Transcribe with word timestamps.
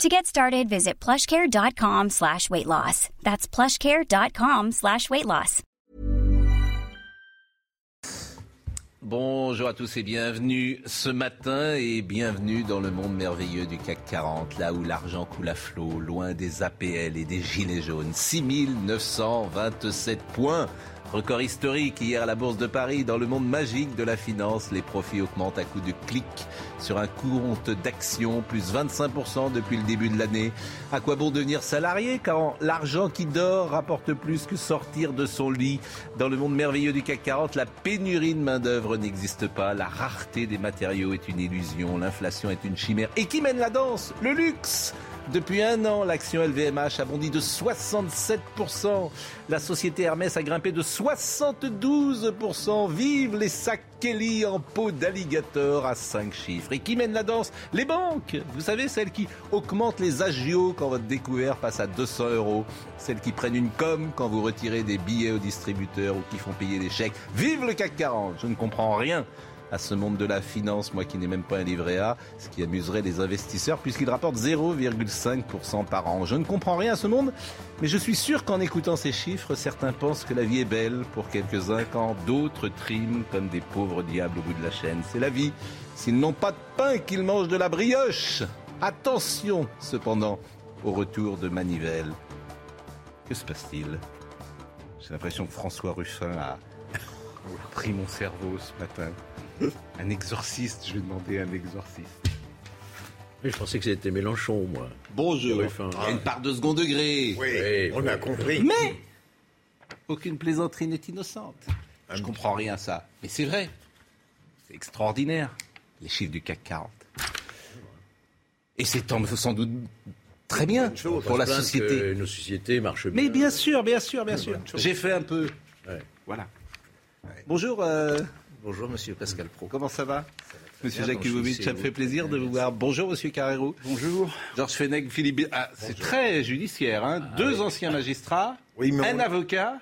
To 0.00 0.08
get 0.08 0.26
started, 0.26 0.68
visit 0.68 0.98
plushcare.com 0.98 2.10
slash 2.10 2.50
weight 2.50 2.66
loss. 2.66 3.08
That's 3.22 3.46
plushcare.com 3.46 4.72
slash 4.72 5.08
weight 5.10 5.26
loss. 5.26 5.62
Bonjour 9.04 9.66
à 9.68 9.74
tous 9.74 9.96
et 9.96 10.04
bienvenue 10.04 10.80
ce 10.86 11.10
matin 11.10 11.74
et 11.74 12.02
bienvenue 12.02 12.62
dans 12.62 12.78
le 12.78 12.92
monde 12.92 13.12
merveilleux 13.14 13.66
du 13.66 13.76
CAC 13.76 13.98
40, 14.08 14.58
là 14.58 14.72
où 14.72 14.84
l'argent 14.84 15.24
coule 15.24 15.48
à 15.48 15.56
flot, 15.56 15.98
loin 15.98 16.34
des 16.34 16.62
APL 16.62 17.16
et 17.16 17.24
des 17.24 17.42
gilets 17.42 17.82
jaunes. 17.82 18.12
6927 18.14 20.20
points. 20.34 20.68
Record 21.12 21.42
historique 21.42 22.00
hier 22.00 22.22
à 22.22 22.26
la 22.26 22.34
Bourse 22.34 22.56
de 22.56 22.66
Paris. 22.66 23.04
Dans 23.04 23.18
le 23.18 23.26
monde 23.26 23.46
magique 23.46 23.94
de 23.96 24.02
la 24.02 24.16
finance, 24.16 24.70
les 24.72 24.80
profits 24.80 25.20
augmentent 25.20 25.58
à 25.58 25.64
coups 25.64 25.84
de 25.84 25.92
clic 26.06 26.24
sur 26.78 26.96
un 26.96 27.06
compte 27.06 27.68
d'action, 27.84 28.40
plus 28.40 28.72
25% 28.72 29.52
depuis 29.52 29.76
le 29.76 29.82
début 29.82 30.08
de 30.08 30.18
l'année. 30.18 30.52
À 30.90 31.00
quoi 31.00 31.16
bon 31.16 31.30
devenir 31.30 31.62
salarié 31.62 32.18
quand 32.18 32.54
l'argent 32.62 33.10
qui 33.10 33.26
dort 33.26 33.68
rapporte 33.68 34.14
plus 34.14 34.46
que 34.46 34.56
sortir 34.56 35.12
de 35.12 35.26
son 35.26 35.50
lit? 35.50 35.80
Dans 36.18 36.30
le 36.30 36.38
monde 36.38 36.54
merveilleux 36.54 36.94
du 36.94 37.02
CAC 37.02 37.22
40, 37.24 37.56
la 37.56 37.66
pénurie 37.66 38.34
de 38.34 38.40
main-d'œuvre 38.40 38.96
n'existe 38.96 39.48
pas. 39.48 39.74
La 39.74 39.88
rareté 39.88 40.46
des 40.46 40.56
matériaux 40.56 41.12
est 41.12 41.28
une 41.28 41.40
illusion. 41.40 41.98
L'inflation 41.98 42.48
est 42.48 42.64
une 42.64 42.78
chimère. 42.78 43.10
Et 43.18 43.26
qui 43.26 43.42
mène 43.42 43.58
la 43.58 43.68
danse? 43.68 44.14
Le 44.22 44.32
luxe 44.32 44.94
depuis 45.30 45.62
un 45.62 45.84
an, 45.84 46.04
l'action 46.04 46.42
LVMH 46.42 46.98
a 46.98 47.04
bondi 47.04 47.30
de 47.30 47.40
67%. 47.40 49.10
La 49.48 49.60
société 49.60 50.02
Hermès 50.02 50.36
a 50.36 50.42
grimpé 50.42 50.72
de 50.72 50.82
72%. 50.82 52.90
Vive 52.90 53.36
les 53.36 53.48
sacs 53.48 53.84
Kelly 54.00 54.44
en 54.44 54.58
peau 54.58 54.90
d'alligator 54.90 55.86
à 55.86 55.94
5 55.94 56.34
chiffres. 56.34 56.72
Et 56.72 56.80
qui 56.80 56.96
mène 56.96 57.12
la 57.12 57.22
danse? 57.22 57.52
Les 57.72 57.84
banques 57.84 58.36
Vous 58.54 58.62
savez, 58.62 58.88
celles 58.88 59.12
qui 59.12 59.28
augmentent 59.52 60.00
les 60.00 60.22
agios 60.22 60.74
quand 60.76 60.88
votre 60.88 61.04
découvert 61.04 61.56
passe 61.56 61.78
à 61.78 61.86
200 61.86 62.30
euros. 62.30 62.64
Celles 62.98 63.20
qui 63.20 63.30
prennent 63.30 63.54
une 63.54 63.70
com 63.70 64.10
quand 64.16 64.28
vous 64.28 64.42
retirez 64.42 64.82
des 64.82 64.98
billets 64.98 65.30
au 65.30 65.38
distributeur 65.38 66.16
ou 66.16 66.22
qui 66.30 66.38
font 66.38 66.52
payer 66.52 66.80
des 66.80 66.90
chèques. 66.90 67.14
Vive 67.36 67.64
le 67.64 67.74
CAC 67.74 67.94
40 67.96 68.34
Je 68.42 68.48
ne 68.48 68.54
comprends 68.54 68.96
rien 68.96 69.24
à 69.72 69.78
ce 69.78 69.94
monde 69.94 70.18
de 70.18 70.26
la 70.26 70.42
finance, 70.42 70.92
moi 70.92 71.04
qui 71.04 71.16
n'ai 71.16 71.26
même 71.26 71.42
pas 71.42 71.58
un 71.58 71.64
livret 71.64 71.96
A, 71.96 72.18
ce 72.38 72.48
qui 72.50 72.62
amuserait 72.62 73.00
les 73.00 73.20
investisseurs 73.20 73.78
puisqu'il 73.78 74.08
rapporte 74.08 74.36
0,5% 74.36 75.86
par 75.86 76.06
an. 76.06 76.26
Je 76.26 76.36
ne 76.36 76.44
comprends 76.44 76.76
rien 76.76 76.92
à 76.92 76.96
ce 76.96 77.06
monde, 77.06 77.32
mais 77.80 77.88
je 77.88 77.96
suis 77.96 78.14
sûr 78.14 78.44
qu'en 78.44 78.60
écoutant 78.60 78.96
ces 78.96 79.12
chiffres, 79.12 79.54
certains 79.54 79.92
pensent 79.92 80.24
que 80.24 80.34
la 80.34 80.44
vie 80.44 80.60
est 80.60 80.66
belle 80.66 81.04
pour 81.14 81.30
quelques-uns 81.30 81.84
quand 81.84 82.14
d'autres 82.26 82.68
triment 82.68 83.24
comme 83.32 83.48
des 83.48 83.62
pauvres 83.62 84.02
diables 84.02 84.38
au 84.38 84.42
bout 84.42 84.52
de 84.52 84.62
la 84.62 84.70
chaîne. 84.70 85.02
C'est 85.10 85.18
la 85.18 85.30
vie. 85.30 85.52
S'ils 85.96 86.20
n'ont 86.20 86.34
pas 86.34 86.52
de 86.52 86.56
pain, 86.76 86.98
qu'ils 86.98 87.22
mangent 87.22 87.48
de 87.48 87.56
la 87.56 87.70
brioche. 87.70 88.42
Attention, 88.82 89.66
cependant, 89.80 90.38
au 90.84 90.92
retour 90.92 91.38
de 91.38 91.48
Manivelle. 91.48 92.12
Que 93.26 93.34
se 93.34 93.44
passe-t-il? 93.44 93.98
J'ai 95.00 95.10
l'impression 95.10 95.46
que 95.46 95.52
François 95.52 95.92
Ruffin 95.92 96.32
a 96.32 96.58
pris 97.72 97.92
mon 97.92 98.06
cerveau 98.06 98.58
ce 98.58 98.72
matin. 98.80 99.10
Un 100.00 100.10
exorciste, 100.10 100.86
je 100.86 100.94
vais 100.94 101.00
demander 101.00 101.38
un 101.40 101.52
exorciste. 101.52 102.08
je 103.44 103.56
pensais 103.56 103.78
que 103.78 103.84
c'était 103.84 104.10
Mélenchon, 104.10 104.66
moi. 104.72 104.88
Bonjour. 105.14 105.62
Il 105.62 106.02
y 106.02 106.06
a 106.06 106.10
une 106.10 106.20
part 106.20 106.40
de 106.40 106.52
second 106.52 106.74
degré. 106.74 107.36
Oui, 107.38 107.92
on 107.94 108.06
a 108.06 108.16
compris. 108.16 108.62
Mais 108.62 108.96
aucune 110.08 110.38
plaisanterie 110.38 110.86
n'est 110.86 110.96
innocente. 110.96 111.66
Je 112.12 112.22
comprends 112.22 112.54
rien 112.54 112.74
à 112.74 112.76
ça. 112.76 113.06
Mais 113.22 113.28
c'est 113.28 113.44
vrai. 113.44 113.70
C'est 114.66 114.74
extraordinaire. 114.74 115.54
Les 116.00 116.08
chiffres 116.08 116.32
du 116.32 116.42
CAC 116.42 116.62
40. 116.64 116.90
Et 118.78 118.84
c'est 118.84 119.04
sans 119.36 119.52
doute 119.52 119.70
très 120.48 120.66
bien 120.66 120.92
pour 121.24 121.38
la 121.38 121.46
société. 121.46 122.14
nos 122.14 122.26
sociétés 122.26 122.80
marchent 122.80 123.06
bien. 123.08 123.22
Mais 123.22 123.30
bien 123.30 123.50
sûr, 123.50 123.82
bien 123.82 124.00
sûr, 124.00 124.24
bien 124.24 124.36
sûr. 124.36 124.58
J'ai 124.74 124.94
fait 124.94 125.12
un 125.12 125.22
peu. 125.22 125.48
Voilà. 126.26 126.48
Bonjour. 127.46 127.82
Euh, 127.82 128.18
Bonjour, 128.64 128.88
monsieur 128.88 129.14
Pascal 129.16 129.48
Pro. 129.48 129.66
Comment 129.66 129.88
ça 129.88 130.04
va? 130.04 130.24
Monsieur 130.84 131.04
Jakubowicz, 131.04 131.64
ça 131.64 131.72
me 131.72 131.78
fait 131.78 131.90
plaisir 131.90 132.28
de 132.28 132.38
vous 132.38 132.48
voir. 132.48 132.70
Bonjour, 132.70 133.10
Monsieur 133.10 133.30
Carrero. 133.30 133.74
Bonjour. 133.84 134.32
Georges 134.56 134.74
Fenech, 134.74 135.10
Philippe. 135.10 135.48
Ah, 135.50 135.68
c'est 135.74 135.98
très 135.98 136.44
judiciaire, 136.44 137.04
hein. 137.04 137.20
Ah 137.22 137.36
Deux 137.36 137.60
anciens 137.60 137.90
magistrats, 137.90 138.56
un 138.80 139.18
avocat. 139.18 139.80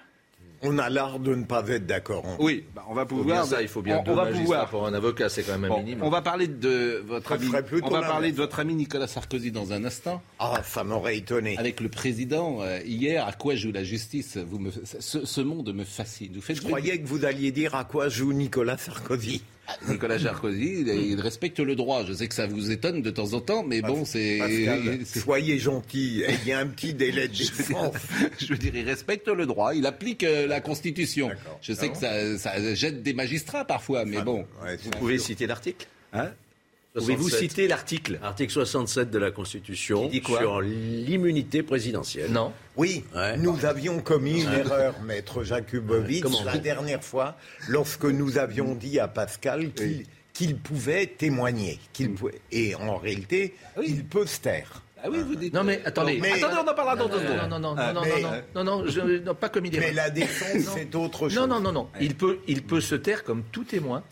On 0.62 0.78
a 0.78 0.90
l'art 0.90 1.18
de 1.18 1.34
ne 1.34 1.44
pas 1.44 1.66
être 1.68 1.86
d'accord. 1.86 2.24
Oui, 2.38 2.64
bah, 2.74 2.84
on 2.88 2.94
va 2.94 3.06
pouvoir. 3.06 3.46
ça, 3.46 3.62
il 3.62 3.68
faut 3.68 3.80
bien 3.80 4.02
on, 4.06 4.14
va 4.14 4.26
pouvoir. 4.26 4.68
pour 4.68 4.86
un 4.86 4.92
avocat, 4.92 5.28
c'est 5.28 5.42
quand 5.42 5.58
même 5.58 5.72
un 5.72 5.78
minimum. 5.78 6.06
On 6.06 6.10
va 6.10 6.20
parler 6.20 6.48
de 6.48 7.02
votre 7.06 7.32
ami. 7.32 7.46
On 7.82 7.88
va 7.90 8.02
parler 8.02 8.32
de 8.32 8.36
votre 8.36 8.60
ami 8.60 8.74
Nicolas 8.74 9.06
Sarkozy 9.06 9.50
dans 9.50 9.72
un 9.72 9.84
instant. 9.84 10.22
Ah, 10.38 10.60
ça 10.64 10.84
m'aurait 10.84 11.16
étonné. 11.16 11.56
Avec 11.56 11.80
le 11.80 11.88
président 11.88 12.58
euh, 12.60 12.80
hier, 12.84 13.26
à 13.26 13.32
quoi 13.32 13.54
joue 13.54 13.72
la 13.72 13.84
justice? 13.84 14.36
Vous 14.36 14.58
me, 14.58 14.70
ce, 14.70 15.40
monde 15.40 15.72
me 15.72 15.84
fascine. 15.84 16.32
Vous 16.34 16.42
faites 16.42 16.56
Je 16.56 16.62
croyais 16.62 17.00
que 17.00 17.06
vous 17.06 17.24
alliez 17.24 17.52
dire 17.52 17.74
à 17.74 17.84
quoi 17.84 18.08
joue 18.08 18.32
Nicolas 18.32 18.76
Sarkozy. 18.76 19.42
Nicolas 19.88 20.18
Sarkozy, 20.18 20.84
il 20.86 21.20
respecte 21.20 21.60
le 21.60 21.74
droit. 21.76 22.04
Je 22.04 22.12
sais 22.12 22.28
que 22.28 22.34
ça 22.34 22.46
vous 22.46 22.70
étonne 22.70 23.02
de 23.02 23.10
temps 23.10 23.32
en 23.34 23.40
temps, 23.40 23.62
mais 23.62 23.82
bon, 23.82 24.04
c'est. 24.04 24.38
Soyez 25.04 25.58
gentil. 25.58 26.22
Il 26.42 26.48
y 26.48 26.52
a 26.52 26.58
un 26.58 26.66
petit 26.66 26.94
délai 26.94 27.28
de 27.28 27.32
défense. 27.56 27.94
Je 28.38 28.46
veux 28.46 28.58
dire, 28.58 28.74
il 28.74 28.86
respecte 28.86 29.28
le 29.28 29.46
droit. 29.46 29.74
Il 29.74 29.86
applique 29.86 30.24
euh, 30.24 30.46
la 30.46 30.60
Constitution. 30.60 31.30
Je 31.62 31.72
sais 31.72 31.90
ah 32.02 32.08
que 32.28 32.36
ça, 32.38 32.74
jette 32.74 33.02
des 33.02 33.12
magistrats 33.12 33.64
parfois, 33.64 34.04
mais 34.04 34.22
bon. 34.22 34.46
vous 34.82 34.90
pouvez 34.90 35.18
citer 35.18 35.46
l'article 35.46 35.86
hein? 36.12 36.30
Pouvez-vous 36.94 37.28
citer 37.30 37.68
l'article? 37.68 38.18
Article 38.22 38.52
67 38.52 39.10
de 39.10 39.18
la 39.18 39.30
Constitution 39.30 40.08
dit 40.08 40.20
quoi? 40.20 40.40
sur 40.40 40.60
l'immunité 40.60 41.62
présidentielle. 41.62 42.32
Non. 42.32 42.52
Oui, 42.76 43.04
nous 43.38 43.64
avions 43.64 44.00
commis 44.00 44.42
une 44.42 44.52
erreur, 44.52 45.00
maître 45.02 45.44
Jakubowicz, 45.44 46.44
la 46.44 46.58
dernière 46.58 47.04
fois, 47.04 47.36
lorsque 47.68 48.04
nous 48.04 48.38
avions 48.38 48.74
dit 48.74 48.98
à 48.98 49.06
Pascal 49.06 49.70
qu'il 50.32 50.56
pouvait 50.56 51.06
témoigner. 51.06 51.78
Qu'il 51.92 52.12
pouvait... 52.12 52.40
Et 52.50 52.74
en 52.74 52.96
réalité, 52.96 53.54
il 53.86 54.04
peut 54.04 54.26
se 54.26 54.40
taire. 54.40 54.82
Ah 55.02 55.08
oui, 55.10 55.18
vous 55.26 55.34
dites. 55.34 55.54
Non, 55.54 55.64
mais 55.64 55.80
attendez. 55.84 56.20
Attendez, 56.20 56.56
on 56.62 56.70
en 56.70 56.74
parlera 56.74 56.96
dans 56.96 57.08
deux 57.08 57.20
secondes. 57.20 57.48
Non, 57.48 57.58
non, 57.58 57.74
non, 57.74 57.74
non, 57.74 57.92
non, 57.94 58.02
non, 58.04 58.42
non, 58.54 58.64
non, 58.64 58.86
je, 58.86 59.00
non, 59.00 59.34
pas 59.34 59.48
comme 59.48 59.64
il 59.64 59.74
est. 59.74 59.80
Mais 59.80 59.92
la 59.92 60.10
défense, 60.10 60.74
c'est 60.74 60.94
autre 60.94 61.28
chose. 61.28 61.38
Non, 61.38 61.46
non, 61.46 61.60
non, 61.60 61.72
non. 61.72 61.88
Il 62.00 62.16
peut, 62.16 62.38
il 62.46 62.62
peut 62.62 62.82
se 62.82 62.94
taire 62.96 63.24
comme 63.24 63.42
tout 63.50 63.64
témoin 63.64 64.02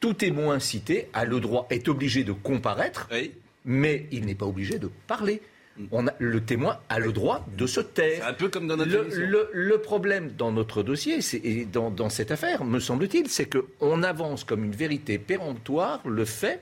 tout 0.00 0.14
témoin 0.14 0.58
cité 0.58 1.08
a 1.12 1.24
le 1.24 1.40
droit, 1.40 1.66
est 1.70 1.88
obligé 1.88 2.24
de 2.24 2.32
comparaître, 2.32 3.08
mais 3.64 4.06
il 4.10 4.24
n'est 4.24 4.34
pas 4.34 4.46
obligé 4.46 4.78
de 4.78 4.90
parler. 5.06 5.42
On 5.92 6.06
a, 6.06 6.12
le 6.18 6.40
témoin 6.42 6.78
a 6.88 6.98
le 6.98 7.12
droit 7.12 7.46
de 7.56 7.66
se 7.66 7.80
taire. 7.80 8.26
un 8.26 8.34
peu 8.34 8.48
comme 8.48 8.66
dans 8.66 8.76
notre 8.76 8.90
le, 8.90 9.48
le, 9.52 9.78
problème 9.78 10.30
dans 10.36 10.52
notre 10.52 10.82
dossier, 10.82 11.20
et 11.42 11.64
dans, 11.64 11.90
dans, 11.90 12.10
cette 12.10 12.30
affaire, 12.30 12.64
me 12.64 12.80
semble-t-il, 12.80 13.28
c'est 13.28 13.48
qu'on 13.48 14.02
avance 14.02 14.44
comme 14.44 14.64
une 14.64 14.74
vérité 14.74 15.18
péremptoire 15.18 16.02
le 16.06 16.24
fait 16.24 16.60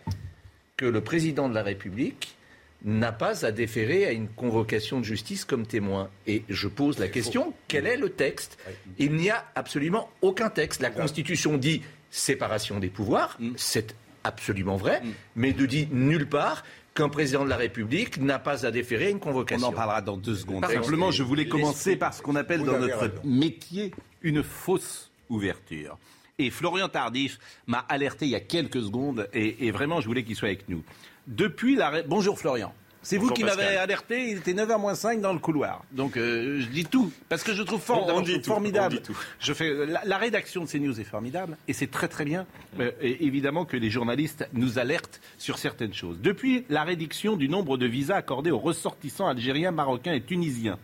que 0.77 0.87
le 0.87 1.01
président 1.01 1.49
de 1.49 1.55
la 1.55 1.63
République 1.63 2.37
n'a 2.85 3.11
pas 3.11 3.45
à 3.45 3.51
déférer 3.51 4.07
à 4.07 4.13
une 4.13 4.29
convocation 4.29 5.01
de 5.01 5.05
justice 5.05 5.45
comme 5.45 5.67
témoin. 5.67 6.11
Et 6.27 6.45
je 6.49 6.69
pose 6.69 6.99
la 6.99 7.09
question, 7.09 7.53
quel 7.67 7.87
est 7.87 7.97
le 7.97 8.11
texte? 8.11 8.57
Il 8.99 9.15
n'y 9.15 9.31
a 9.31 9.45
absolument 9.57 10.11
aucun 10.23 10.49
texte. 10.49 10.81
La 10.81 10.91
Constitution 10.91 11.57
dit 11.57 11.83
séparation 12.11 12.79
des 12.79 12.89
pouvoirs, 12.89 13.37
mm. 13.39 13.53
c'est 13.57 13.95
absolument 14.25 14.77
vrai, 14.77 15.01
mm. 15.01 15.13
mais 15.37 15.53
de 15.53 15.67
dire 15.67 15.89
nulle 15.91 16.29
part 16.29 16.65
qu'un 16.95 17.09
président 17.09 17.45
de 17.45 17.51
la 17.51 17.57
République 17.57 18.21
n'a 18.21 18.39
pas 18.39 18.67
à 18.67 18.71
déférer 18.71 19.11
une 19.11 19.21
convocation. 19.21 19.69
On 19.69 19.71
en 19.71 19.73
parlera 19.73 20.03
dans 20.03 20.17
deux 20.17 20.35
secondes. 20.35 20.67
Simplement, 20.67 21.11
je 21.11 21.23
voulais 21.23 21.47
commencer 21.47 21.97
par 21.97 22.13
ce 22.13 22.23
qu'on 22.23 22.37
appelle 22.37 22.65
dans 22.65 22.79
notre 22.79 23.11
métier 23.25 23.93
une 24.23 24.43
fausse 24.43 25.11
ouverture. 25.29 25.99
Et 26.41 26.51
Florian 26.51 26.89
Tardif 26.89 27.39
m'a 27.67 27.85
alerté 27.89 28.27
il 28.27 28.31
y 28.31 28.37
a 28.37 28.41
quelques 28.41 28.83
secondes, 28.83 29.29
et, 29.33 29.67
et 29.67 29.71
vraiment, 29.71 30.01
je 30.01 30.07
voulais 30.07 30.25
qu'il 30.25 30.37
soit 30.37 30.49
avec 30.49 30.69
nous. 30.69 30.83
Depuis 31.27 31.77
la... 31.77 32.03
Bonjour 32.03 32.39
Florian. 32.39 32.73
C'est 33.09 33.17
vous 33.17 33.31
qui 33.31 33.43
m'avez 33.43 33.79
alerté, 33.79 34.33
il 34.33 34.37
était 34.37 34.53
9h 34.53 34.79
moins 34.79 34.95
5 34.95 35.23
dans 35.23 35.33
le 35.33 35.39
couloir. 35.39 35.83
Donc 35.93 36.19
euh, 36.19 36.61
je 36.61 36.67
dis 36.67 36.85
tout, 36.85 37.11
parce 37.31 37.43
que 37.43 37.55
je 37.55 37.63
trouve 37.63 37.81
formidable. 37.81 39.01
Je 39.41 39.53
fais, 39.55 39.73
la, 40.05 40.19
rédaction 40.19 40.65
de 40.65 40.69
CNews 40.69 41.01
est 41.01 41.05
formidable, 41.05 41.57
et 41.69 41.73
c'est 41.73 41.91
très 41.91 42.09
très 42.09 42.27
bien, 42.27 42.45
euh, 42.81 42.91
évidemment, 43.01 43.65
que 43.65 43.79
les 43.79 43.89
journalistes 43.89 44.47
nous 44.53 44.79
alertent 44.79 45.23
sur 45.39 45.57
certaines 45.57 45.95
choses. 45.95 46.19
Depuis 46.21 46.67
la 46.69 46.85
réduction 46.85 47.39
du 47.39 47.49
nombre 47.49 47.79
de 47.79 47.87
visas 47.87 48.17
accordés 48.17 48.51
aux 48.51 48.59
ressortissants 48.59 49.27
algériens, 49.27 49.71
marocains 49.71 50.13
et 50.13 50.21
tunisiens, 50.21 50.79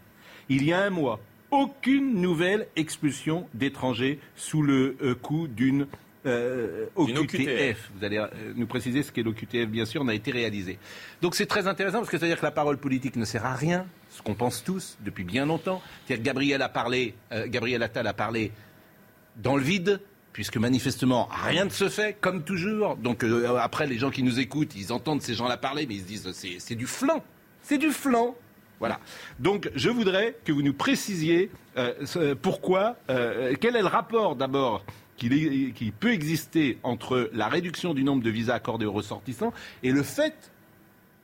il 0.49 0.65
y 0.65 0.73
a 0.73 0.81
un 0.81 0.89
mois, 0.89 1.21
aucune 1.51 2.23
nouvelle 2.23 2.69
expulsion 2.75 3.47
d'étrangers 3.53 4.19
sous 4.35 4.63
le 4.63 4.97
euh, 5.03 5.15
coup 5.15 5.47
d'une 5.47 5.87
euh, 6.27 6.87
OQTF. 6.97 7.91
Vous 7.97 8.05
allez 8.05 8.19
euh, 8.19 8.27
nous 8.55 8.67
préciser 8.67 9.03
ce 9.03 9.13
qu'est 9.13 9.23
l'OQTF, 9.23 9.67
bien 9.67 9.85
sûr, 9.85 10.05
n'a 10.05 10.15
été 10.15 10.31
réalisé. 10.31 10.79
Donc 11.23 11.35
c'est 11.35 11.47
très 11.47 11.67
intéressant 11.67 11.99
parce 11.99 12.11
que 12.11 12.19
c'est-à-dire 12.19 12.39
que 12.39 12.45
la 12.45 12.51
parole 12.51 12.79
politique 12.79 13.17
ne 13.17 13.25
sert 13.25 13.45
à 13.45 13.55
rien, 13.55 13.87
ce 14.11 14.23
qu'on 14.23 14.35
pense 14.35 14.65
tous 14.65 14.97
depuis 15.01 15.25
bien 15.25 15.47
longtemps. 15.47 15.83
C'est-à-dire 16.07 16.25
Gabriel 16.25 16.63
a 16.63 16.69
parlé, 16.69 17.15
Gabriel 17.47 17.83
Attal 17.83 18.07
a 18.07 18.15
parlé 18.15 18.53
dans 19.37 19.57
le 19.57 19.63
vide, 19.63 20.01
puisque 20.33 20.57
manifestement 20.57 21.29
rien 21.45 21.65
ne 21.65 21.71
se 21.71 21.89
fait, 21.89 22.17
comme 22.21 22.43
toujours. 22.43 22.97
Donc 22.97 23.25
après, 23.59 23.87
les 23.87 23.99
gens 23.99 24.11
qui 24.11 24.23
nous 24.23 24.41
écoutent, 24.41 24.75
ils 24.77 24.93
entendent 24.93 25.23
ces 25.23 25.35
gens-là 25.35 25.57
parler, 25.57 25.87
mais 25.89 25.95
ils 25.95 26.03
se 26.03 26.07
disent 26.07 26.59
c'est 26.59 26.75
du 26.75 26.87
flanc, 26.87 27.25
c'est 27.63 27.79
du 27.79 27.91
flanc. 27.91 28.37
Voilà. 28.81 29.01
Donc, 29.39 29.71
je 29.75 29.89
voudrais 29.89 30.37
que 30.45 30.53
vous 30.53 30.63
nous 30.63 30.75
précisiez 30.75 31.51
euh, 31.79 32.35
pourquoi, 32.41 32.97
euh, 33.09 33.55
quel 33.61 33.77
est 33.77 33.81
le 33.81 33.87
rapport 33.87 34.37
d'abord 34.37 34.85
qui, 35.17 35.73
qui, 35.75 35.91
peut 35.91 36.13
exister 36.13 36.79
entre 36.83 37.31
la 37.33 37.49
réduction 37.49 37.95
du 37.95 38.05
nombre 38.05 38.23
de 38.23 38.31
visas 38.31 38.55
accordés 38.55 38.87
aux 38.87 38.93
ressortissants 38.93 39.53
et 39.83 39.93
le 39.93 40.03
fait 40.03 40.53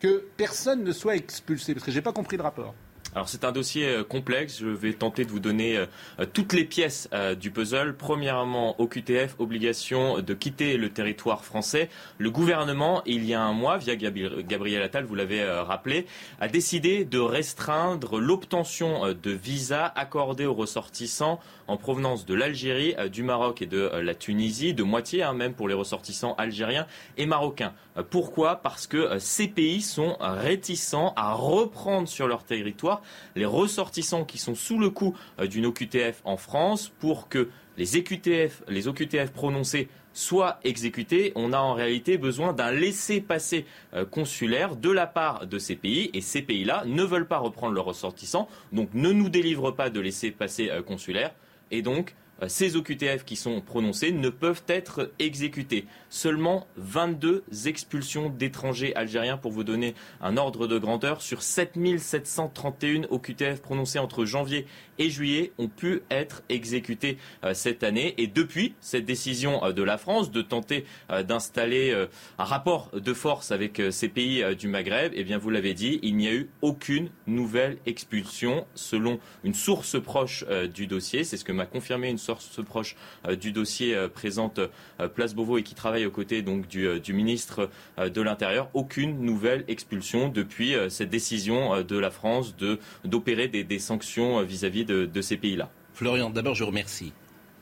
que 0.01 0.25
personne 0.37 0.83
ne 0.83 0.93
soit 0.93 1.17
expulsé 1.17 1.75
Parce 1.75 1.85
que 1.85 1.91
je 1.91 1.97
n'ai 1.97 2.03
pas 2.03 2.13
compris 2.13 2.37
le 2.37 2.43
rapport. 2.43 2.75
Alors 3.13 3.29
c'est 3.29 3.45
un 3.45 3.51
dossier 3.51 3.89
euh, 3.89 4.05
complexe. 4.05 4.61
Je 4.61 4.69
vais 4.69 4.93
tenter 4.93 5.25
de 5.25 5.31
vous 5.31 5.41
donner 5.41 5.77
euh, 5.77 5.87
euh, 6.21 6.27
toutes 6.33 6.53
les 6.53 6.65
pièces 6.65 7.09
du 7.41 7.51
puzzle. 7.51 7.97
Premièrement, 7.97 8.81
au 8.81 8.87
QTF, 8.87 9.35
obligation 9.39 10.21
de 10.21 10.35
quitter 10.35 10.77
le 10.77 10.91
territoire 10.91 11.45
français. 11.45 11.89
Le 12.19 12.31
gouvernement, 12.31 13.03
il 13.07 13.25
y 13.25 13.35
a 13.35 13.43
un 13.43 13.53
mois, 13.53 13.79
via 13.79 13.97
Gabriel 13.97 14.83
Attal, 14.83 15.05
vous 15.05 15.15
l'avez 15.15 15.45
rappelé, 15.45 16.07
a 16.41 16.49
décidé 16.49 17.05
de 17.05 17.19
restreindre 17.19 18.21
l'obtention 18.21 19.13
de 19.13 19.31
visas 19.31 19.93
accordés 19.97 20.47
aux 20.47 20.55
ressortissants 20.55 21.41
en 21.67 21.77
provenance 21.77 22.27
de 22.27 22.35
l'Algérie, 22.35 22.95
du 23.11 23.23
Maroc 23.23 23.63
et 23.63 23.67
de 23.67 23.91
la 24.03 24.15
Tunisie, 24.15 24.75
de 24.75 24.83
moitié 24.83 25.23
hein, 25.23 25.33
même 25.33 25.55
pour 25.55 25.69
les 25.69 25.75
ressortissants 25.75 26.35
algériens 26.35 26.87
et 27.17 27.27
marocains. 27.27 27.73
Pourquoi? 28.11 28.57
Parce 28.57 28.87
que 28.87 29.19
ces 29.19 29.49
pays 29.49 29.81
sont 29.81 30.17
réticents 30.21 31.13
à 31.17 31.35
reprendre 31.35 32.09
sur 32.09 32.29
leur 32.29 32.45
territoire 32.45 33.00
les 33.37 33.45
ressortissants 33.45 34.25
qui 34.25 34.39
sont 34.39 34.55
sous 34.55 34.79
le 34.79 34.91
coup 34.91 35.17
euh, 35.39 35.47
d'une 35.47 35.67
OQTF 35.67 36.21
en 36.25 36.37
France 36.37 36.93
pour 37.01 37.29
que 37.29 37.49
les, 37.77 38.89
OQTF 38.89 39.31
prononcés 39.33 39.89
soient 40.13 40.59
exécutés, 40.65 41.33
on 41.35 41.53
a 41.53 41.59
en 41.59 41.75
réalité 41.75 42.19
besoin 42.19 42.53
d'un 42.53 42.71
laissez-passer 42.71 43.65
euh, 43.95 44.05
consulaire 44.05 44.77
de 44.77 44.91
la 44.91 45.07
part 45.07 45.47
de 45.47 45.59
ces 45.59 45.77
pays 45.77 46.11
et 46.13 46.21
ces 46.21 46.43
pays-là 46.43 46.83
ne 46.87 47.03
veulent 47.03 47.29
pas 47.29 47.39
reprendre 47.39 47.75
leurs 47.75 47.87
ressortissants, 47.87 48.49
donc 48.73 48.93
ne 48.93 49.13
nous 49.13 49.29
délivrent 49.29 49.71
pas 49.71 49.89
de 49.89 50.01
laissez-passer 50.01 50.71
euh, 50.71 50.83
consulaire. 50.83 51.33
Et 51.71 51.83
donc 51.83 52.15
ces 52.49 52.77
OQTF 52.77 53.25
qui 53.25 53.37
sont 53.37 53.61
prononcés 53.61 54.13
ne 54.13 54.29
peuvent 54.29 54.63
être 54.69 55.13
exécutés. 55.19 55.87
Seulement 56.09 56.67
22 56.77 57.45
expulsions 57.67 58.31
d'étrangers 58.31 58.95
algériens, 58.97 59.37
pour 59.37 59.53
vous 59.53 59.65
donner 59.65 59.95
un 60.21 60.37
ordre 60.37 60.67
de 60.67 60.79
grandeur, 60.79 61.23
sur 61.23 61.43
7731 61.43 63.03
OQTF 63.11 63.61
prononcés 63.61 63.99
entre 63.99 64.25
janvier 64.25 64.67
et 65.01 65.11
juillet 65.11 65.53
ont 65.59 65.67
pu 65.67 66.03
être 66.11 66.43
exécutés 66.49 67.19
euh, 67.43 67.53
cette 67.55 67.83
année. 67.83 68.15
Et 68.19 68.29
depuis 68.29 68.75
cette 68.81 69.05
décision 69.05 69.65
euh, 69.65 69.73
de 69.73 69.83
la 69.83 69.99
France 69.99 70.31
de 70.31 70.43
tenter 70.43 70.85
d'installer 71.27 72.07
un 72.39 72.45
rapport 72.45 72.91
de 72.93 73.13
force 73.13 73.51
avec 73.51 73.83
ces 73.91 74.09
pays 74.09 74.45
du 74.55 74.69
Maghreb, 74.69 75.13
eh 75.15 75.25
bien 75.25 75.39
vous 75.39 75.51
l'avez 75.51 75.75
dit, 75.75 75.99
il 76.03 76.17
n'y 76.17 76.29
a 76.29 76.33
eu 76.33 76.49
aucune 76.63 77.11
nouvelle 77.27 77.79
expulsion 77.87 78.67
selon 78.75 79.19
une 79.43 79.55
source 79.55 80.01
proche 80.01 80.45
du 80.73 80.87
dossier. 80.87 81.25
C'est 81.25 81.37
ce 81.37 81.45
que 81.45 81.53
m'a 81.53 81.67
confirmé 81.67 82.09
une 82.09 82.19
source 82.19 82.63
proche 82.63 82.97
euh, 83.27 83.37
du 83.37 83.53
dossier 83.53 83.95
euh, 83.95 84.09
présente 84.09 84.59
euh, 84.59 85.09
Place 85.09 85.35
Beauvau 85.35 85.59
et 85.59 85.63
qui 85.63 85.75
travaille 85.75 86.07
aux 86.07 86.11
côtés 86.11 86.43
donc 86.43 86.69
du, 86.69 87.13
ministre 87.13 87.71
de 87.99 88.23
l'Intérieur, 88.23 88.71
aucune 88.75 89.21
nouvelle 89.21 89.65
expulsion 89.69 90.29
depuis 90.29 90.75
cette 90.89 91.11
décision 91.11 91.83
de 91.83 91.99
la 91.99 92.11
France 92.11 92.57
de 92.57 92.79
d'opérer 93.05 93.49
des, 93.49 93.79
sanctions 93.79 94.43
vis-à-vis 94.43 94.85
de, 94.91 95.21
ces 95.21 95.37
pays-là. 95.37 95.71
Florian, 95.95 96.31
d'abord 96.31 96.55
je 96.55 96.65
remercie. 96.65 97.13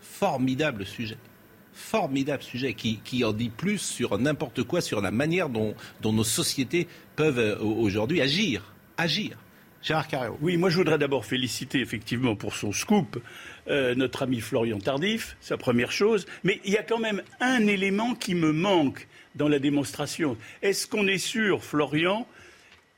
Formidable 0.00 0.84
sujet 0.86 1.18
formidable 1.72 2.42
sujet 2.42 2.74
qui, 2.74 3.24
en 3.24 3.32
dit 3.32 3.50
plus 3.50 3.78
sur 3.78 4.18
n'importe 4.18 4.64
quoi, 4.64 4.80
sur 4.80 5.00
la 5.00 5.12
manière 5.12 5.48
dont, 5.48 5.76
dont 6.02 6.12
nos 6.12 6.24
sociétés 6.24 6.88
peuvent 7.14 7.56
aujourd'hui 7.62 8.20
agir. 8.20 8.74
Agir. 8.96 9.38
Gérard 9.80 10.08
Carreau. 10.08 10.36
Oui, 10.40 10.56
moi 10.56 10.70
je 10.70 10.76
voudrais 10.76 10.98
d'abord 10.98 11.24
féliciter 11.24 11.80
effectivement 11.80 12.34
pour 12.34 12.54
son 12.54 12.72
scoop 12.72 13.22
euh, 13.68 13.94
notre 13.94 14.22
ami 14.22 14.40
Florian 14.40 14.78
Tardif, 14.78 15.36
sa 15.40 15.56
première 15.56 15.92
chose. 15.92 16.26
Mais 16.42 16.60
il 16.64 16.72
y 16.72 16.76
a 16.76 16.82
quand 16.82 16.98
même 16.98 17.22
un 17.40 17.66
élément 17.66 18.14
qui 18.14 18.34
me 18.34 18.52
manque 18.52 19.06
dans 19.36 19.48
la 19.48 19.58
démonstration. 19.58 20.36
Est-ce 20.62 20.88
qu'on 20.88 21.06
est 21.06 21.18
sûr, 21.18 21.62
Florian, 21.62 22.26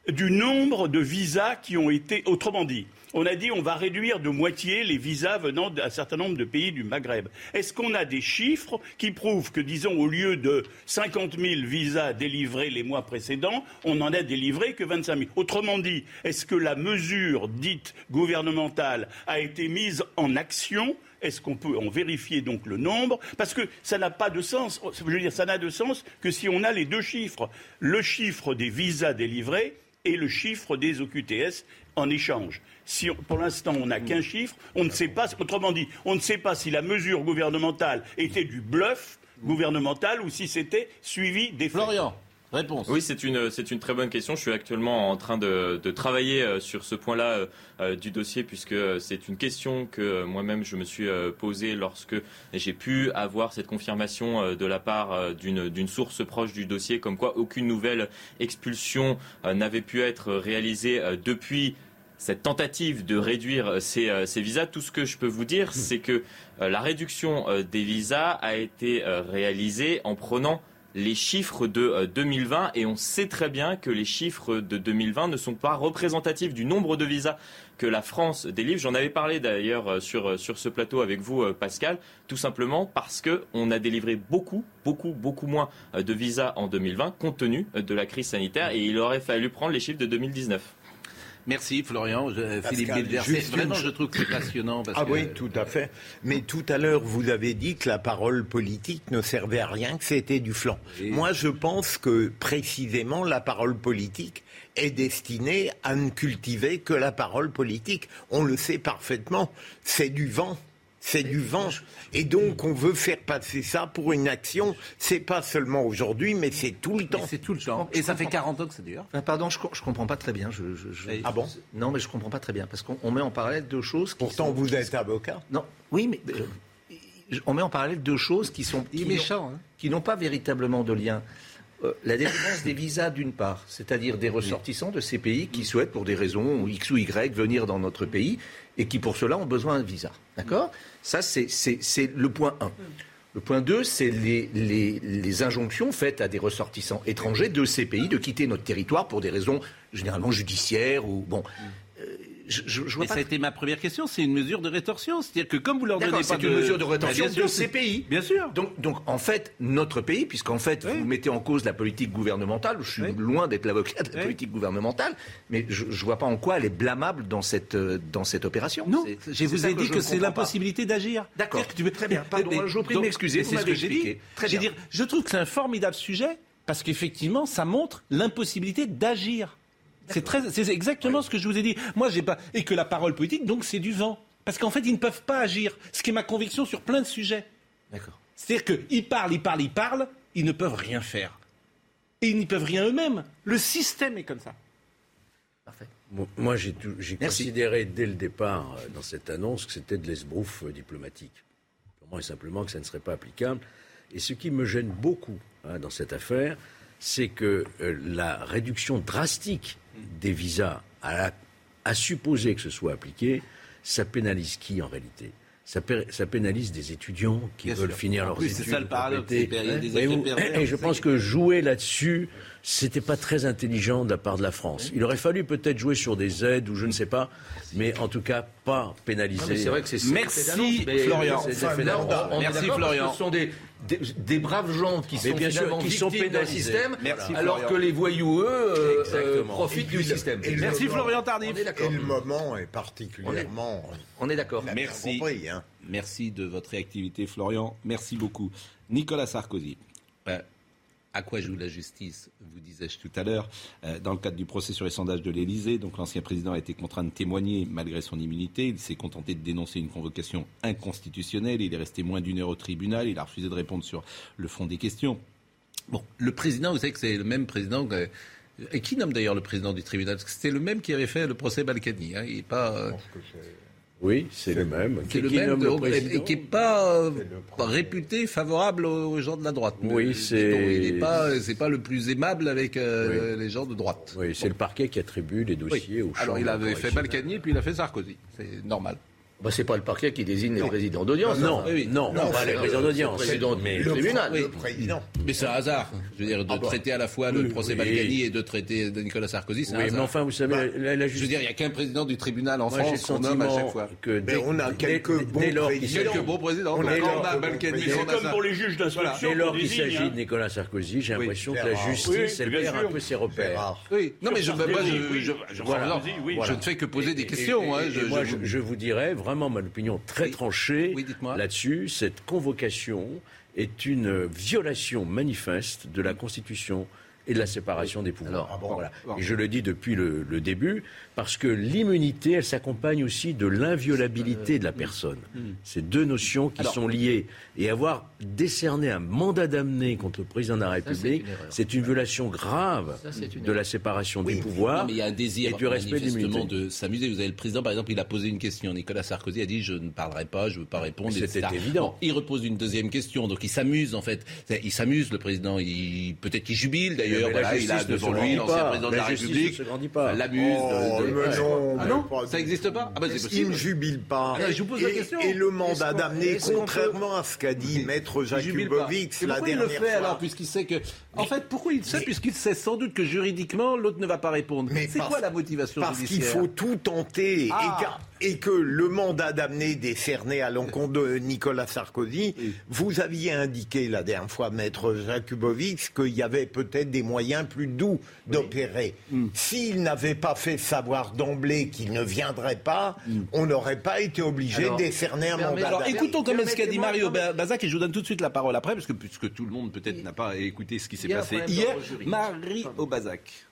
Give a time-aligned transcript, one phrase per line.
[0.08, 4.20] du nombre de visas qui ont été, autrement dit, on a dit on va réduire
[4.20, 7.28] de moitié les visas venant d'un certain nombre de pays du Maghreb.
[7.54, 12.12] Est-ce qu'on a des chiffres qui prouvent que, disons, au lieu de 50 000 visas
[12.12, 16.54] délivrés les mois précédents, on n'en a délivré que 25 000 Autrement dit, est-ce que
[16.54, 20.96] la mesure dite gouvernementale a été mise en action?
[21.22, 23.18] Est-ce qu'on peut en vérifier donc le nombre?
[23.36, 24.80] Parce que ça n'a pas de sens.
[24.96, 27.50] Je veux dire, ça n'a de sens que si on a les deux chiffres.
[27.78, 31.64] Le chiffre des visas délivrés et le chiffre des OQTS
[31.96, 32.60] en échange.
[32.84, 36.20] Si pour l'instant on n'a qu'un chiffre, on ne sait pas, autrement dit, on ne
[36.20, 41.68] sait pas si la mesure gouvernementale était du bluff gouvernemental ou si c'était suivi des
[41.68, 42.14] Florian.
[42.88, 44.34] Oui, c'est une, c'est une très bonne question.
[44.34, 47.46] Je suis actuellement en train de, travailler euh, sur ce point-là euh,
[47.80, 51.06] euh, du dossier puisque c'est une question que moi-même je me suis
[51.38, 52.16] posée lorsque
[52.52, 57.36] j'ai pu avoir cette confirmation de la part d'une, source proche du dossier comme quoi
[57.36, 58.08] aucune nouvelle
[58.40, 61.76] expulsion n'avait pu être réalisée depuis
[62.18, 65.98] cette tentative de réduire ces, ces, visas, tout ce que je peux vous dire, c'est
[65.98, 66.22] que
[66.58, 70.60] la réduction des visas a été réalisée en prenant
[70.94, 75.28] les chiffres de 2020 euh, et on sait très bien que les chiffres de 2020
[75.28, 77.38] ne sont pas représentatifs du nombre de visas
[77.78, 78.80] que la France délivre.
[78.80, 82.86] J'en avais parlé d'ailleurs euh, sur, euh, sur ce plateau avec vous, Pascal, tout simplement
[82.86, 87.94] parce qu'on a délivré beaucoup, beaucoup, beaucoup moins de visas en 2020 compte tenu de
[87.94, 90.62] la crise sanitaire et il aurait fallu prendre les chiffres de 2019.
[91.46, 92.28] Merci Florian.
[92.64, 92.90] Philippe
[93.50, 94.82] Vraiment, je trouve que c'est passionnant.
[94.94, 95.90] ah oui, tout à fait.
[96.22, 99.98] Mais tout à l'heure, vous avez dit que la parole politique ne servait à rien,
[99.98, 100.78] que c'était du flanc.
[101.02, 104.44] Moi, je pense que précisément la parole politique
[104.76, 108.08] est destinée à ne cultiver que la parole politique.
[108.30, 109.50] On le sait parfaitement.
[109.82, 110.58] C'est du vent.
[111.00, 111.70] C'est du vent.
[112.12, 114.76] Et donc, on veut faire passer ça pour une action.
[114.98, 117.26] C'est pas seulement aujourd'hui, mais c'est tout le temps.
[117.26, 117.88] C'est tout le temps.
[117.92, 119.04] Et ça fait 40 ans que c'est dur.
[119.24, 120.50] pardon, je, je comprends pas très bien.
[120.50, 120.62] Je,
[121.24, 121.48] Ah bon?
[121.72, 122.66] Non, mais je comprends pas très bien.
[122.66, 124.14] Parce qu'on met en parallèle deux choses.
[124.14, 125.42] Pourtant, vous êtes avocat.
[125.50, 126.20] Non, oui, mais.
[126.34, 126.46] Euh,
[127.46, 128.84] on met en parallèle deux choses qui sont.
[128.84, 129.58] Qui, méchant, hein.
[129.78, 131.22] qui n'ont pas véritablement de lien.
[131.82, 135.92] Euh, la délivrance des visas d'une part, c'est-à-dire des ressortissants de ces pays qui souhaitent,
[135.92, 138.38] pour des raisons X ou Y, venir dans notre pays,
[138.80, 140.10] et qui pour cela ont besoin d'un visa.
[140.38, 140.72] D'accord?
[141.02, 142.70] Ça, c'est le point 1.
[143.34, 148.08] Le point 2, c'est les, les, injonctions faites à des ressortissants étrangers de ces pays
[148.08, 149.60] de quitter notre territoire pour des raisons
[149.92, 151.44] généralement judiciaires ou bon
[152.50, 154.06] je, je, ça a été ma première question.
[154.06, 155.22] C'est une mesure de rétorsion.
[155.22, 156.48] C'est-à-dire que comme vous leur donnez pas de...
[156.48, 158.04] une mesure de rétorsion de ces pays.
[158.10, 158.50] Bien sûr.
[158.50, 162.78] Donc, donc en fait, notre pays, puisqu'en fait, vous mettez en cause la politique gouvernementale,
[162.80, 165.16] je suis loin d'être l'avocat de la politique gouvernementale,
[165.48, 168.44] mais je ne vois pas en quoi elle est blâmable dans cette, euh, dans cette
[168.44, 168.86] opération.
[168.88, 171.26] Non, je vous ai dit que, c'est l'impossibilité d'agir.
[171.36, 171.64] D'accord.
[171.66, 172.24] Très bien.
[172.28, 173.44] Pardon, je vous prie de m'excuser.
[173.44, 174.16] C'est ce que j'ai dit.
[174.34, 174.72] Très bien.
[174.90, 179.56] Je trouve que c'est un formidable sujet parce qu'effectivement, ça montre l'impossibilité d'agir.
[180.10, 181.76] C'est exactement ce que je vous ai dit.
[181.96, 184.80] Moi, j'ai pas et que la parole politique, donc, c'est du vent, parce qu'en fait,
[184.80, 185.76] ils ne peuvent pas agir.
[185.92, 187.46] Ce qui est ma conviction sur plein de sujets.
[187.92, 188.18] D'accord.
[188.36, 191.38] C'est-à-dire qu'ils parlent, ils parlent, ils parlent, ils ne peuvent rien faire.
[192.22, 193.24] Et ils n'y peuvent rien eux-mêmes.
[193.44, 194.54] Le système est comme ça.
[195.64, 195.86] Parfait.
[196.36, 196.74] moi, j'ai
[197.16, 201.32] considéré dès le départ euh, dans cette annonce que c'était de l'esbrouf euh, diplomatique.
[201.98, 203.60] Purement et simplement que ça ne serait pas applicable.
[204.12, 206.56] Et ce qui me gêne beaucoup hein, dans cette affaire,
[207.00, 209.78] c'est que euh, la réduction drastique
[210.20, 211.32] des visas à,
[211.94, 213.42] supposer que ce soit appliqué,
[213.82, 215.32] ça pénalise qui en réalité?
[215.64, 215.80] Ça,
[216.26, 218.56] pénalise des étudiants qui veulent finir leurs études.
[218.56, 219.30] C'est ça le paradoxe.
[219.32, 222.28] et je pense que jouer là-dessus,
[222.62, 224.90] c'était pas très intelligent de la part de la France.
[224.94, 227.30] Il aurait fallu peut-être jouer sur des aides ou je ne sais pas,
[227.74, 229.56] mais en tout cas pas pénaliser.
[229.56, 231.40] C'est vrai que c'est Merci Florian.
[232.40, 233.12] Merci Florian.
[233.12, 233.52] Ce sont des,
[233.88, 236.96] des, braves gens qui sont bien sûr, qui sont d'un système,
[237.34, 240.40] alors que les voyous, eux, euh, profitent du système.
[240.58, 241.56] Merci Florian Tardif.
[241.56, 243.82] Et le moment est particulièrement.
[244.18, 244.64] On est, d'accord.
[244.74, 245.20] Merci.
[245.50, 245.62] Hein.
[245.88, 247.76] Merci de votre réactivité, Florian.
[247.84, 248.50] Merci beaucoup.
[248.90, 249.78] Nicolas Sarkozy.
[250.28, 250.38] Euh,
[251.12, 253.48] à quoi joue la justice, vous disais-je tout à l'heure,
[253.84, 255.78] euh, dans le cadre du procès sur les sondages de l'Élysée.
[255.78, 258.68] Donc l'ancien président a été contraint de témoigner malgré son immunité.
[258.68, 261.60] Il s'est contenté de dénoncer une convocation inconstitutionnelle.
[261.60, 263.08] Il est resté moins d'une heure au tribunal.
[263.08, 264.04] Il a refusé de répondre sur
[264.36, 265.18] le fond des questions.
[265.88, 267.88] Bon, le président, vous savez que c'est le même président
[268.72, 270.16] et qui nomme d'ailleurs le président du tribunal?
[270.16, 272.14] Que c'était le même qui avait fait le procès Balkany.
[272.14, 272.24] Hein.
[272.28, 272.90] Il n'est pas.
[274.02, 275.02] Oui, c'est le même.
[275.08, 277.10] Qui, le même, et qui n'est pas euh,
[277.58, 279.74] réputé favorable aux gens de la droite.
[279.82, 280.76] Oui, c'est.
[280.76, 284.14] Il n'est pas, c'est pas le plus aimable avec euh, les gens de droite.
[284.18, 287.50] Oui, c'est le parquet qui attribue les dossiers aux Alors il avait fait Balkany, puis
[287.50, 288.16] il a fait Sarkozy.
[288.36, 288.96] C'est normal.
[289.42, 291.38] Bah, c'est pas le parquet qui désigne les présidents d'audience.
[291.38, 291.72] Non, hein.
[291.88, 293.22] non, non, pas les présidents d'audience.
[293.62, 294.32] mais le tribunal.
[294.58, 295.02] président.
[295.26, 295.90] Mais c'est un hasard.
[296.18, 296.66] Je veux dire, de ah bah.
[296.66, 299.78] traiter à la fois le procès Balkany et de traiter de Nicolas Sarkozy, c'est un
[299.78, 299.92] hasard.
[299.94, 302.18] mais enfin, vous savez, bah, la, Je veux dire, il n'y a qu'un président du
[302.18, 303.88] tribunal en France qu'on nomme à chaque fois.
[304.02, 305.68] Que on a quelques bons présidents.
[305.68, 306.78] Quelques bons présidents.
[306.78, 307.82] On a Balkany.
[307.82, 309.30] C'est comme pour les juges d'instruction.
[309.30, 310.12] Dès lors qu'il s'agit de hein.
[310.14, 313.78] Nicolas Sarkozy, j'ai l'impression que la justice, elle perd un peu ses repères.
[313.90, 314.12] Oui.
[314.20, 314.58] Non, mais je ne
[316.60, 317.64] fais que poser des questions.
[317.64, 317.84] Moi,
[318.42, 321.88] je vous dirais vraiment mon opinion très tranché là-dessus.
[321.88, 323.08] Cette convocation
[323.56, 326.86] est une violation manifeste de la Constitution
[327.26, 328.60] et de la séparation des pouvoirs.
[329.08, 330.82] Ah et je le dis depuis le, début,
[331.14, 335.18] parce que l'immunité, elle s'accompagne aussi de l'inviolabilité de la personne.
[335.34, 335.52] Hmm.
[335.62, 337.26] Ces deux notions qui sont liées.
[337.58, 342.28] Et avoir décerné un mandat d'amener contre le président de la République, c'est une, violation
[342.28, 342.98] grave
[343.36, 346.44] de la séparation des pouvoirs mais il y a un désir, et du respect de
[346.46, 347.08] de s'amuser.
[347.08, 348.72] Vous avez le président, par exemple, il a posé une question.
[348.72, 351.12] Nicolas Sarkozy a dit Je ne parlerai pas, je ne veux pas répondre.
[351.12, 351.96] C'était évident.
[352.02, 353.28] il repose une deuxième question.
[353.28, 354.24] Donc il s'amuse, en fait.
[354.62, 355.56] Il s'amuse, le président.
[355.56, 359.60] Peut-être qu'il jubile, d'ailleurs il a devant lui l'ancien président de la, République.
[360.16, 360.56] L'amuse.
[361.40, 364.36] Oh, ah non, ça n'existe pas ah bah, Il ne jubile pas.
[364.38, 365.20] Ah, je vous pose la question.
[365.20, 369.48] Et le mandat d'amener, contrairement à ce qu'a dit Maître Jakubovic la dernière fois.
[369.48, 370.76] il le fait alors, puisqu'il sait que.
[371.16, 374.18] En fait, pourquoi il le sait Puisqu'il sait sans doute que juridiquement, l'autre ne va
[374.18, 374.70] pas répondre.
[374.88, 377.50] C'est quoi la motivation Parce qu'il faut tout tenter
[378.20, 382.34] et que le mandat d'amener décerné à l'encontre de Nicolas Sarkozy,
[382.68, 387.66] vous aviez indiqué la dernière fois, maître Jakubovic, qu'il y avait peut-être des moyens plus
[387.66, 388.94] doux d'opérer.
[389.10, 389.26] Mm.
[389.32, 393.20] S'il n'avait pas fait savoir d'emblée qu'il ne viendrait pas, mm.
[393.32, 396.66] on n'aurait pas été obligé de décerner un mandat alors, écoutons quand même ce qu'a
[396.66, 398.92] dit Mario Bazac et je vous donne tout de suite la parole après, parce que
[398.92, 403.49] puisque tout le monde peut-être n'a pas écouté ce qui s'est passé hier, Marie Aubazac.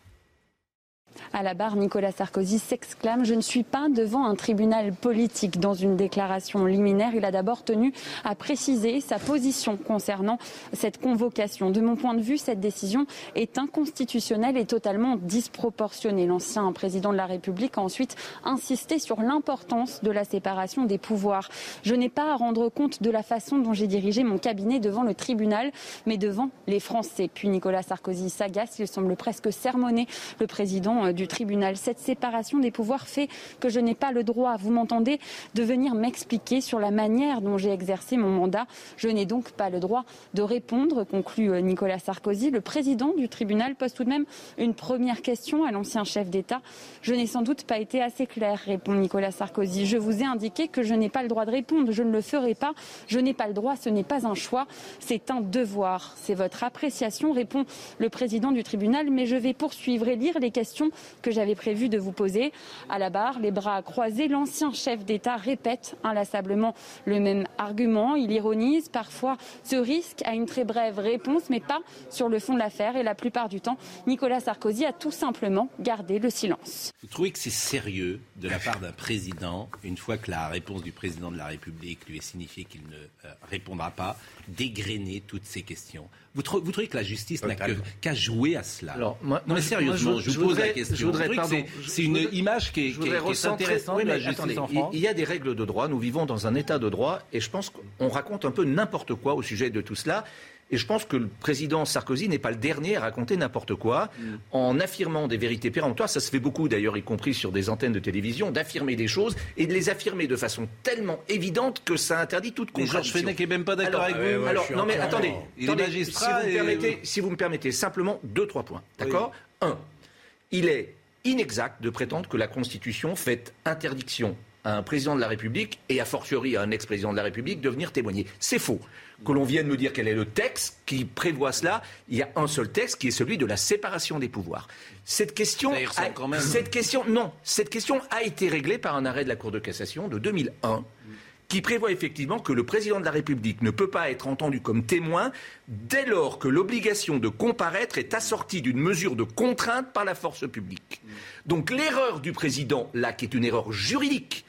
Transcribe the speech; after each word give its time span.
À 1.33 1.43
la 1.43 1.55
barre, 1.55 1.77
Nicolas 1.77 2.13
Sarkozy 2.13 2.59
s'exclame 2.59 3.25
Je 3.25 3.35
ne 3.35 3.41
suis 3.41 3.63
pas 3.63 3.89
devant 3.89 4.25
un 4.25 4.35
tribunal 4.35 4.93
politique. 4.93 5.61
Dans 5.61 5.75
une 5.75 5.97
déclaration 5.97 6.65
liminaire, 6.65 7.15
il 7.15 7.25
a 7.25 7.31
d'abord 7.31 7.65
tenu 7.65 7.93
à 8.25 8.35
préciser 8.35 9.01
sa 9.01 9.19
position 9.19 9.77
concernant 9.77 10.39
cette 10.73 11.01
convocation. 11.01 11.71
De 11.71 11.81
mon 11.81 11.97
point 11.97 12.15
de 12.15 12.23
vue, 12.23 12.39
cette 12.39 12.61
décision 12.61 13.07
est 13.35 13.59
inconstitutionnelle 13.59 14.57
et 14.57 14.65
totalement 14.65 15.17
disproportionnée. 15.17 16.27
L'ancien 16.27 16.73
président 16.73 17.13
de 17.13 17.17
la 17.17 17.27
République 17.27 17.79
a 17.79 17.83
ensuite 17.83 18.17
insisté 18.45 18.99
sur 18.99 19.21
l'importance 19.21 20.03
de 20.03 20.11
la 20.11 20.25
séparation 20.25 20.85
des 20.85 20.99
pouvoirs. 20.99 21.49
Je 21.83 21.95
n'ai 21.95 22.09
pas 22.09 22.33
à 22.33 22.37
rendre 22.37 22.69
compte 22.69 23.03
de 23.03 23.11
la 23.11 23.23
façon 23.23 23.59
dont 23.59 23.75
j'ai 23.75 23.87
dirigé 23.87 24.25
mon 24.25 24.39
cabinet 24.39 24.81
devant 24.81 25.03
le 25.03 25.15
tribunal, 25.15 25.73
mais 26.07 26.17
devant 26.17 26.51
les 26.67 26.81
Français. 26.81 27.31
Puis 27.33 27.49
Nicolas 27.49 27.83
Sarkozy 27.83 28.31
s'agace, 28.31 28.79
il 28.79 28.89
semble 28.89 29.17
presque 29.17 29.53
sermonner 29.53 30.07
le 30.41 30.47
président 30.47 31.08
président 31.09 31.19
du 31.19 31.29
tribunal. 31.29 31.77
Cette 31.77 31.99
séparation 31.99 32.59
des 32.59 32.71
pouvoirs 32.71 33.07
fait 33.07 33.29
que 33.61 33.69
je 33.69 33.81
n'ai 33.81 33.95
pas 33.95 34.13
le 34.13 34.23
droit, 34.25 34.57
vous 34.57 34.71
m'entendez, 34.71 35.19
de 35.55 35.63
venir 35.63 35.95
m'expliquer 35.95 36.61
sur 36.61 36.79
la 36.79 36.91
manière 36.91 37.41
dont 37.41 37.59
j'ai 37.59 37.71
exercé 37.71 38.17
mon 38.17 38.29
mandat. 38.29 38.67
Je 38.97 39.09
n'ai 39.09 39.27
donc 39.27 39.51
pas 39.53 39.71
le 39.71 39.81
droit 39.81 40.05
de 40.35 40.43
répondre, 40.43 41.05
conclut 41.05 41.63
Nicolas 41.63 41.99
Sarkozy. 41.99 42.51
Le 42.51 42.61
président 42.61 43.13
du 43.17 43.29
tribunal 43.29 43.75
pose 43.75 43.93
tout 43.93 44.05
de 44.05 44.09
même 44.09 44.25
une 44.59 44.75
première 44.75 45.23
question 45.23 45.65
à 45.65 45.73
l'ancien 45.73 46.05
chef 46.05 46.31
d'État. 46.31 46.61
Je 47.03 47.15
n'ai 47.15 47.27
sans 47.27 47.43
doute 47.43 47.65
pas 47.65 47.79
été 47.79 48.03
assez 48.03 48.27
clair, 48.27 48.59
répond 48.65 48.95
Nicolas 48.95 49.31
Sarkozy. 49.31 49.87
Je 49.87 49.97
vous 49.97 50.23
ai 50.23 50.25
indiqué 50.25 50.69
que 50.69 50.83
je 50.83 50.95
n'ai 50.95 51.09
pas 51.09 51.23
le 51.23 51.29
droit 51.29 51.45
de 51.45 51.51
répondre. 51.51 51.93
Je 51.93 52.03
ne 52.03 52.11
le 52.11 52.21
ferai 52.21 52.55
pas. 52.55 52.73
Je 53.07 53.19
n'ai 53.19 53.35
pas 53.35 53.47
le 53.47 53.55
droit. 53.55 53.77
Ce 53.77 53.89
n'est 53.89 54.05
pas 54.05 54.27
un 54.27 54.35
choix. 54.35 54.67
C'est 55.01 55.31
un 55.31 55.41
devoir. 55.41 56.15
C'est 56.17 56.35
votre 56.35 56.65
appréciation, 56.65 57.33
répond 57.33 57.65
le 57.99 58.09
président 58.09 58.53
du 58.53 58.63
tribunal. 58.63 59.11
Mais 59.11 59.27
je 59.27 59.37
vais 59.37 59.55
poursuivre 59.55 60.09
et 60.09 60.17
lire 60.17 60.39
les 60.41 60.51
questions 60.51 60.88
que 61.23 61.31
j'avais 61.31 61.55
prévu 61.55 61.89
de 61.89 61.99
vous 61.99 62.13
poser. 62.13 62.53
À 62.89 62.99
la 62.99 63.11
barre, 63.11 63.39
les 63.41 63.51
bras 63.51 63.83
croisés, 63.83 64.29
l'ancien 64.29 64.73
chef 64.73 65.05
d'État 65.05 65.37
répète 65.37 65.97
inlassablement 66.05 66.75
le 67.05 67.21
même 67.21 67.45
argument. 67.59 68.17
Il 68.17 68.31
ironise 68.33 68.89
parfois 68.89 69.37
ce 69.65 69.77
risque 69.77 70.23
à 70.25 70.35
une 70.35 70.47
très 70.47 70.65
brève 70.65 70.99
réponse, 70.99 71.51
mais 71.51 71.61
pas 71.61 71.81
sur 72.11 72.29
le 72.29 72.39
fond 72.39 72.55
de 72.55 72.59
l'affaire. 72.59 72.97
Et 72.97 73.03
la 73.03 73.15
plupart 73.15 73.49
du 73.49 73.61
temps, 73.61 73.79
Nicolas 74.07 74.41
Sarkozy 74.41 74.85
a 74.85 74.93
tout 74.93 75.11
simplement 75.11 75.69
gardé 75.81 76.19
le 76.19 76.31
silence. 76.31 76.93
Vous 77.03 77.09
trouvez 77.09 77.31
que 77.31 77.39
c'est 77.39 77.51
sérieux 77.51 78.21
de 78.37 78.49
la 78.49 78.59
part 78.59 78.81
d'un 78.81 78.93
président, 78.93 79.69
une 79.83 79.97
fois 79.97 80.17
que 80.17 80.31
la 80.31 80.49
réponse 80.49 80.83
du 80.83 80.93
président 80.93 81.31
de 81.31 81.37
la 81.37 81.47
République 81.47 82.09
lui 82.09 82.19
est 82.19 82.23
signifiée 82.23 82.65
qu'il 82.65 82.83
ne 82.83 82.97
euh, 82.97 83.33
répondra 83.51 83.91
pas, 83.91 84.17
dégrainer 84.49 85.23
toutes 85.27 85.45
ces 85.45 85.63
questions? 85.63 86.09
Vous, 86.35 86.43
trouvez 86.43 86.87
que 86.87 86.97
la 86.97 87.03
justice 87.03 87.43
n'a 87.45 87.57
qu'à 87.57 88.15
jouer 88.15 88.57
à 88.57 88.63
cela? 88.63 88.93
Alors, 88.93 89.19
non, 89.23 89.41
mais 89.47 89.61
sérieusement, 89.61 90.21
je, 90.21 90.31
vous 90.31 90.47
pose 90.47 90.59
la 90.59 90.69
question. 90.85 91.13
C'est 91.87 92.05
une 92.05 92.29
image 92.33 92.73
qui 92.73 92.89
est, 92.89 93.47
intéressante 93.47 94.03
de 94.03 94.09
la 94.09 94.19
justice 94.19 94.59
en 94.59 94.67
France. 94.67 94.91
Il 94.93 95.01
y 95.01 95.09
a 95.09 95.15
des 95.15 95.25
règles 95.25 95.55
de 95.55 95.65
droit. 95.65 95.89
Nous 95.89 95.99
vivons 95.99 96.27
dans 96.27 96.47
un 96.47 96.55
état 96.55 96.79
de 96.79 96.89
droit 96.89 97.21
et 97.33 97.41
je 97.41 97.51
pense 97.51 97.71
qu'on 97.71 98.09
raconte 98.09 98.45
un 98.45 98.51
peu 98.51 98.65
n'importe 98.65 99.15
quoi 99.15 99.35
au 99.35 99.43
sujet 99.43 99.71
de 99.71 99.81
tout 99.81 99.95
cela. 99.95 100.25
Et 100.71 100.77
je 100.77 100.87
pense 100.87 101.05
que 101.05 101.17
le 101.17 101.29
président 101.29 101.85
Sarkozy 101.85 102.29
n'est 102.29 102.39
pas 102.39 102.51
le 102.51 102.57
dernier 102.57 102.97
à 102.97 103.01
raconter 103.01 103.37
n'importe 103.37 103.75
quoi 103.75 104.11
mm. 104.19 104.23
en 104.53 104.81
affirmant 104.81 105.27
des 105.27 105.37
vérités 105.37 105.71
péremptoires. 105.71 106.09
Ça 106.09 106.21
se 106.21 106.31
fait 106.31 106.41
beaucoup 106.41 106.69
d'ailleurs, 106.69 106.97
y 106.97 107.03
compris 107.03 107.35
sur 107.35 107.53
des 107.53 107.71
antennes 107.71 107.93
de 107.93 107.99
télévision, 107.99 108.51
d'affirmer 108.51 108.95
des 108.95 109.09
choses 109.09 109.35
et 109.57 109.67
de 109.67 109.73
les 109.73 109.89
affirmer 109.89 110.27
de 110.27 110.37
façon 110.37 110.69
tellement 110.83 111.21
évidente 111.29 111.83
que 111.85 111.97
ça 111.97 112.21
interdit 112.21 112.53
toute 112.53 112.71
contradiction. 112.71 113.03
Georges 113.03 113.13
Fenech 113.13 113.39
n'est 113.39 113.47
même 113.47 113.65
pas 113.65 113.77
d'accord 113.77 114.03
avec 114.03 114.17
vous. 114.17 114.47
alors, 114.47 114.67
non 114.77 114.85
mais 114.85 114.99
attendez, 114.99 115.33
si, 117.03 117.21
vous 117.21 117.31
me 117.31 117.37
permettez, 117.37 117.73
simplement 117.73 118.21
deux, 118.23 118.47
trois 118.47 118.63
points. 118.63 118.83
D'accord? 118.99 119.33
Un, 119.61 119.77
il 120.51 120.69
est 120.69 120.95
inexact 121.25 121.83
de 121.83 121.91
prétendre 121.91 122.29
que 122.29 122.37
la 122.37 122.47
Constitution 122.47 123.17
fait 123.17 123.53
interdiction 123.65 124.37
à 124.65 124.77
un 124.77 124.83
président 124.83 125.15
de 125.15 125.21
la 125.21 125.29
République 125.29 125.79
et 125.89 126.01
a 126.01 126.05
fortiori 126.05 126.57
à 126.57 126.63
un 126.63 126.71
ex-président 126.71 127.13
de 127.13 127.17
la 127.17 127.23
République 127.23 127.61
de 127.61 127.69
venir 127.69 127.93
témoigner. 127.93 128.27
C'est 128.41 128.59
faux 128.59 128.81
que 129.25 129.33
l'on 129.33 129.45
vienne 129.45 129.67
me 129.67 129.77
dire 129.77 129.93
quel 129.93 130.09
est 130.09 130.15
le 130.15 130.25
texte 130.25 130.79
qui 130.87 131.05
prévoit 131.05 131.53
cela. 131.53 131.83
Il 132.09 132.17
y 132.17 132.23
a 132.23 132.29
un 132.37 132.47
seul 132.47 132.71
texte 132.71 132.99
qui 132.99 133.09
est 133.09 133.13
celui 133.13 133.37
de 133.39 133.47
la 133.47 133.57
séparation 133.57 134.19
des 134.19 134.29
pouvoirs. 134.29 134.69
Cette 135.05 135.35
question, 135.35 135.73
a, 135.73 136.41
cette 136.41 136.71
question, 136.71 137.05
non, 137.09 137.33
cette 137.43 137.71
question 137.71 138.01
a 138.11 138.23
été 138.23 138.49
réglée 138.49 138.79
par 138.79 138.97
un 138.97 139.07
arrêt 139.07 139.25
de 139.25 139.29
la 139.29 139.37
Cour 139.37 139.51
de 139.51 139.59
cassation 139.59 140.09
de 140.09 140.19
2001 140.19 140.85
qui 141.49 141.63
prévoit 141.63 141.91
effectivement 141.91 142.39
que 142.39 142.53
le 142.53 142.65
président 142.65 143.01
de 143.01 143.07
la 143.07 143.11
République 143.11 143.63
ne 143.63 143.71
peut 143.71 143.89
pas 143.89 144.11
être 144.11 144.29
entendu 144.29 144.61
comme 144.61 144.85
témoin 144.85 145.33
dès 145.67 146.05
lors 146.05 146.39
que 146.39 146.47
l'obligation 146.47 147.19
de 147.19 147.29
comparaître 147.29 147.97
est 147.97 148.13
assortie 148.13 148.61
d'une 148.61 148.79
mesure 148.79 149.17
de 149.17 149.23
contrainte 149.23 149.93
par 149.95 150.05
la 150.05 150.15
force 150.15 150.47
publique. 150.47 151.01
Donc 151.47 151.71
l'erreur 151.71 152.21
du 152.21 152.33
président, 152.33 152.91
là, 152.93 153.15
qui 153.15 153.25
est 153.25 153.33
une 153.33 153.45
erreur 153.45 153.73
juridique, 153.73 154.45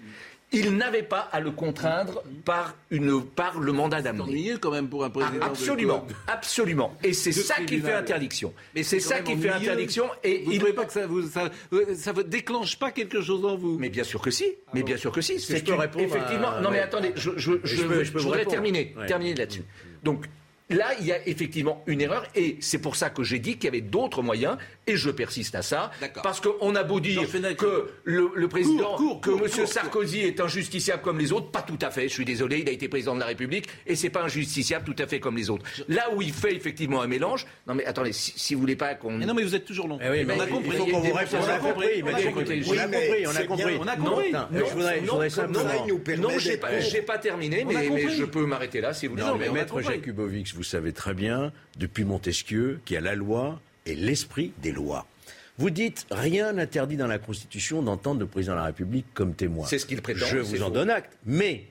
il 0.51 0.75
n'avait 0.75 1.03
pas 1.03 1.29
à 1.31 1.39
le 1.39 1.51
contraindre 1.51 2.23
par, 2.45 2.75
une, 2.89 3.23
par 3.23 3.59
le 3.59 3.71
mandat 3.71 4.01
d'amener. 4.01 4.55
Quand 4.59 4.71
même 4.71 4.89
pour 4.89 5.03
un 5.03 5.09
président. 5.09 5.39
Ah, 5.41 5.47
absolument, 5.47 6.07
absolument. 6.27 6.97
Et 7.03 7.13
c'est 7.13 7.31
ça 7.31 7.55
qui 7.61 7.79
fait 7.79 7.93
interdiction. 7.93 8.53
Mais 8.75 8.83
c'est 8.83 8.99
ça 8.99 9.19
qui 9.19 9.35
fait 9.37 9.49
interdiction. 9.49 10.05
Et 10.23 10.43
vous 10.43 10.53
ne 10.53 10.57
trouvez 10.57 10.73
pas 10.73 10.85
que 10.85 10.93
ça 10.93 11.07
vous, 11.07 11.23
ça, 11.27 12.11
vous 12.11 12.23
déclenche 12.23 12.79
pas 12.79 12.91
quelque 12.91 13.21
chose 13.21 13.45
en 13.45 13.55
vous? 13.57 13.77
Mais 13.79 13.89
bien 13.89 14.03
sûr 14.03 14.21
que 14.21 14.31
si. 14.31 14.45
Mais 14.73 14.83
bien 14.83 14.97
sûr 14.97 15.11
que 15.11 15.21
si. 15.21 15.39
C'est 15.39 15.57
effectivement. 15.57 16.59
Non 16.61 16.71
mais 16.71 16.79
attendez, 16.79 17.13
je, 17.15 17.31
je, 17.37 17.53
je, 17.63 18.17
voudrais 18.17 18.45
terminer, 18.45 18.95
terminer 19.07 19.35
là-dessus. 19.35 19.63
Donc 20.03 20.25
Là, 20.69 20.93
il 20.99 21.07
y 21.07 21.11
a 21.11 21.27
effectivement 21.27 21.83
une 21.87 21.99
erreur 21.99 22.27
et 22.35 22.57
c'est 22.59 22.77
pour 22.77 22.95
ça 22.95 23.09
que 23.09 23.23
j'ai 23.23 23.39
dit 23.39 23.55
qu'il 23.55 23.65
y 23.65 23.67
avait 23.69 23.81
d'autres 23.81 24.21
moyens 24.21 24.57
et 24.85 24.97
je 24.97 25.09
persiste 25.09 25.55
à 25.55 25.63
ça. 25.63 25.91
Parce 26.21 26.39
qu'on 26.39 26.75
a 26.75 26.83
beau 26.83 26.99
dire 26.99 27.23
que 27.57 27.91
le, 28.03 28.47
président, 28.47 29.19
que 29.19 29.31
M. 29.31 29.65
Sarkozy 29.65 30.19
est 30.19 30.39
injusticiable 30.39 31.01
comme 31.01 31.17
les 31.17 31.31
autres, 31.31 31.49
pas 31.49 31.63
tout 31.63 31.79
à 31.81 31.89
fait. 31.89 32.03
Je 32.03 32.13
suis 32.13 32.25
désolé, 32.25 32.59
il 32.59 32.69
a 32.69 32.71
été 32.71 32.87
président 32.87 33.15
de 33.15 33.19
la 33.19 33.25
République 33.25 33.67
et 33.87 33.95
c'est 33.95 34.11
pas 34.11 34.21
injusticiable 34.23 34.85
tout 34.85 35.01
à 35.01 35.07
fait 35.07 35.19
comme 35.19 35.37
les 35.37 35.49
autres. 35.49 35.65
Là 35.87 36.09
où 36.13 36.21
il 36.21 36.33
fait 36.33 36.55
effectivement 36.55 37.01
un 37.01 37.07
mélange, 37.07 37.47
non 37.67 37.73
mais 37.73 37.85
attendez, 37.85 38.13
si, 38.13 38.53
vous 38.53 38.61
voulez 38.61 38.75
pas 38.75 38.93
qu'on. 38.93 39.13
non 39.13 39.33
mais 39.33 39.43
vous 39.43 39.55
êtes 39.55 39.65
toujours 39.65 39.87
long. 39.87 39.97
Eh 40.01 40.23
on 40.25 40.39
a 40.39 40.45
compris. 40.45 40.69
Il 40.71 40.77
faut 40.77 40.85
qu'on 40.85 40.99
vous 40.99 41.13
réponde. 41.13 41.39
On 41.41 41.49
a 41.49 41.57
compris. 41.57 42.03
On 42.03 42.07
a 42.07 42.83
compris. 42.83 43.25
On 43.25 43.35
a 43.35 43.43
compris. 43.43 43.77
On 43.79 43.87
a 43.87 43.95
compris. 43.95 44.31
Je 44.53 45.09
voudrais 45.09 45.29
simplement. 45.31 45.87
Non, 46.19 46.29
j'ai 46.37 47.01
pas 47.01 47.17
terminé, 47.17 47.65
mais 47.65 48.09
je 48.09 48.25
peux 48.25 48.45
m'arrêter 48.45 48.81
là 48.81 48.93
si 48.93 49.07
vous 49.07 49.15
voulez. 49.15 49.49
Maître 49.49 49.79
vous 50.59 50.63
savez 50.63 50.91
très 50.91 51.13
bien, 51.13 51.53
depuis 51.77 52.03
Montesquieu, 52.03 52.81
qu'il 52.83 52.95
y 52.95 52.97
a 52.97 53.01
la 53.01 53.15
loi 53.15 53.61
et 53.85 53.95
l'esprit 53.95 54.51
des 54.61 54.73
lois. 54.73 55.07
Vous 55.57 55.69
dites 55.69 56.05
rien 56.11 56.51
n'interdit 56.51 56.97
dans 56.97 57.07
la 57.07 57.17
Constitution 57.17 57.81
d'entendre 57.81 58.19
le 58.19 58.25
président 58.25 58.55
de 58.55 58.57
la 58.57 58.65
République 58.65 59.05
comme 59.13 59.35
témoin. 59.35 59.65
C'est 59.67 59.79
ce 59.79 59.85
qu'il 59.85 60.01
prétend. 60.01 60.25
Je 60.25 60.39
vous 60.39 60.61
en 60.61 60.69
donne 60.69 60.89
acte. 60.89 61.17
Mais 61.25 61.63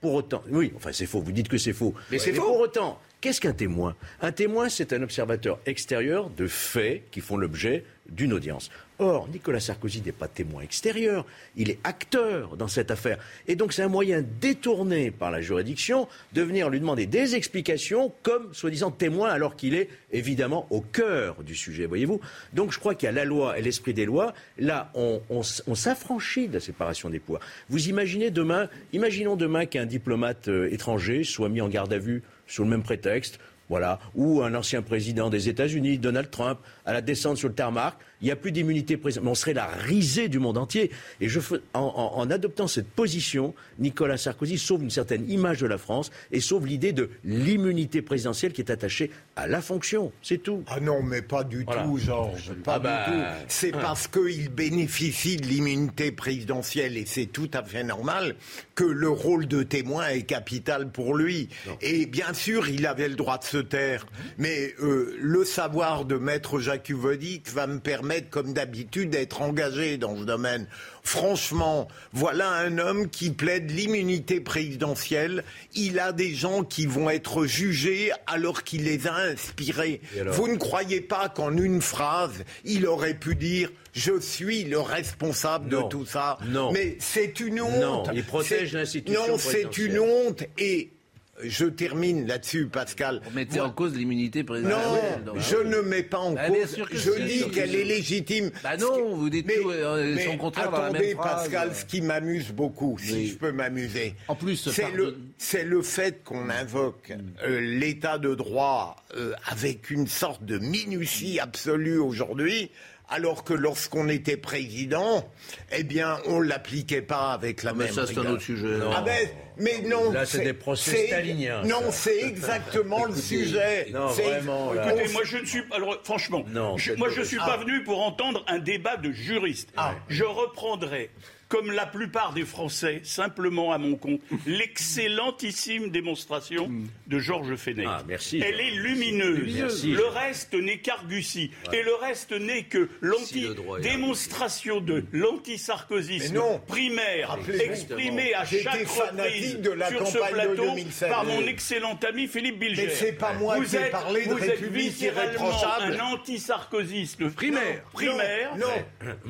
pour 0.00 0.14
autant, 0.14 0.42
oui, 0.50 0.72
enfin 0.74 0.90
c'est 0.92 1.06
faux. 1.06 1.20
Vous 1.20 1.30
dites 1.30 1.46
que 1.46 1.56
c'est 1.56 1.72
faux. 1.72 1.94
Mais 2.10 2.18
c'est 2.18 2.32
faux. 2.32 2.42
Pour 2.42 2.58
autant, 2.58 3.00
qu'est-ce 3.20 3.40
qu'un 3.40 3.52
témoin? 3.52 3.94
Un 4.20 4.32
témoin, 4.32 4.68
c'est 4.68 4.92
un 4.92 5.02
observateur 5.04 5.60
extérieur 5.64 6.28
de 6.28 6.48
faits 6.48 7.04
qui 7.12 7.20
font 7.20 7.36
l'objet 7.36 7.84
d'une 8.08 8.32
audience. 8.32 8.70
Or, 9.02 9.28
Nicolas 9.28 9.58
Sarkozy 9.58 10.00
n'est 10.00 10.12
pas 10.12 10.28
témoin 10.28 10.62
extérieur, 10.62 11.26
il 11.56 11.70
est 11.70 11.80
acteur 11.82 12.56
dans 12.56 12.68
cette 12.68 12.92
affaire. 12.92 13.18
Et 13.48 13.56
donc 13.56 13.72
c'est 13.72 13.82
un 13.82 13.88
moyen 13.88 14.22
détourné 14.40 15.10
par 15.10 15.32
la 15.32 15.40
juridiction 15.40 16.06
de 16.34 16.42
venir 16.42 16.70
lui 16.70 16.78
demander 16.78 17.06
des 17.06 17.34
explications 17.34 18.12
comme 18.22 18.54
soi-disant 18.54 18.92
témoin 18.92 19.30
alors 19.30 19.56
qu'il 19.56 19.74
est 19.74 19.88
évidemment 20.12 20.68
au 20.70 20.82
cœur 20.82 21.42
du 21.42 21.56
sujet, 21.56 21.86
voyez-vous. 21.86 22.20
Donc 22.52 22.72
je 22.72 22.78
crois 22.78 22.94
qu'il 22.94 23.06
y 23.06 23.08
a 23.08 23.12
la 23.12 23.24
loi 23.24 23.58
et 23.58 23.62
l'esprit 23.62 23.92
des 23.92 24.04
lois. 24.04 24.34
Là, 24.56 24.92
on, 24.94 25.42
s'affranchit 25.42 26.46
de 26.46 26.54
la 26.54 26.60
séparation 26.60 27.10
des 27.10 27.18
pouvoirs. 27.18 27.42
Vous 27.70 27.88
imaginez 27.88 28.30
demain, 28.30 28.68
imaginons 28.92 29.34
demain 29.34 29.66
qu'un 29.66 29.86
diplomate 29.86 30.46
euh, 30.46 30.72
étranger 30.72 31.24
soit 31.24 31.48
mis 31.48 31.60
en 31.60 31.68
garde 31.68 31.92
à 31.92 31.98
vue 31.98 32.22
sous 32.46 32.62
le 32.62 32.70
même 32.70 32.84
prétexte, 32.84 33.40
voilà, 33.68 33.98
ou 34.14 34.42
un 34.42 34.54
ancien 34.54 34.82
président 34.82 35.30
des 35.30 35.48
États-Unis, 35.48 35.96
Donald 35.96 36.30
Trump, 36.30 36.58
à 36.86 36.92
la 36.92 37.00
descente 37.00 37.36
sur 37.36 37.48
le 37.48 37.54
tarmac, 37.54 37.94
il 38.22 38.26
n'y 38.26 38.30
a 38.30 38.36
plus 38.36 38.52
d'immunité 38.52 38.96
présidentielle. 38.96 39.30
On 39.32 39.34
serait 39.34 39.52
la 39.52 39.66
risée 39.66 40.28
du 40.28 40.38
monde 40.38 40.56
entier. 40.56 40.92
Et 41.20 41.28
je, 41.28 41.40
en, 41.74 42.30
adoptant 42.30 42.68
cette 42.68 42.88
position, 42.88 43.52
Nicolas 43.80 44.16
Sarkozy 44.16 44.58
sauve 44.58 44.84
une 44.84 44.90
certaine 44.90 45.28
image 45.28 45.60
de 45.60 45.66
la 45.66 45.76
France 45.76 46.10
et 46.30 46.40
sauve 46.40 46.66
l'idée 46.66 46.92
de 46.92 47.10
l'immunité 47.24 48.00
présidentielle 48.00 48.52
qui 48.52 48.60
est 48.60 48.70
attachée 48.70 49.10
à 49.34 49.48
la 49.48 49.60
fonction. 49.60 50.12
C'est 50.22 50.38
tout. 50.38 50.62
Ah 50.68 50.78
non, 50.78 51.02
mais 51.02 51.20
pas 51.20 51.42
du 51.42 51.66
tout, 51.66 51.98
Georges. 51.98 52.52
Pas 52.64 52.74
ah 52.74 52.78
du 52.78 52.84
bah, 52.84 53.04
tout. 53.06 53.44
C'est 53.48 53.74
hein. 53.74 53.78
parce 53.82 54.06
qu'il 54.06 54.48
bénéficie 54.50 55.36
de 55.36 55.46
l'immunité 55.46 56.12
présidentielle 56.12 56.96
et 56.96 57.06
c'est 57.06 57.26
tout 57.26 57.50
à 57.52 57.64
fait 57.64 57.82
normal 57.82 58.36
que 58.76 58.84
le 58.84 59.08
rôle 59.08 59.48
de 59.48 59.64
témoin 59.64 60.08
est 60.08 60.22
capital 60.22 60.90
pour 60.90 61.16
lui. 61.16 61.48
Et 61.80 62.06
bien 62.06 62.32
sûr, 62.34 62.68
il 62.68 62.86
avait 62.86 63.08
le 63.08 63.16
droit 63.16 63.38
de 63.38 63.44
se 63.44 63.58
taire. 63.58 64.06
Mais 64.38 64.74
euh, 64.80 65.16
le 65.20 65.44
savoir 65.44 66.04
de 66.04 66.16
Maître 66.16 66.60
Jakubowicz 66.74 67.50
va 67.52 67.66
me 67.66 67.78
permettre 67.80 68.30
comme 68.30 68.52
d'habitude, 68.52 69.10
d'être 69.10 69.42
engagé 69.42 69.98
dans 69.98 70.16
ce 70.16 70.24
domaine. 70.24 70.66
Franchement, 71.02 71.88
voilà 72.12 72.50
un 72.50 72.78
homme 72.78 73.10
qui 73.10 73.30
plaide 73.30 73.70
l'immunité 73.70 74.40
présidentielle. 74.40 75.44
Il 75.74 75.98
a 75.98 76.12
des 76.12 76.34
gens 76.34 76.62
qui 76.62 76.86
vont 76.86 77.10
être 77.10 77.44
jugés 77.46 78.12
alors 78.26 78.62
qu'il 78.62 78.84
les 78.84 79.06
a 79.06 79.14
inspirés. 79.14 80.00
Vous 80.26 80.48
ne 80.48 80.56
croyez 80.56 81.00
pas 81.00 81.28
qu'en 81.28 81.56
une 81.56 81.80
phrase, 81.80 82.44
il 82.64 82.86
aurait 82.86 83.14
pu 83.14 83.34
dire 83.34 83.70
je 83.92 84.18
suis 84.20 84.64
le 84.64 84.80
responsable 84.80 85.68
de 85.68 85.82
tout 85.90 86.06
ça. 86.06 86.38
Non. 86.48 86.72
Mais 86.72 86.96
c'est 86.98 87.40
une 87.40 87.60
honte. 87.60 87.80
Non, 87.80 88.04
il 88.14 88.24
protège 88.24 88.72
l'institution. 88.72 89.20
Non, 89.28 89.38
c'est 89.38 89.76
une 89.76 89.98
honte. 89.98 90.44
Et 90.58 90.91
je 91.42 91.64
termine 91.64 92.26
là-dessus, 92.26 92.66
Pascal. 92.66 93.20
Vous 93.24 93.34
mettez 93.34 93.60
en 93.60 93.70
cause 93.70 93.96
l'immunité 93.96 94.44
présidentielle. 94.44 95.22
Non, 95.24 95.32
je 95.38 95.56
ne 95.56 95.80
mets 95.80 96.02
pas 96.02 96.18
en 96.18 96.32
bah, 96.32 96.48
cause. 96.48 96.76
Je 96.92 97.26
dis 97.26 97.50
qu'elle 97.50 97.74
est 97.74 97.84
légitime. 97.84 98.50
Bah 98.62 98.76
non, 98.76 99.16
vous 99.16 99.30
dites 99.30 99.46
tout 99.46 99.70
euh, 99.70 100.18
son 100.18 100.36
contraire 100.36 100.72
attendez, 100.74 101.14
Pascal, 101.14 101.74
ce 101.74 101.84
qui 101.84 102.02
m'amuse 102.02 102.52
beaucoup, 102.52 102.98
si 102.98 103.28
je 103.28 103.36
peux 103.36 103.52
m'amuser. 103.52 104.14
En 104.28 104.34
plus, 104.34 104.68
c'est 105.38 105.64
le, 105.64 105.82
fait 105.82 106.22
qu'on 106.22 106.50
invoque 106.50 107.12
euh, 107.44 107.60
l'état 107.60 108.18
de 108.18 108.34
droit 108.34 108.96
euh, 109.16 109.32
avec 109.50 109.90
une 109.90 110.06
sorte 110.06 110.44
de 110.44 110.58
minutie 110.58 111.40
absolue 111.40 111.98
aujourd'hui 111.98 112.70
alors 113.12 113.44
que 113.44 113.52
lorsqu'on 113.52 114.08
était 114.08 114.38
président, 114.38 115.30
eh 115.70 115.84
bien, 115.84 116.18
on 116.26 116.40
l'appliquait 116.40 117.02
pas 117.02 117.32
avec 117.32 117.62
la 117.62 117.70
ah, 117.70 117.74
mais 117.76 117.84
même 117.84 117.92
ça, 117.92 118.06
c'est 118.06 118.18
un 118.18 118.26
autre 118.26 118.42
sujet. 118.42 118.78
Ah 118.90 119.02
ben, 119.02 119.28
mais 119.58 119.82
non. 119.82 120.10
Là, 120.12 120.24
c'est 120.24 120.42
des 120.42 120.54
procès 120.54 121.08
staliniens. 121.08 121.62
Non, 121.64 121.90
c'est 121.90 122.22
exactement 122.22 123.04
le 123.04 123.14
sujet. 123.14 123.88
Non, 123.92 124.06
vraiment. 124.06 124.72
Écoutez, 124.74 125.12
moi, 125.12 125.22
je 125.24 125.38
ne 125.38 125.44
suis 125.44 125.62
alors 125.74 125.98
franchement, 126.02 126.42
non, 126.48 126.76
moi, 126.96 127.08
je 127.10 127.22
suis 127.22 127.36
pas 127.36 127.58
venu 127.58 127.84
pour 127.84 128.02
entendre 128.02 128.44
un 128.48 128.58
débat 128.58 128.96
de 128.96 129.12
juristes. 129.12 129.68
Ah. 129.76 129.94
Je 130.08 130.24
reprendrai 130.24 131.10
comme 131.52 131.70
la 131.70 131.84
plupart 131.84 132.32
des 132.32 132.46
Français, 132.46 133.02
simplement 133.04 133.72
à 133.72 133.78
mon 133.78 133.96
compte, 133.96 134.22
l'excellentissime 134.46 135.90
démonstration 135.90 136.70
de 137.06 137.18
Georges 137.18 137.56
Fenech. 137.56 137.86
Ah, 137.86 138.02
merci. 138.08 138.40
Elle 138.42 138.58
est 138.58 138.70
lumineuse. 138.70 139.86
le 139.86 140.06
reste 140.06 140.54
n'est 140.54 140.78
qu'argussie. 140.78 141.50
Et 141.74 141.82
le 141.82 141.94
reste 141.94 142.32
n'est 142.32 142.62
que 142.62 142.88
l'anti 143.02 143.46
démonstration 143.82 144.80
de 144.80 145.04
l'anti-sarkozysme 145.12 146.40
primaire 146.66 147.36
exprimé 147.60 148.32
à 148.32 148.46
chaque 148.46 148.86
reprise 148.86 149.58
sur 149.90 150.06
ce 150.06 150.32
plateau 150.32 150.74
par 151.06 151.26
mon 151.26 151.46
excellent 151.46 151.98
ami 152.08 152.28
Philippe 152.28 152.60
Bilger. 152.60 152.88
C'est 152.94 153.12
pas 153.12 153.34
moi 153.34 153.62
qui 153.62 153.76
ai 153.76 153.90
parlé 153.90 154.24
de 154.24 154.32
République 154.32 154.98
irréprochable. 155.02 155.98
un 156.00 156.12
anti-sarkozysme 156.14 157.30
primaire, 157.30 157.82
primaire, 157.92 158.56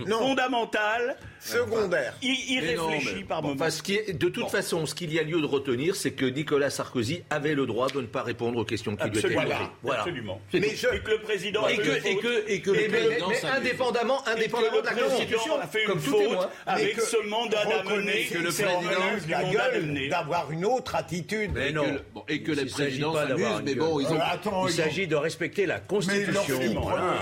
non, 0.06 0.18
fondamental, 0.18 1.16
secondaire. 1.42 2.14
Il, 2.22 2.60
réfléchit 2.60 3.24
par 3.24 3.42
moment. 3.42 3.54
de 3.64 4.28
toute 4.28 4.48
façon, 4.48 4.86
ce 4.86 4.94
qu'il 4.94 5.12
y 5.12 5.18
a 5.18 5.22
lieu 5.22 5.40
de 5.40 5.46
retenir, 5.46 5.96
c'est 5.96 6.12
que 6.12 6.24
Nicolas 6.24 6.70
Sarkozy 6.70 7.22
avait 7.30 7.54
le 7.54 7.66
droit 7.66 7.88
de 7.88 8.00
ne 8.00 8.06
pas 8.06 8.22
répondre 8.22 8.58
aux 8.58 8.64
questions 8.64 8.96
qui 8.96 9.08
lui 9.08 9.18
étaient 9.18 9.34
posées. 9.34 9.48
Voilà. 9.82 10.00
Absolument. 10.00 10.40
Mais 10.52 10.68
Et 10.68 11.00
que 11.00 11.10
le 11.10 11.20
président 11.20 11.66
et 11.68 11.76
que, 11.76 12.06
et 12.06 12.16
que, 12.16 12.50
et 12.50 12.60
que 12.60 12.70
le 12.70 12.88
président 12.88 13.28
mais, 13.28 13.44
indépendamment, 13.44 14.26
indépendamment 14.28 14.80
de 14.80 14.86
la 14.86 14.92
Constitution, 14.92 15.60
a 15.60 15.66
fait 15.66 15.82
une 15.82 15.88
comme 15.88 16.00
faute 16.00 16.48
avec 16.66 17.00
ce 17.00 17.28
mandat 17.28 17.64
d'amener 17.64 18.24
que 18.26 18.38
le 18.38 18.50
président 18.50 20.08
d'avoir 20.10 20.50
une 20.50 20.64
autre 20.64 20.94
attitude. 20.94 21.50
Mais 21.54 21.72
non. 21.72 21.86
Et 22.28 22.42
que 22.42 22.52
le 22.52 22.66
président 22.66 23.14
s'amuse, 23.14 23.62
mais 23.64 23.74
bon, 23.74 24.00
il 24.00 24.72
s'agit 24.72 25.06
de 25.06 25.16
respecter 25.16 25.66
la 25.66 25.80
Constitution. 25.80 26.60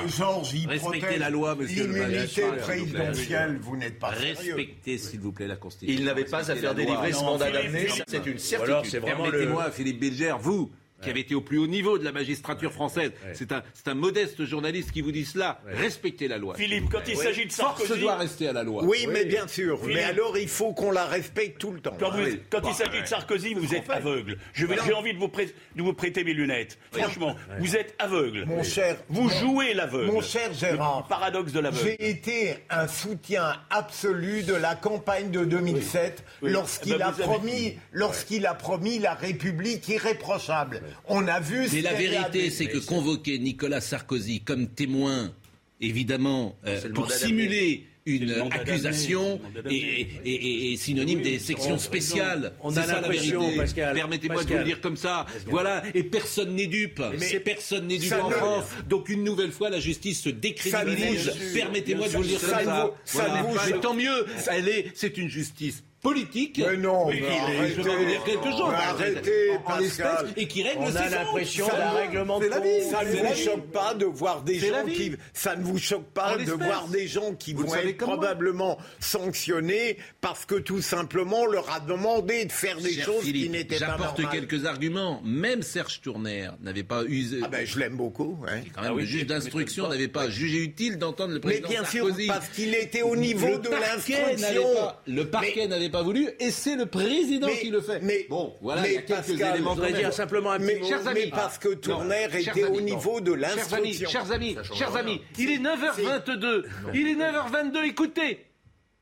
Georges, 0.06 0.54
il 0.54 0.68
Respecter 0.70 1.18
la 1.18 1.30
loi, 1.30 1.54
monsieur 1.54 1.87
le 1.87 1.92
L'immunité 1.92 2.42
présidentielle, 2.62 3.59
vous 3.61 3.76
n'êtes 3.76 3.98
pas 3.98 4.10
sérieux 4.14 4.68
s'il 4.99 5.20
vous 5.20 5.33
plaît, 5.33 5.46
la 5.46 5.57
Constitution. 5.57 5.99
Il 5.99 6.05
n'avait 6.05 6.25
pas 6.25 6.51
à 6.51 6.57
faire 6.57 6.75
délivrer 6.75 7.12
ce 7.12 7.25
mandat 7.25 7.51
d'amener, 7.51 7.88
c'est 8.07 8.27
une 8.27 8.38
certitude. 8.38 9.05
Permettez-moi, 9.05 9.70
Philippe 9.70 10.01
Bilger, 10.01 10.35
vous, 10.40 10.70
qui 11.03 11.11
avait 11.11 11.21
été 11.21 11.35
au 11.35 11.41
plus 11.41 11.59
haut 11.59 11.67
niveau 11.67 11.99
de 11.99 12.05
la 12.05 12.13
magistrature 12.13 12.73
française. 12.73 13.13
C'est 13.35 13.53
un, 13.53 13.63
un, 13.87 13.95
modeste 13.95 14.45
journaliste 14.45 14.93
qui 14.93 15.01
vous 15.01 15.13
dit 15.13 15.25
cela. 15.25 15.61
Respectez 15.67 16.29
la 16.29 16.39
loi. 16.39 16.55
Philippe, 16.55 16.91
quand 16.91 17.07
il 17.09 17.17
s'agit 17.17 17.47
de 17.47 17.53
Sarkozy... 17.53 17.87
Force 17.87 18.01
doit 18.01 18.17
rester 18.17 18.49
à 18.49 18.53
la 18.53 18.63
loi. 18.63 18.85
Oui, 18.85 19.07
mais 19.09 19.25
bien 19.25 19.47
sûr. 19.47 19.81
Mais 19.87 20.03
alors, 20.03 20.37
il 20.39 20.49
faut 20.49 20.73
qu'on 20.73 20.91
la 20.91 21.07
respecte 21.07 21.59
tout 21.59 21.73
le 21.73 21.81
temps. 21.81 21.97
Quand, 21.99 22.69
il 22.69 22.75
s'agit 22.75 23.03
de 23.03 23.07
Sarkozy, 23.07 23.55
vous 23.55 23.75
êtes 23.75 23.89
aveugle. 23.91 24.39
J'ai 24.53 24.67
envie 24.95 25.15
de 25.15 25.19
vous, 25.19 25.29
prêter, 25.29 25.55
de 25.77 25.83
vous, 25.83 25.93
prêter 25.93 26.25
mes 26.25 26.35
lunettes. 26.35 26.79
Franchement, 26.93 27.37
vous 27.59 27.77
êtes 27.77 27.95
aveugle. 27.99 28.45
Mon 28.47 28.63
cher... 28.63 28.97
Vous 29.09 29.29
jouez 29.29 29.75
l'aveugle. 29.75 30.13
Mon 30.13 30.21
cher 30.21 30.53
Gérard... 30.53 31.07
paradoxe 31.09 31.53
de 31.53 31.61
l'aveugle. 31.61 31.97
J'ai 31.99 32.11
été 32.11 32.57
un 32.71 32.87
soutien 32.87 33.61
absolu 33.71 34.43
de 34.43 34.55
la 34.55 34.75
campagne 34.75 35.31
de 35.31 35.45
2007 35.45 36.25
lorsqu'il 36.43 36.95
eh 36.95 36.99
ben, 36.99 37.09
a, 37.09 37.13
promis, 37.13 37.79
lorsqu'il 37.93 38.47
a 38.47 38.55
promis 38.55 38.99
la 38.99 39.15
République 39.15 39.89
irréprochable. 39.89 40.83
On 41.09 41.26
a 41.29 41.40
vu 41.40 41.68
mais 41.72 41.83
la 41.83 41.94
vérité, 41.94 42.50
c'est 42.50 42.66
que 42.66 42.79
convoquer 42.79 43.38
Nicolas 43.38 43.81
Sarkozy 43.81 44.40
comme 44.40 44.68
témoin, 44.68 45.33
évidemment, 45.81 46.57
euh, 46.66 46.81
pour 46.94 47.11
simuler 47.11 47.87
une 48.07 48.33
accusation 48.50 49.40
et, 49.68 50.76
synonyme 50.76 51.22
des 51.22 51.38
sections 51.38 51.79
spéciales. 51.79 52.53
On 52.62 52.76
a 52.76 52.87
l'impression, 52.87 53.42
Permettez-moi 53.74 54.44
de 54.44 54.48
vous 54.48 54.59
le 54.59 54.64
dire 54.64 54.81
comme 54.81 54.96
ça. 54.96 55.26
Voilà, 55.46 55.83
et 55.94 56.03
personne 56.03 56.55
n'est 56.55 56.66
dupe. 56.66 57.03
Mais 57.18 57.40
personne 57.40 57.87
n'est 57.87 57.98
dupe 57.98 58.12
en 58.12 58.31
France. 58.31 58.64
Donc 58.88 59.09
une 59.09 59.24
nouvelle 59.24 59.53
fois, 59.53 59.70
la 59.70 59.81
justice 59.81 60.22
se 60.22 60.31
décrédibilise. 60.31 61.33
Permettez-moi 61.55 62.09
de 62.09 62.12
vous 62.12 62.22
le 62.22 62.29
dire 62.29 62.40
comme 62.40 62.64
ça. 62.64 62.94
Voilà. 63.12 63.44
Tant 63.81 63.94
mieux. 63.94 64.26
Elle 64.50 64.68
est, 64.68 64.87
c'est 64.94 65.16
une 65.16 65.29
justice 65.29 65.83
politique. 66.03 66.59
Mais 66.65 66.77
non, 66.77 67.07
mais 67.09 67.23
arrêtez, 67.29 67.75
je 67.77 67.83
vais 67.83 67.97
vous 67.97 68.05
dire 68.05 68.25
quelque 68.25 68.51
chose. 68.51 68.73
Arrêtez, 68.75 69.51
Pascal. 69.67 70.29
Et 70.37 70.49
qui 70.49 70.63
règle 70.63 70.81
On 70.83 70.97
a 70.97 71.09
l'impression 71.09 71.67
d'un 71.67 71.91
règlement 71.91 72.39
de 72.41 72.47
compte. 72.49 72.63
Ça 72.91 73.05
ne 73.05 73.11
vous 73.11 73.35
choque 73.35 73.67
pas 73.73 73.95
de 73.95 74.07
voir 74.07 74.43
des 74.43 74.59
gens 74.59 74.85
qui, 74.87 75.13
ça 75.33 75.57
ne 75.57 75.63
vous 75.63 75.79
choque 75.79 76.07
pas 76.13 76.37
de 76.37 76.53
voir 76.53 76.89
des 76.89 77.07
gens 77.07 77.35
qui 77.35 77.53
vont 77.53 77.75
être 77.75 77.99
probablement 77.99 78.79
sanctionnés 78.99 79.99
parce 80.21 80.47
que 80.47 80.55
tout 80.57 80.81
simplement 80.83 81.41
on 81.43 81.47
leur 81.47 81.71
a 81.71 81.81
demandé 81.81 82.45
de 82.45 82.53
faire 82.53 82.79
des 82.79 82.95
choses 82.95 83.25
qui 83.25 83.49
n'étaient 83.49 83.79
pas 83.79 83.89
normales. 83.89 84.11
J'apporte 84.17 84.33
quelques 84.33 84.65
arguments. 84.65 85.21
Même 85.25 85.63
Serge 85.63 86.01
Tournaire 86.01 86.55
n'avait 86.63 86.83
pas 86.83 87.05
usé. 87.05 87.41
Ah 87.43 87.49
ben 87.49 87.67
je 87.67 87.79
l'aime 87.79 87.97
beaucoup. 87.97 88.39
Hein. 88.49 88.61
Quand 88.75 88.83
même, 88.83 88.93
ah 88.95 88.99
le 88.99 89.05
juge 89.05 89.27
d'instruction 89.27 89.89
n'avait 89.89 90.09
pas 90.09 90.29
jugé 90.31 90.59
utile 90.59 90.99
d'entendre 90.99 91.35
le 91.35 91.41
président 91.41 91.69
Mais 91.69 91.75
bien 91.75 91.85
Sarkozy. 91.85 92.25
sûr, 92.25 92.35
parce 92.35 92.49
qu'il 92.49 92.75
était 92.75 93.03
au 93.03 93.17
niveau 93.17 93.59
de 93.59 93.69
l'instruction. 93.69 94.63
Le 95.07 95.25
parquet 95.27 95.67
n'avait 95.67 95.89
pas 95.90 96.03
voulu, 96.03 96.29
et 96.38 96.50
c'est 96.50 96.76
le 96.76 96.87
président 96.87 97.48
qui 97.48 97.70
le 97.70 97.81
fait. 97.81 98.00
Mais, 98.03 98.26
bon, 98.29 98.55
voilà, 98.61 98.87
il 98.87 98.94
y 98.94 98.98
a 98.98 99.03
quelques 99.03 99.29
éléments. 99.29 99.76
Je 99.76 99.94
dire 99.94 100.12
simplement 100.12 100.53
un 100.53 100.59
petit 100.59 100.81
mais, 100.81 100.88
Chers 100.88 101.07
amis, 101.07 101.20
mais 101.24 101.31
parce 101.31 101.59
que 101.59 101.74
Tournaire 101.74 102.35
était 102.35 102.64
au 102.64 102.81
niveau 102.81 103.20
de 103.20 103.33
l'instruction. 103.33 104.09
Chers 104.09 104.33
amis, 104.33 104.57
chers 104.74 104.96
amis, 104.96 105.20
il 105.38 105.50
est 105.50 105.59
9h22. 105.59 106.64
Il 106.94 107.09
est 107.09 107.14
9h22, 107.14 107.85
écoutez 107.85 108.46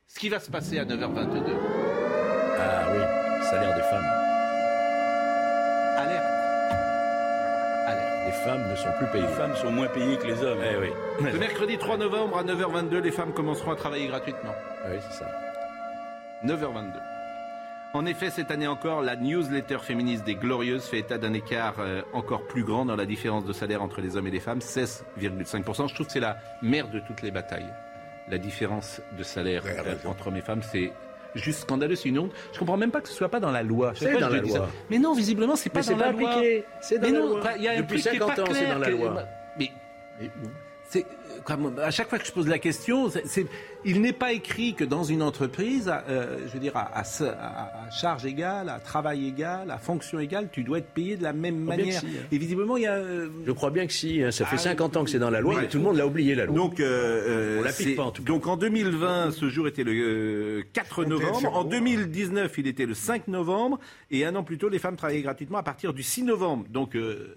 ce 0.07 0.19
qui 0.19 0.29
va 0.29 0.39
se 0.39 0.49
passer 0.49 0.79
à 0.79 0.85
9h22. 0.85 1.43
Ah 2.57 2.87
oui, 2.91 3.45
salaire 3.49 3.75
des 3.75 3.83
femmes. 3.83 4.03
Alerte. 5.97 6.23
Alerte. 7.87 8.25
Les 8.25 8.31
femmes 8.43 8.71
ne 8.71 8.75
sont 8.75 8.91
plus 8.97 9.07
payées. 9.11 9.27
Les 9.27 9.33
femmes 9.33 9.55
sont 9.55 9.71
moins 9.71 9.87
payées 9.87 10.17
que 10.17 10.27
les 10.27 10.43
hommes. 10.43 10.59
Eh 10.63 10.77
oui. 10.77 11.31
Le 11.31 11.37
mercredi 11.37 11.77
3 11.77 11.97
novembre 11.97 12.37
à 12.39 12.43
9h22, 12.43 12.97
les 12.97 13.11
femmes 13.11 13.33
commenceront 13.33 13.71
à 13.71 13.75
travailler 13.75 14.07
gratuitement. 14.07 14.55
Ah 14.83 14.87
oui, 14.91 14.97
c'est 15.09 15.19
ça. 15.19 15.48
9h22. 16.45 16.93
En 17.93 18.05
effet, 18.05 18.29
cette 18.29 18.51
année 18.51 18.67
encore, 18.67 19.01
la 19.01 19.15
newsletter 19.15 19.79
féministe 19.79 20.23
des 20.23 20.35
Glorieuses 20.35 20.83
fait 20.83 20.99
état 20.99 21.17
d'un 21.17 21.33
écart 21.33 21.75
euh, 21.79 22.03
encore 22.13 22.45
plus 22.45 22.63
grand 22.63 22.85
dans 22.85 22.95
la 22.95 23.07
différence 23.07 23.45
de 23.45 23.53
salaire 23.53 23.81
entre 23.81 23.99
les 23.99 24.15
hommes 24.15 24.27
et 24.27 24.31
les 24.31 24.39
femmes, 24.39 24.59
16,5%. 24.59 25.89
Je 25.89 25.95
trouve 25.95 26.05
que 26.05 26.13
c'est 26.13 26.19
la 26.19 26.37
mère 26.61 26.87
de 26.89 26.99
toutes 26.99 27.23
les 27.23 27.31
batailles. 27.31 27.73
La 28.29 28.37
différence 28.37 29.01
de 29.17 29.23
salaire 29.23 29.63
euh, 29.65 29.95
entre 30.05 30.27
hommes 30.27 30.37
et 30.37 30.41
femmes, 30.41 30.61
c'est 30.61 30.91
juste 31.33 31.61
scandaleux, 31.61 31.95
c'est 31.95 32.09
une 32.09 32.19
honte. 32.19 32.31
Je 32.53 32.59
comprends 32.59 32.77
même 32.77 32.91
pas 32.91 33.01
que 33.01 33.09
ce 33.09 33.15
soit 33.15 33.29
pas 33.29 33.39
dans 33.39 33.51
la 33.51 33.63
loi. 33.63 33.93
C'est 33.95 34.19
dans 34.19 34.29
la 34.29 34.39
loi. 34.39 34.69
Mais 34.91 34.99
non, 34.99 35.13
visiblement, 35.13 35.55
c'est 35.55 35.71
pas 35.71 35.81
dans 35.81 35.97
la 35.97 36.11
loi. 36.11 36.41
C'est 36.81 36.99
dans 36.99 37.11
la 37.11 37.19
loi. 37.19 37.51
Il 37.57 37.63
y 37.63 37.67
a 37.67 37.81
Depuis 37.81 38.01
50 38.01 38.39
ans, 38.39 38.43
c'est 38.51 38.69
dans 38.69 38.79
la 38.79 38.89
loi. 38.89 39.25
Mais, 39.57 39.71
c'est 40.89 41.05
à 41.81 41.91
chaque 41.91 42.09
fois 42.09 42.19
que 42.19 42.25
je 42.25 42.31
pose 42.31 42.47
la 42.47 42.59
question, 42.59 43.09
il 43.85 44.01
n'est 44.01 44.13
pas 44.13 44.33
écrit 44.33 44.73
que 44.73 44.83
dans 44.83 45.03
une 45.03 45.21
entreprise, 45.21 45.91
euh, 46.09 46.37
je 46.47 46.53
veux 46.53 46.59
dire, 46.59 46.75
à, 46.75 47.03
charge 47.91 48.25
égale, 48.25 48.69
à 48.69 48.79
travail 48.79 49.27
égal, 49.27 49.71
à 49.71 49.77
fonction 49.77 50.19
égale, 50.19 50.49
tu 50.51 50.63
dois 50.63 50.79
être 50.79 50.93
payé 50.93 51.17
de 51.17 51.23
la 51.23 51.33
même 51.33 51.59
manière. 51.59 52.01
Hein. 52.03 52.27
Et 52.31 52.37
visiblement, 52.37 52.77
il 52.77 52.83
y 52.83 52.87
a. 52.87 52.95
Euh, 52.95 53.29
je 53.45 53.51
crois 53.51 53.71
bien 53.71 53.87
que 53.87 53.93
si. 53.93 54.21
Hein. 54.21 54.31
ça 54.31 54.45
fait 54.45 54.57
50 54.57 54.95
ah, 54.95 54.99
ans 54.99 55.03
que 55.03 55.09
c'est 55.09 55.19
dans 55.19 55.29
la 55.29 55.41
loi, 55.41 55.61
mais 55.61 55.67
tout 55.67 55.77
le 55.77 55.83
monde 55.83 55.97
l'a 55.97 56.07
oublié 56.07 56.35
la 56.35 56.45
loi. 56.45 56.55
Donc, 56.55 56.79
euh, 56.79 57.63
pas, 57.95 58.03
en 58.03 58.13
donc 58.21 58.47
en 58.47 58.57
2020, 58.57 59.31
ce 59.31 59.49
jour 59.49 59.67
était 59.67 59.83
le 59.83 60.63
4 60.73 61.05
novembre. 61.05 61.55
En 61.55 61.63
2019, 61.63 62.57
il 62.57 62.67
était 62.67 62.85
le 62.85 62.93
5 62.93 63.27
novembre. 63.27 63.79
Et 64.11 64.25
un 64.25 64.35
an 64.35 64.43
plus 64.43 64.57
tôt, 64.57 64.69
les 64.69 64.79
femmes 64.79 64.95
travaillaient 64.95 65.21
gratuitement 65.21 65.57
à 65.57 65.63
partir 65.63 65.93
du 65.93 66.03
6 66.03 66.23
novembre. 66.23 66.65
Donc 66.69 66.93
le 66.93 67.35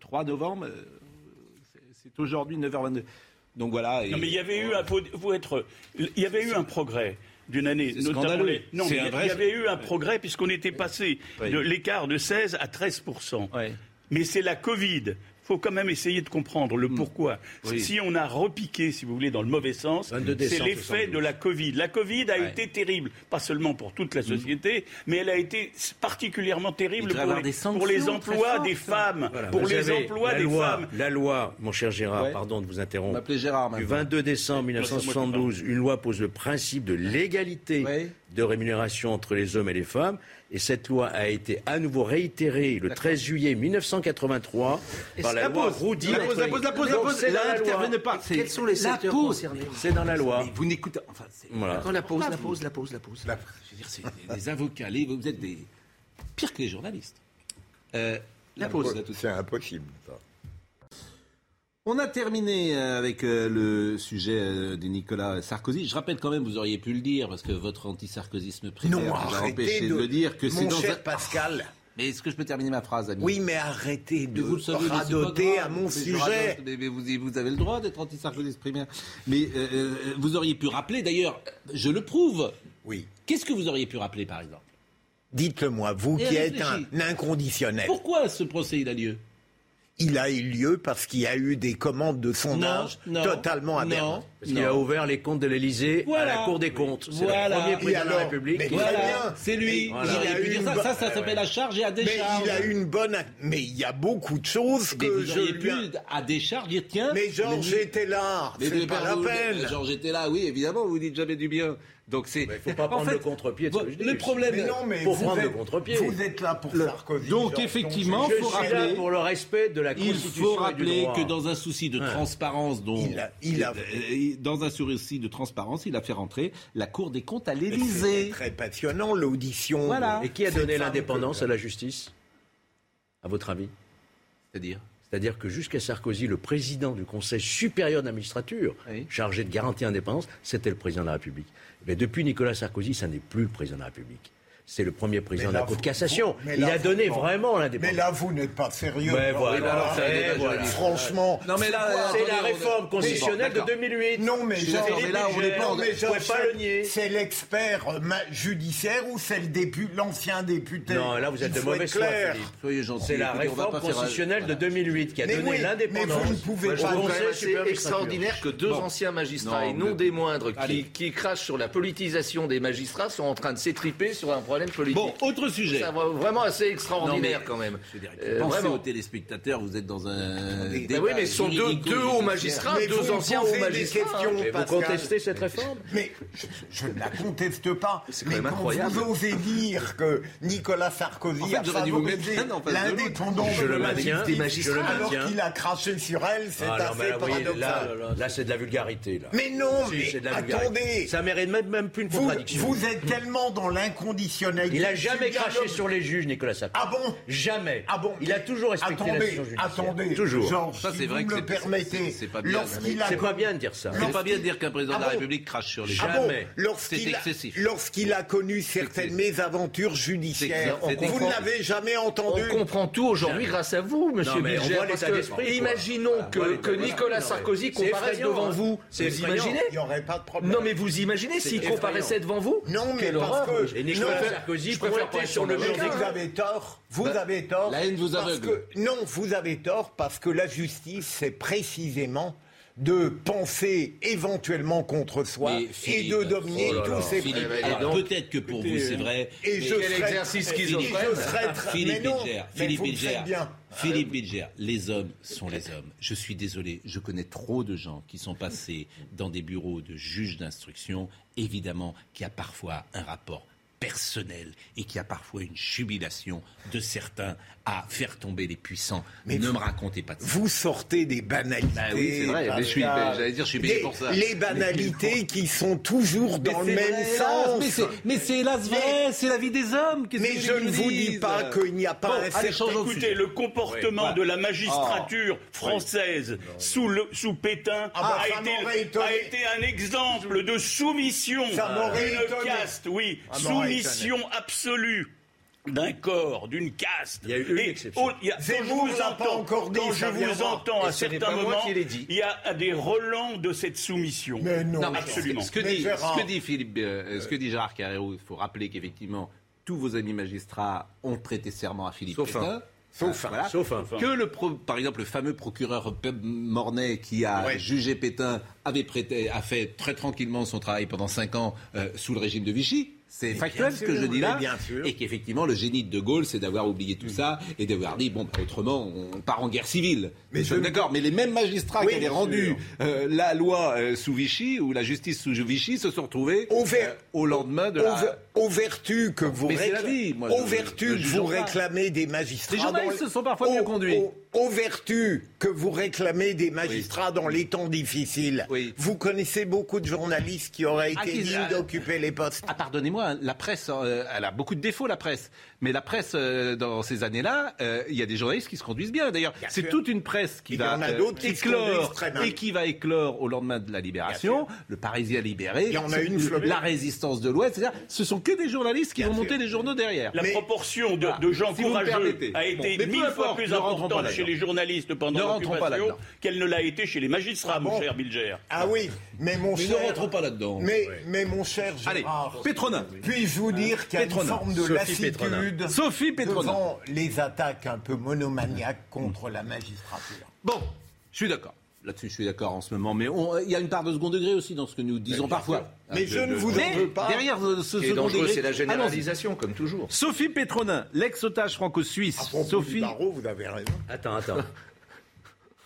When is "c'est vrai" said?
210.96-211.24, 248.78-249.30, 272.18-272.46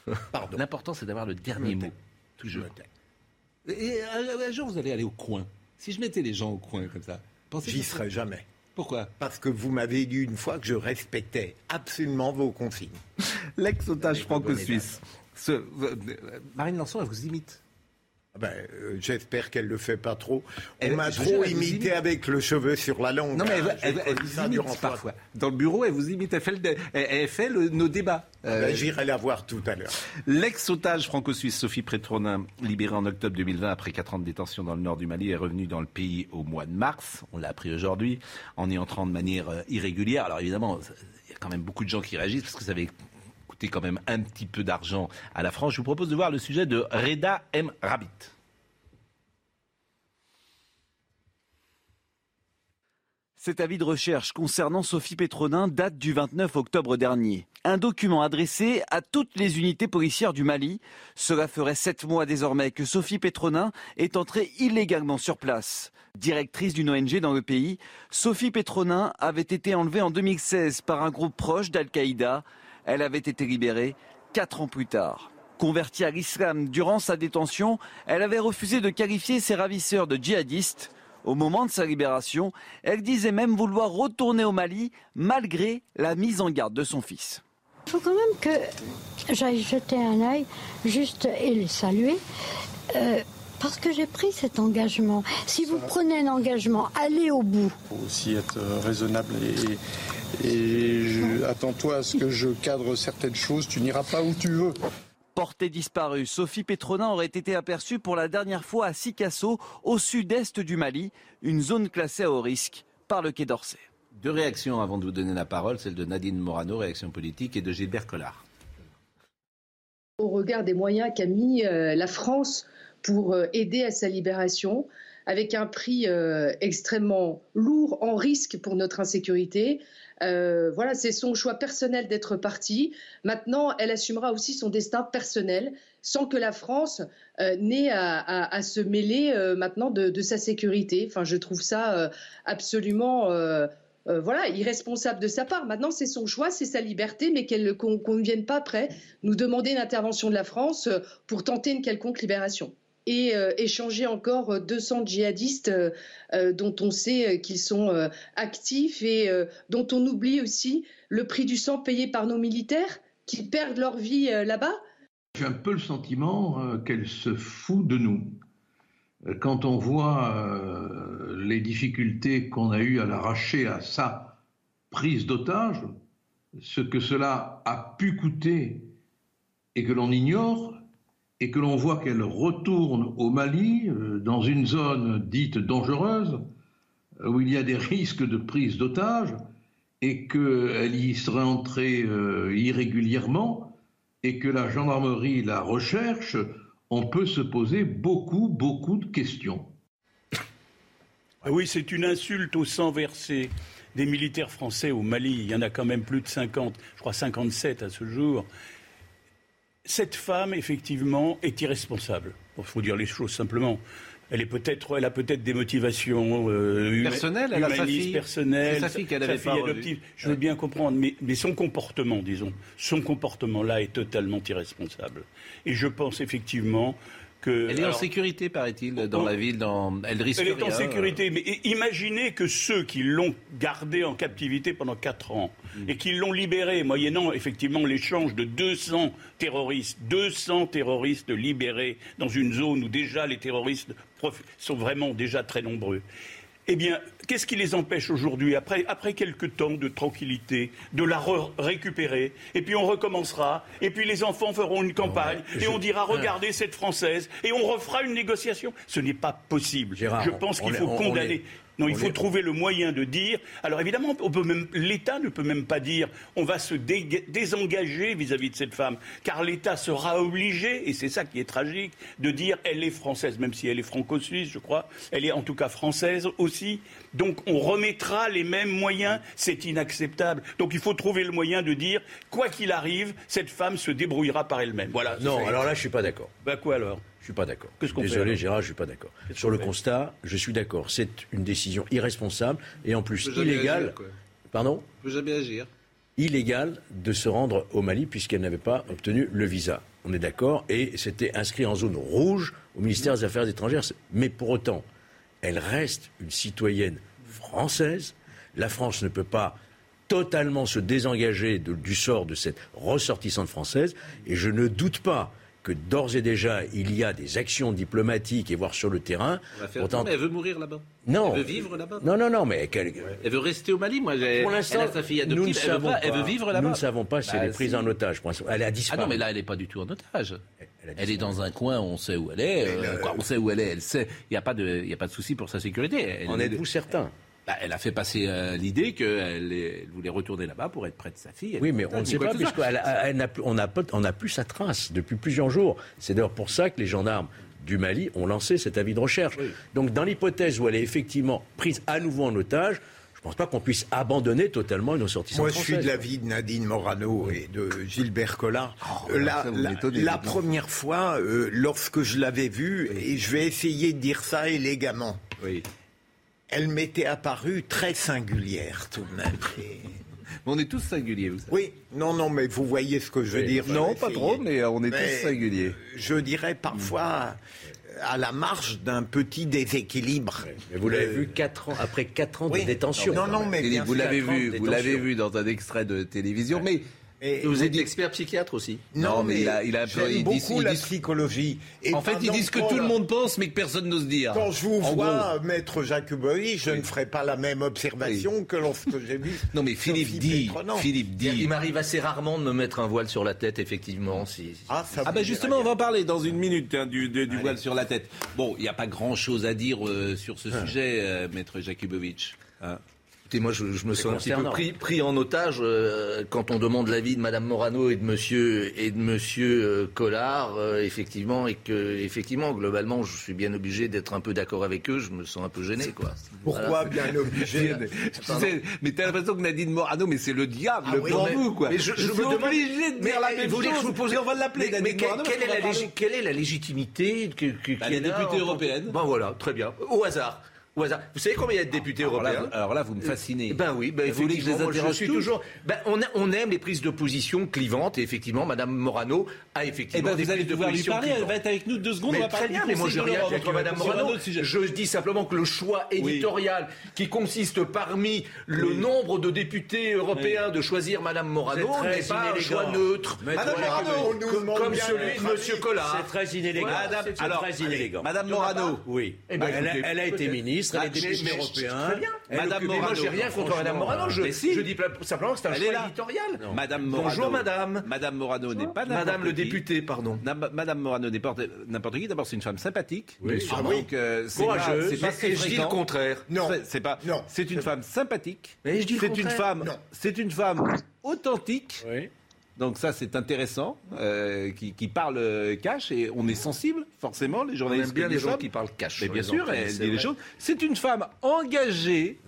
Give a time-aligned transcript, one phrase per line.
[0.32, 0.58] Pardon.
[0.58, 1.90] L'important, c'est d'avoir le dernier mot.
[2.36, 2.64] Toujours.
[3.68, 5.46] Et un, jour, vous allez aller au coin.
[5.78, 8.44] Si je mettais les gens au coin comme ça, pensez J'y serais jamais.
[8.80, 12.88] Pourquoi Parce que vous m'avez dit une fois que je respectais absolument vos consignes.
[13.58, 15.02] L'ex-otage franco-suisse.
[15.50, 15.60] Euh,
[16.54, 17.62] Marine Lançon, elle vous imite.
[18.42, 20.42] Ah ben, euh, J'espère qu'elle le fait pas trop.
[20.78, 23.36] Elle m'a trop imité avec le cheveu sur la langue.
[23.36, 25.14] Non, mais elle, elle, vous imite parfois.
[25.34, 26.32] Dans le bureau, elle vous imite.
[26.32, 28.28] Elle fait, elle, fait nos débats.
[28.42, 29.92] Ah ben, euh, J'irai la voir tout à l'heure.
[30.26, 34.80] L'ex-otage franco-suisse Sophie Prétronin, libérée en octobre 2020 après 4 ans de détention dans le
[34.80, 37.24] nord du Mali, est revenue dans le pays au mois de mars.
[37.32, 38.20] On l'a appris aujourd'hui,
[38.56, 40.24] en y entrant de manière irrégulière.
[40.24, 40.78] Alors évidemment,
[41.28, 42.88] il y a quand même beaucoup de gens qui réagissent parce que ça avait
[43.68, 45.72] quand même un petit peu d'argent à la France.
[45.72, 47.70] Je vous propose de voir le sujet de Reda M.
[47.82, 48.08] Rabbit.
[53.42, 57.46] Cet avis de recherche concernant Sophie Pétronin date du 29 octobre dernier.
[57.64, 60.78] Un document adressé à toutes les unités policières du Mali.
[61.14, 65.90] Cela ferait sept mois désormais que Sophie Pétronin est entrée illégalement sur place.
[66.18, 67.78] Directrice d'une ONG dans le pays,
[68.10, 72.44] Sophie Pétronin avait été enlevée en 2016 par un groupe proche d'Al-Qaïda.
[72.92, 73.94] Elle avait été libérée
[74.32, 75.30] quatre ans plus tard.
[75.58, 80.90] Convertie à l'islam durant sa détention, elle avait refusé de qualifier ses ravisseurs de djihadistes.
[81.24, 86.40] Au moment de sa libération, elle disait même vouloir retourner au Mali malgré la mise
[86.40, 87.44] en garde de son fils.
[87.86, 90.44] Il faut quand même que j'aille jeter un œil
[90.84, 92.18] juste et les saluer.
[92.96, 93.20] Euh,
[93.60, 95.22] parce que j'ai pris cet engagement.
[95.46, 97.70] Si vous prenez un engagement, allez au bout.
[97.84, 99.78] Il faut aussi être raisonnable et,
[100.44, 104.72] et attends-toi à ce que je cadre certaines choses, tu n'iras pas où tu veux.
[105.34, 110.60] Portée disparue, Sophie Petronin aurait été aperçue pour la dernière fois à Sikasso, au sud-est
[110.60, 111.12] du Mali,
[111.42, 113.78] une zone classée à haut risque par le Quai d'Orsay.
[114.22, 117.62] Deux réactions avant de vous donner la parole, celle de Nadine Morano, réaction politique, et
[117.62, 118.44] de Gilbert Collard.
[120.18, 122.66] Au regard des moyens qu'a mis euh, la France
[123.02, 124.86] pour euh, aider à sa libération,
[125.30, 129.78] avec un prix euh, extrêmement lourd en risque pour notre insécurité,
[130.24, 132.92] euh, voilà, c'est son choix personnel d'être partie.
[133.22, 137.00] Maintenant, elle assumera aussi son destin personnel, sans que la France
[137.40, 141.04] euh, n'ait à, se mêler maintenant de, sa sécurité.
[141.06, 142.10] Enfin, je trouve ça
[142.44, 143.28] absolument.
[144.06, 145.64] voilà, irresponsable de sa part.
[145.64, 148.88] Maintenant, c'est son choix, c'est sa liberté, mais qu'on ne vienne pas après
[149.22, 150.88] nous demander une intervention de la France
[151.28, 152.74] pour tenter une quelconque libération
[153.06, 155.90] et euh, échanger encore 200 djihadistes euh,
[156.34, 159.30] euh, dont on sait qu'ils sont actifs et
[159.68, 163.96] dont on oublie aussi le prix du sang payé par nos militaires qui perdent leur
[163.96, 164.74] vie là-bas.
[165.38, 168.22] J'ai un peu le sentiment qu'elle se fout de nous.
[169.40, 170.60] Quand on voit
[171.38, 174.38] les difficultés qu'on a eues à l'arracher à sa
[174.90, 175.82] prise d'otage,
[176.60, 178.82] ce que cela a pu coûter
[179.76, 180.79] et que l'on ignore,
[181.40, 186.38] et que l'on voit qu'elle retourne au Mali, euh, dans une zone dite dangereuse,
[187.24, 189.34] où il y a des risques de prise d'otages,
[190.02, 193.76] et qu'elle y serait entrée euh, irrégulièrement,
[194.22, 196.36] et que la gendarmerie la recherche,
[196.90, 199.64] on peut se poser beaucoup, beaucoup de questions.
[201.42, 203.48] Ah oui, c'est une insulte au sang versé
[203.96, 205.32] des militaires français au Mali.
[205.32, 208.44] Il y en a quand même plus de 50, je crois 57 à ce jour
[209.84, 212.34] cette femme, effectivement, est irresponsable.
[212.58, 213.78] Il faut dire les choses simplement.
[214.30, 218.80] Elle, est peut-être, elle a peut-être des motivations euh, personnelles, elle a sa fille, personnelles,
[218.80, 219.98] sa fille qu'elle avait sa fille adoptive.
[220.16, 225.24] Je veux bien comprendre, mais, mais son comportement, disons, son comportement là est totalement irresponsable.
[225.66, 226.96] Et je pense effectivement
[227.40, 227.68] que.
[227.70, 229.58] Elle est en sécurité, paraît-il, dans la ville.
[229.58, 230.00] Dans...
[230.04, 234.14] Elle risque Elle est en rien, sécurité, mais imaginez que ceux qui l'ont gardée en
[234.14, 235.88] captivité pendant 4 ans Mm.
[235.88, 242.52] et qui l'ont libérée, moyennant effectivement l'échange de 200 terroristes, 200 terroristes libérés dans une
[242.52, 243.94] zone où déjà les terroristes
[244.58, 246.02] sont vraiment déjà très nombreux.
[246.68, 251.18] Eh bien, qu'est-ce qui les empêche aujourd'hui, après, après quelques temps de tranquillité, de la
[251.18, 255.78] re- récupérer Et puis on recommencera, et puis les enfants feront une campagne, et on
[255.78, 258.72] dira regardez cette Française, et on refera une négociation.
[258.86, 259.96] Ce n'est pas possible.
[259.96, 261.42] Gérard, Je pense qu'il faut on- on condamner.
[261.80, 263.38] Non, il on faut est- trouver le moyen de dire.
[263.62, 267.24] Alors évidemment, on peut même l'État ne peut même pas dire on va se dé-
[267.28, 271.92] désengager vis-à-vis de cette femme, car l'État sera obligé, et c'est ça qui est tragique,
[272.18, 274.88] de dire elle est française, même si elle est franco-suisse, je crois.
[275.10, 276.80] Elle est en tout cas française aussi.
[277.14, 279.20] Donc on remettra les mêmes moyens.
[279.36, 280.42] C'est inacceptable.
[280.58, 282.00] Donc il faut trouver le moyen de dire
[282.30, 284.90] quoi qu'il arrive, cette femme se débrouillera par elle-même.
[284.92, 285.16] Voilà.
[285.20, 286.28] Non, alors là, je suis pas d'accord.
[286.44, 287.00] Bah quoi alors?
[287.20, 287.70] Je suis pas d'accord.
[287.80, 289.10] Fait, Désolé, Gérard, je suis pas d'accord.
[289.34, 290.90] Sur le constat, je suis d'accord.
[290.90, 293.92] C'est une décision irresponsable et en plus illégale.
[293.96, 294.08] agir.
[294.50, 294.82] Pardon?
[295.00, 295.66] On peut jamais agir.
[296.16, 299.82] illégale de se rendre au Mali puisqu'elle n'avait pas obtenu le visa.
[300.04, 303.82] On est d'accord et c'était inscrit en zone rouge au ministère des Affaires étrangères.
[304.12, 304.82] Mais pour autant,
[305.42, 308.14] elle reste une citoyenne française.
[308.56, 309.56] La France ne peut pas
[310.08, 313.94] totalement se désengager de- du sort de cette ressortissante française
[314.26, 318.50] et je ne doute pas que d'ores et déjà il y a des actions diplomatiques
[318.50, 319.40] et voire sur le terrain.
[319.58, 320.80] On va faire pour tout, mais tenter- elle veut mourir là-bas.
[321.06, 321.32] Non.
[321.34, 321.98] Elle veut vivre là-bas.
[322.02, 324.00] Non, non, non, mais quelle- Elle veut rester au Mali.
[324.00, 325.60] Moi, pour l'instant, elle a sa fille nous ne adoptive.
[325.66, 326.60] Elle veut, pas- elle veut vivre là-bas.
[326.62, 328.22] Nous ne savons pas si Bah, elle est prise en otage.
[328.48, 329.00] Elle a Ah disparu.
[329.02, 330.36] non, mais là, elle n'est pas du tout en otage.
[330.96, 332.66] Elle est dans un coin, on sait où elle est.
[332.68, 333.68] euh, quoi, on sait où elle est.
[333.68, 334.08] Elle sait.
[334.30, 336.00] Il n'y a pas de, il y a pas de souci pour sa sécurité.
[336.22, 337.10] Elle, En êtes-vous certain?
[337.50, 341.10] Bah, Elle a fait passer euh, l'idée qu'elle elle voulait retourner là-bas pour être près
[341.10, 341.56] de sa fille.
[341.56, 345.16] Elle Oui, mais on ne sait pas, puisqu'on n'a on n'a plus sa trace depuis
[345.16, 345.76] plusieurs jours.
[345.98, 347.28] C'est d'ailleurs pour ça que les gendarmes
[347.66, 349.36] du Mali ont lancé cet avis de recherche.
[349.74, 352.80] Donc, dans l'hypothèse où elle est effectivement prise à nouveau en otage,
[353.14, 356.18] je ne pense pas qu'on puisse abandonner totalement une ressortissante Moi, je suis de l'avis
[356.18, 358.76] de Nadine Morano et de Gilbert Collard.
[358.82, 363.92] Oh, Euh, la ça, première fois, euh, lorsque je l'avais vue, et je vais essayer
[363.92, 365.62] de dire ça élégamment, Oui.
[366.50, 369.36] Elle m'était apparue très singulière tout de même.
[369.58, 369.80] Et-
[370.46, 371.50] on est tous singuliers, vous savez.
[371.52, 373.64] Oui, non, non, mais vous voyez ce que je veux dire.
[373.68, 375.66] Non, pas trop, mais on est Mais, tous singuliers.
[375.68, 377.36] euh, Je dirais parfois
[378.02, 380.46] à la marge d'un petit déséquilibre.
[380.72, 382.62] Mais vous l'avez Euh, vu quatre ans, après 4 ans oui.
[382.62, 383.12] de détention.
[383.12, 386.80] Non, non, mais vous l'avez vu, vous l'avez vu dans un extrait de télévision, mais
[387.22, 390.24] Et Vous êtes expert psychiatre aussi Non, mais il a- il a un peu- ils
[390.24, 391.58] beaucoup disent- ils la disent- psychologie.
[391.82, 394.32] Et en fait, ils disent que tout le monde pense, mais que personne n'ose dire.
[394.32, 398.56] Quand je vous En vois, maître Jacobovi, je ne ferai pas la même observation que
[398.56, 399.32] lorsque j'ai vu.
[399.54, 400.50] Non, mais Philippe dit.
[400.78, 401.30] Philippe dit.
[401.40, 404.24] Il m'arrive assez rarement de me mettre un voile sur la tête, effectivement.
[404.24, 404.52] Si...
[404.70, 407.10] Ah, ça Ah ben dira justement, on va en parler dans une minute hein, du,
[407.10, 408.08] de- du voile sur la tête.
[408.38, 412.34] Bon, il n'y a pas grand-chose à dire euh, sur ce sujet, euh, maître Jakubovic.
[412.62, 412.78] hein.
[413.32, 416.50] Écoutez, moi, je, je me sens un petit peu pris, pris en otage euh, quand
[416.50, 420.82] on demande l'avis de Madame Morano et de Monsieur et de Monsieur euh, Collard, euh,
[420.82, 424.98] effectivement, et que effectivement, globalement, je suis bien obligé d'être un peu d'accord avec eux.
[424.98, 426.10] Je me sens un peu gêné, quoi.
[426.42, 426.88] Pourquoi Voilà.
[426.90, 427.72] bien obligé
[428.20, 431.26] Tu sais, mais t'as l'impression que Nadine Morano, mais c'est le diable Ah oui, pour
[431.28, 431.68] mais- vous, quoi.
[431.70, 433.74] Mais je, je suis me demande- obligé de Mais, dire la même vous voulez que
[433.74, 433.82] chose.
[433.82, 436.12] je vous pose- on va l'appeler Mais, mais Nadine quelle, Morano, quelle est la quelle
[436.14, 438.90] est la légitimité que, que, Bah, a députés en- européennes.
[438.92, 439.72] Ben voilà, très bien.
[439.88, 440.42] Au hasard.
[440.80, 441.00] Au hasard.
[441.14, 443.52] Vous savez combien il y a de députés Alors européens alors là, vous me fascinez.
[443.52, 445.42] Ben oui, ben Vous voulez que je les interroge suis tous toujours.
[445.66, 449.64] Ben on, a- on aime les prises de position clivantes et effectivement, Madame Morano a
[449.64, 451.66] Eh effectivement ben, des vous allez prises de lui position parler, elle va être avec
[451.66, 453.76] nous deux secondes, Mais on va très parler bien, mais moi je rien contre Madame
[453.76, 454.08] Morano.
[454.18, 460.48] Je dis simplement que le choix éditorial qui consiste parmi le nombre de députés européens
[460.50, 462.40] de choisir Madame Morano C'est très n'est pas un inélégant.
[462.42, 463.18] choix neutre.
[463.24, 464.18] Madame Morano,
[464.56, 465.56] comme- celui de Monsieur.
[465.56, 465.96] Collard.
[465.98, 466.68] C'est très inélégant.
[467.18, 467.44] Alors.
[468.02, 468.78] Madame Morano.
[468.86, 469.16] Oui.
[469.28, 469.42] Eh elle,
[469.98, 470.30] a- été peut-être.
[470.78, 471.70] Ministre, elle est députée européenne.
[471.90, 472.10] Très bien.
[472.30, 474.10] Madame Mais moi, Morano, j'ai rien contre Madame Morano.
[474.10, 476.40] Je, je dis simplement que c'est un choix éditorial.
[476.54, 477.08] Madame Morano.
[477.08, 477.82] Bonjour, madame.
[477.86, 480.18] Madame Morano n'est pas n'importe Madame le député, pardon.
[480.52, 481.34] Madame Morano n'est pas
[481.66, 482.08] n'importe qui.
[482.08, 483.16] D'abord, c'est une femme sympathique.
[483.20, 483.38] Oui.
[483.52, 484.58] Ah, donc, euh, c'est pas,
[485.20, 486.24] je dis le contraire.
[486.28, 486.48] Non.
[486.64, 486.98] C'est- pas.
[487.04, 487.22] Non.
[487.26, 488.56] C'est une femme sympathique.
[488.64, 489.36] Mais je dis le C'est une contraire.
[489.36, 489.64] femme.
[489.92, 491.84] C'est une femme authentique.
[491.88, 492.08] Oui.
[492.60, 497.42] Donc ça, c'est intéressant, euh, qui, qui parle euh, cash et on est sensible, forcément,
[497.42, 497.88] les On journalistes.
[497.88, 499.00] aime bien les gens qui parlent cash.
[499.00, 500.16] Mais bien sûr, elle dit les choses.
[500.38, 502.20] C'est une femme engagée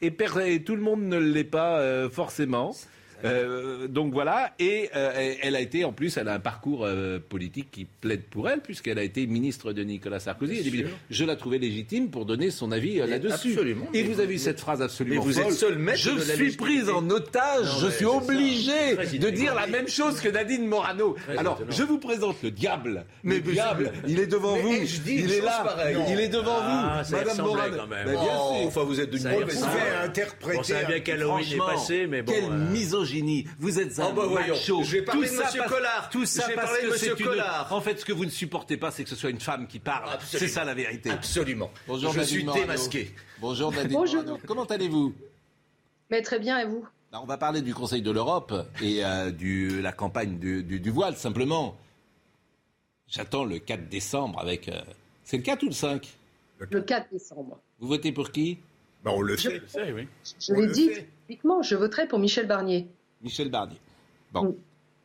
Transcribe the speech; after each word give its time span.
et 0.00 0.62
tout 0.62 0.76
le 0.76 0.82
monde 0.82 1.02
ne 1.02 1.18
l'est 1.18 1.44
pas 1.44 1.78
euh, 1.78 2.08
forcément. 2.08 2.74
Euh, 3.24 3.88
donc 3.88 4.12
voilà, 4.12 4.52
et 4.58 4.90
euh, 4.94 5.34
elle 5.42 5.56
a 5.56 5.60
été 5.60 5.84
en 5.84 5.92
plus, 5.92 6.16
elle 6.16 6.28
a 6.28 6.34
un 6.34 6.40
parcours 6.40 6.86
politique 7.28 7.70
qui 7.70 7.84
plaide 7.84 8.22
pour 8.24 8.48
elle, 8.48 8.60
puisqu'elle 8.60 8.98
a 8.98 9.02
été 9.02 9.26
ministre 9.26 9.72
de 9.72 9.82
Nicolas 9.82 10.20
Sarkozy. 10.20 10.56
Et 10.56 10.86
je 11.10 11.24
la 11.24 11.36
trouvais 11.36 11.58
légitime 11.58 12.10
pour 12.10 12.24
donner 12.24 12.50
son 12.50 12.72
avis 12.72 12.96
là-dessus. 12.98 13.56
Et 13.92 14.02
vous 14.02 14.20
avez 14.20 14.34
vu 14.34 14.38
cette 14.38 14.60
phrase 14.60 14.82
absolument 14.82 15.14
mais 15.14 15.18
vous 15.18 15.40
êtes 15.40 15.52
seul 15.52 15.78
maître 15.78 15.98
Je 15.98 16.18
suis 16.18 16.52
prise 16.52 16.88
en 16.88 17.08
otage, 17.10 17.80
je 17.80 17.88
suis 17.88 18.04
obligé 18.04 18.96
de 19.18 19.30
dire 19.30 19.54
la 19.54 19.66
même 19.66 19.88
chose 19.88 20.20
que 20.20 20.28
Nadine 20.28 20.66
Morano. 20.66 21.16
Alors, 21.36 21.60
je 21.68 21.82
vous 21.82 21.98
présente 21.98 22.36
le 22.42 22.50
diable. 22.50 23.04
Mais 23.22 23.36
le 23.36 23.52
diable, 23.52 23.92
il 24.06 24.20
est 24.20 24.26
devant 24.26 24.56
vous. 24.56 24.74
Il 25.06 25.32
est 25.32 25.40
là. 25.40 25.76
Il 26.08 26.20
est 26.20 26.28
devant 26.28 26.60
vous. 26.60 27.14
Madame 27.16 27.38
Morano. 27.38 27.78
Enfin, 28.66 28.82
vous 28.84 29.00
êtes 29.00 29.10
d'une 29.10 29.22
bonne 29.22 29.48
interpréter. 30.04 30.58
On 30.58 30.62
savait 30.62 30.86
bien 30.86 31.00
qu'Halloween 31.00 31.46
est 31.52 31.58
passé, 31.58 32.06
mais 32.06 32.22
bon. 32.22 32.32
Quelle 32.32 32.44
euh. 32.44 32.72
Misogynie. 33.14 33.46
Vous 33.58 33.78
êtes 33.78 33.98
un 33.98 34.08
oh 34.10 34.12
bah 34.12 34.28
macho. 34.28 34.82
Je 34.82 34.92
vais 34.92 35.02
parler 35.02 35.28
de 35.28 35.34
Monsieur 35.34 35.62
Collard. 35.68 36.10
Tout 36.10 36.26
ça 36.26 36.48
parce 36.54 36.78
que 36.78 36.96
c'est 36.96 37.18
une... 37.18 37.42
En 37.70 37.80
fait, 37.80 38.00
ce 38.00 38.04
que 38.04 38.12
vous 38.12 38.24
ne 38.24 38.30
supportez 38.30 38.76
pas, 38.76 38.90
c'est 38.90 39.04
que 39.04 39.10
ce 39.10 39.16
soit 39.16 39.30
une 39.30 39.40
femme 39.40 39.66
qui 39.66 39.78
parle. 39.78 40.18
C'est 40.20 40.48
ça 40.48 40.64
la 40.64 40.74
vérité. 40.74 41.10
Absolument. 41.10 41.70
Bonjour, 41.86 42.12
je 42.12 42.22
suis 42.22 42.44
démasqué. 42.44 43.10
Bonjour 43.40 43.72
Nadine. 43.72 43.92
Bonjour. 43.92 44.22
Comment 44.46 44.64
allez-vous? 44.64 45.14
Mais 46.10 46.22
très 46.22 46.38
bien, 46.38 46.58
et 46.58 46.66
vous? 46.66 46.86
Bah, 47.12 47.20
On 47.22 47.26
va 47.26 47.38
parler 47.38 47.62
du 47.62 47.74
Conseil 47.74 48.02
de 48.02 48.10
l'Europe 48.10 48.52
et 48.82 48.98
de 48.98 49.02
euh, 49.02 49.80
la 49.80 49.92
campagne 49.92 50.38
du, 50.38 50.90
voile, 50.90 51.16
simplement. 51.16 51.76
J'attends 53.08 53.44
le 53.44 53.58
4 53.58 53.88
décembre 53.88 54.38
avec... 54.40 54.68
Euh, 54.68 54.80
c'est 55.24 55.36
le 55.36 55.42
4 55.42 55.62
ou 55.62 55.66
le 55.66 55.72
5 55.72 56.08
Le 56.58 56.80
4 56.80 57.10
décembre. 57.12 57.58
Vous 57.78 57.88
votez 57.88 58.12
pour 58.12 58.30
qui? 58.32 58.58
Ben, 59.04 59.12
On 59.14 59.20
le 59.20 59.36
sait. 59.36 59.62
Je, 59.74 60.00
je 60.40 60.54
l'ai 60.54 60.66
dit 60.68 60.90
typiquement, 61.26 61.62
je 61.62 61.74
voterai 61.74 62.06
pour 62.08 62.18
Michel 62.18 62.46
Barnier. 62.46 62.88
Michel 63.24 63.50
Barnier. 63.50 63.78
Bon. 64.32 64.56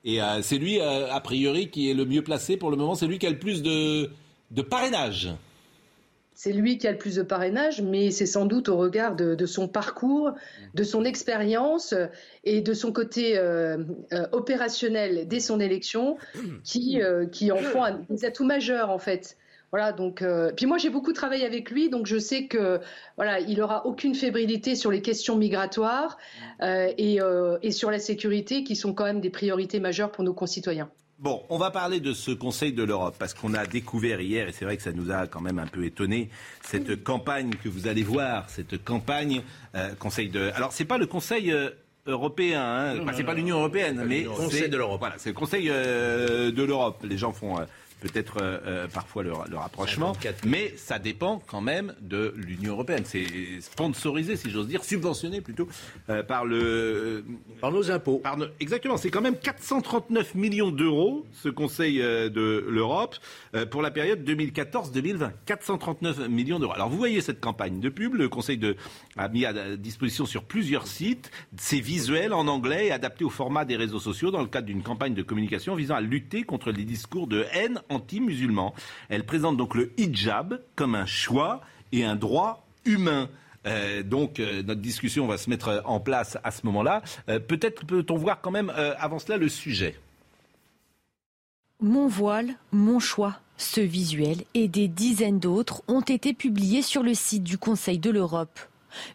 Et 0.03 0.22
euh, 0.22 0.41
c'est 0.41 0.57
lui, 0.57 0.80
a 0.80 1.20
priori, 1.22 1.70
qui 1.70 1.89
est 1.89 1.93
le 1.93 2.05
mieux 2.05 2.24
placé 2.24 2.57
pour 2.57 2.70
le 2.70 2.78
moment. 2.78 2.95
C'est 2.95 3.07
lui 3.07 3.17
qui 3.17 3.26
a 3.26 3.30
le 3.30 3.39
plus 3.39 3.63
de, 3.63 4.11
de 4.51 4.61
parrainage 4.61 5.30
c'est 6.39 6.53
lui 6.53 6.78
qui 6.78 6.88
a 6.88 6.93
le 6.93 6.97
plus 6.97 7.15
de 7.15 7.22
parrainage, 7.22 7.82
mais 7.82 8.11
c'est 8.11 8.26
sans 8.26 8.45
doute 8.45 8.70
au 8.70 8.78
regard 8.78 9.17
de, 9.17 9.45
son 9.45 9.67
parcours, 9.67 10.32
de 10.74 10.84
son 10.86 11.03
expérience 11.03 11.93
et 12.45 12.61
de 12.61 12.74
son 12.74 12.93
côté 12.93 13.38
euh, 13.38 13.84
euh, 14.13 14.26
opérationnel 14.32 15.28
dès 15.28 15.41
son 15.41 15.59
élection 15.59 16.15
qui, 16.63 17.01
euh, 17.01 17.26
qui 17.26 17.51
en 17.51 17.57
font 17.57 17.84
des 18.09 18.24
atouts 18.24 18.45
majeurs 18.45 18.89
en 18.89 18.99
fait. 18.99 19.36
Voilà, 19.72 19.91
donc 19.91 20.24
puis 20.55 20.65
moi 20.65 20.78
j'ai 20.78 20.89
beaucoup 20.89 21.13
travaillé 21.13 21.45
avec 21.45 21.70
lui, 21.70 21.89
donc 21.89 22.07
je 22.07 22.17
sais 22.17 22.45
que 22.45 22.80
voilà, 23.17 23.39
il 23.39 23.61
aura 23.61 23.86
aucune 23.86 24.15
fébrilité 24.15 24.76
sur 24.76 24.89
les 24.89 25.01
questions 25.01 25.36
migratoires 25.36 26.17
et, 26.61 27.20
et 27.61 27.72
sur 27.72 27.91
la 27.91 27.99
sécurité, 27.99 28.63
qui 28.63 28.76
sont 28.76 28.93
quand 28.93 29.05
même 29.05 29.22
des 29.22 29.30
priorités 29.30 29.80
majeures 29.80 30.11
pour 30.11 30.24
nos 30.24 30.34
concitoyens. 30.34 30.89
Bon, 31.20 31.43
on 31.49 31.57
va 31.57 31.70
parler 31.70 31.99
de 31.99 32.13
ce 32.13 32.32
Conseil 32.32 32.72
de 32.72 32.82
l'Europe 32.82 33.15
parce 33.20 33.34
qu'on 33.34 33.53
a 33.53 33.65
découvert 33.65 34.22
hier, 34.22 34.47
et 34.47 34.53
c'est 34.53 34.63
vrai 34.63 34.78
que 34.78 34.84
ça 34.84 34.93
nous 34.93 35.11
a 35.11 35.28
quand 35.28 35.41
même 35.41 35.59
un 35.59 35.67
peu 35.67 35.84
étonné, 35.84 36.30
cette 36.61 37.03
campagne 37.03 37.51
que 37.61 37.67
vous 37.67 37.88
allez 37.88 38.03
voir, 38.03 38.49
cette 38.49 38.82
campagne 38.86 39.41
euh, 39.76 39.89
Conseil 39.99 40.30
de. 40.30 40.49
Alors, 40.55 40.72
c'est 40.72 40.86
pas 40.86 40.97
le 40.97 41.05
Conseil. 41.05 41.51
Euh, 41.51 41.70
européen, 42.07 42.63
hein. 42.63 43.05
c'est 43.13 43.24
pas 43.24 43.36
l'Union 43.36 43.57
européenne, 43.57 44.03
mais 44.07 44.24
le 44.24 44.30
Conseil 44.30 44.70
de 44.70 44.78
l'Europe. 44.78 44.99
Voilà, 44.99 45.15
c'est 45.20 45.30
le 45.30 45.36
Conseil 45.36 45.67
euh, 45.70 46.49
de 46.49 46.63
l'Europe. 46.63 47.03
Les 47.07 47.20
gens 47.20 47.34
font 47.34 47.57
peut-être 48.00 48.38
euh, 48.41 48.60
euh, 48.66 48.88
parfois 48.88 49.24
le, 49.24 49.34
rapprochement, 49.34 50.14
mais 50.45 50.74
ça 50.78 51.00
dépend 51.00 51.41
quand 51.47 51.62
même 51.62 51.93
de 52.02 52.34
l'Union 52.36 52.74
européenne. 52.74 53.04
C'est 53.06 53.26
sponsorisé, 53.62 54.36
si 54.36 54.50
j'ose 54.50 54.68
dire, 54.68 54.84
subventionné 54.84 55.41
plutôt 55.41 55.68
euh, 56.10 56.24
par 56.24 56.45
le 56.45 57.24
par 57.62 57.72
nos 57.72 57.91
impôts. 57.91 58.22
exactement, 58.60 58.97
c'est 58.97 59.10
quand 59.10 59.22
même 59.22 59.38
439 59.38 60.36
millions 60.36 60.72
d'euros 60.72 61.26
ce 61.34 61.50
Conseil 61.50 62.00
de 62.00 62.66
l'Europe 62.70 63.16
pour 63.72 63.82
la 63.82 63.91
période 63.91 64.24
2014-2020. 64.28 65.32
439 65.45 66.30
millions 66.30 66.60
d'euros. 66.60 66.74
Alors 66.74 66.89
vous 66.89 66.97
voyez 66.97 67.22
cette 67.22 67.39
campagne 67.39 67.80
de 67.80 67.89
pub, 67.89 68.16
le 68.16 68.30
Conseil 68.30 68.58
de, 68.58 68.76
a 69.18 69.28
mis 69.28 69.45
à 69.45 69.76
disposition 69.76 70.26
sur 70.26 70.43
plusieurs 70.43 70.88
sites. 70.88 71.32
C'est 71.58 71.80
visuel 71.80 72.34
en 72.34 72.47
anglais 72.47 72.88
et 72.88 72.91
adapté 72.91 73.26
au 73.26 73.30
format 73.30 73.66
des 73.66 73.76
réseaux 73.76 74.00
sociaux 74.00 74.32
dans 74.32 74.41
le 74.41 74.47
cadre 74.47 74.68
d'une 74.68 74.84
campagne 74.84 75.14
de 75.14 75.24
communication 75.24 75.76
visant 75.76 75.95
à 75.95 76.02
lutter 76.02 76.43
contre 76.43 76.72
les 76.72 76.84
discours 76.84 77.28
de 77.28 77.45
haine 77.52 77.82
anti-musulmans. 77.90 78.74
Elle 79.10 79.26
présente 79.26 79.58
donc 79.58 79.76
le 79.76 79.92
hijab 79.98 80.62
comme 80.76 80.96
un 80.96 81.06
choix 81.06 81.62
et 81.92 82.06
un 82.06 82.16
droit 82.16 82.66
humain. 82.86 83.30
Euh, 83.66 84.04
donc 84.04 84.40
euh, 84.40 84.64
notre 84.64 84.82
discussion 84.82 85.28
va 85.28 85.38
se 85.38 85.50
mettre 85.50 85.82
en 85.86 86.00
place 86.00 86.38
à 86.44 86.52
ce 86.52 86.66
moment-là. 86.66 87.02
Euh, 87.28 87.40
peut-être 87.40 87.86
peut-on 87.86 88.16
voir 88.16 88.42
quand 88.42 88.52
même 88.52 88.72
avant 88.98 89.20
cela 89.20 89.38
le 89.38 89.50
sujet. 89.50 90.00
Mon 91.82 92.08
voile, 92.08 92.56
mon 92.72 93.00
choix. 93.00 93.38
Ce 93.58 93.82
visuel 93.82 94.44
et 94.54 94.70
des 94.70 94.88
dizaines 94.88 95.40
d'autres 95.40 95.82
ont 95.90 96.00
été 96.00 96.34
publiés 96.34 96.82
sur 96.82 97.04
le 97.04 97.14
site 97.14 97.44
du 97.44 97.58
Conseil 97.58 98.00
de 98.00 98.10
l'Europe. 98.10 98.58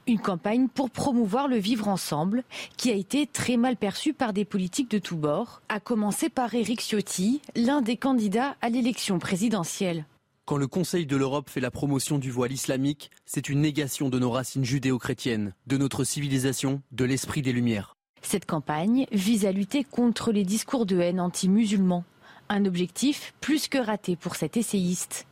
Une 0.06 0.18
campagne 0.18 0.68
pour 0.68 0.90
promouvoir 0.90 1.48
le 1.48 1.56
vivre 1.56 1.88
ensemble 1.88 2.44
qui 2.76 2.90
a 2.90 2.94
été 2.94 3.26
très 3.26 3.56
mal 3.56 3.76
perçue 3.76 4.12
par 4.12 4.32
des 4.32 4.44
politiques 4.44 4.90
de 4.90 4.98
tous 4.98 5.16
bords, 5.16 5.62
à 5.68 5.80
commencer 5.80 6.28
par 6.28 6.54
Éric 6.54 6.80
Ciotti, 6.80 7.42
l'un 7.56 7.82
des 7.82 7.96
candidats 7.96 8.56
à 8.60 8.68
l'élection 8.68 9.18
présidentielle. 9.18 10.04
Quand 10.46 10.56
le 10.58 10.66
Conseil 10.66 11.06
de 11.06 11.16
l'Europe 11.16 11.48
fait 11.48 11.60
la 11.60 11.70
promotion 11.70 12.18
du 12.18 12.30
voile 12.30 12.52
islamique, 12.52 13.10
c'est 13.24 13.48
une 13.48 13.62
négation 13.62 14.10
de 14.10 14.18
nos 14.18 14.30
racines 14.30 14.64
judéo-chrétiennes, 14.64 15.54
de 15.66 15.78
notre 15.78 16.04
civilisation, 16.04 16.82
de 16.92 17.04
l'esprit 17.04 17.40
des 17.40 17.52
Lumières. 17.52 17.96
Cette 18.20 18.44
campagne 18.44 19.06
vise 19.10 19.46
à 19.46 19.52
lutter 19.52 19.84
contre 19.84 20.32
les 20.32 20.44
discours 20.44 20.84
de 20.84 20.98
haine 20.98 21.20
anti-musulmans. 21.20 22.04
Un 22.50 22.66
objectif 22.66 23.32
plus 23.40 23.68
que 23.68 23.78
raté 23.78 24.16
pour 24.16 24.36
cet 24.36 24.58
essayiste. 24.58 25.26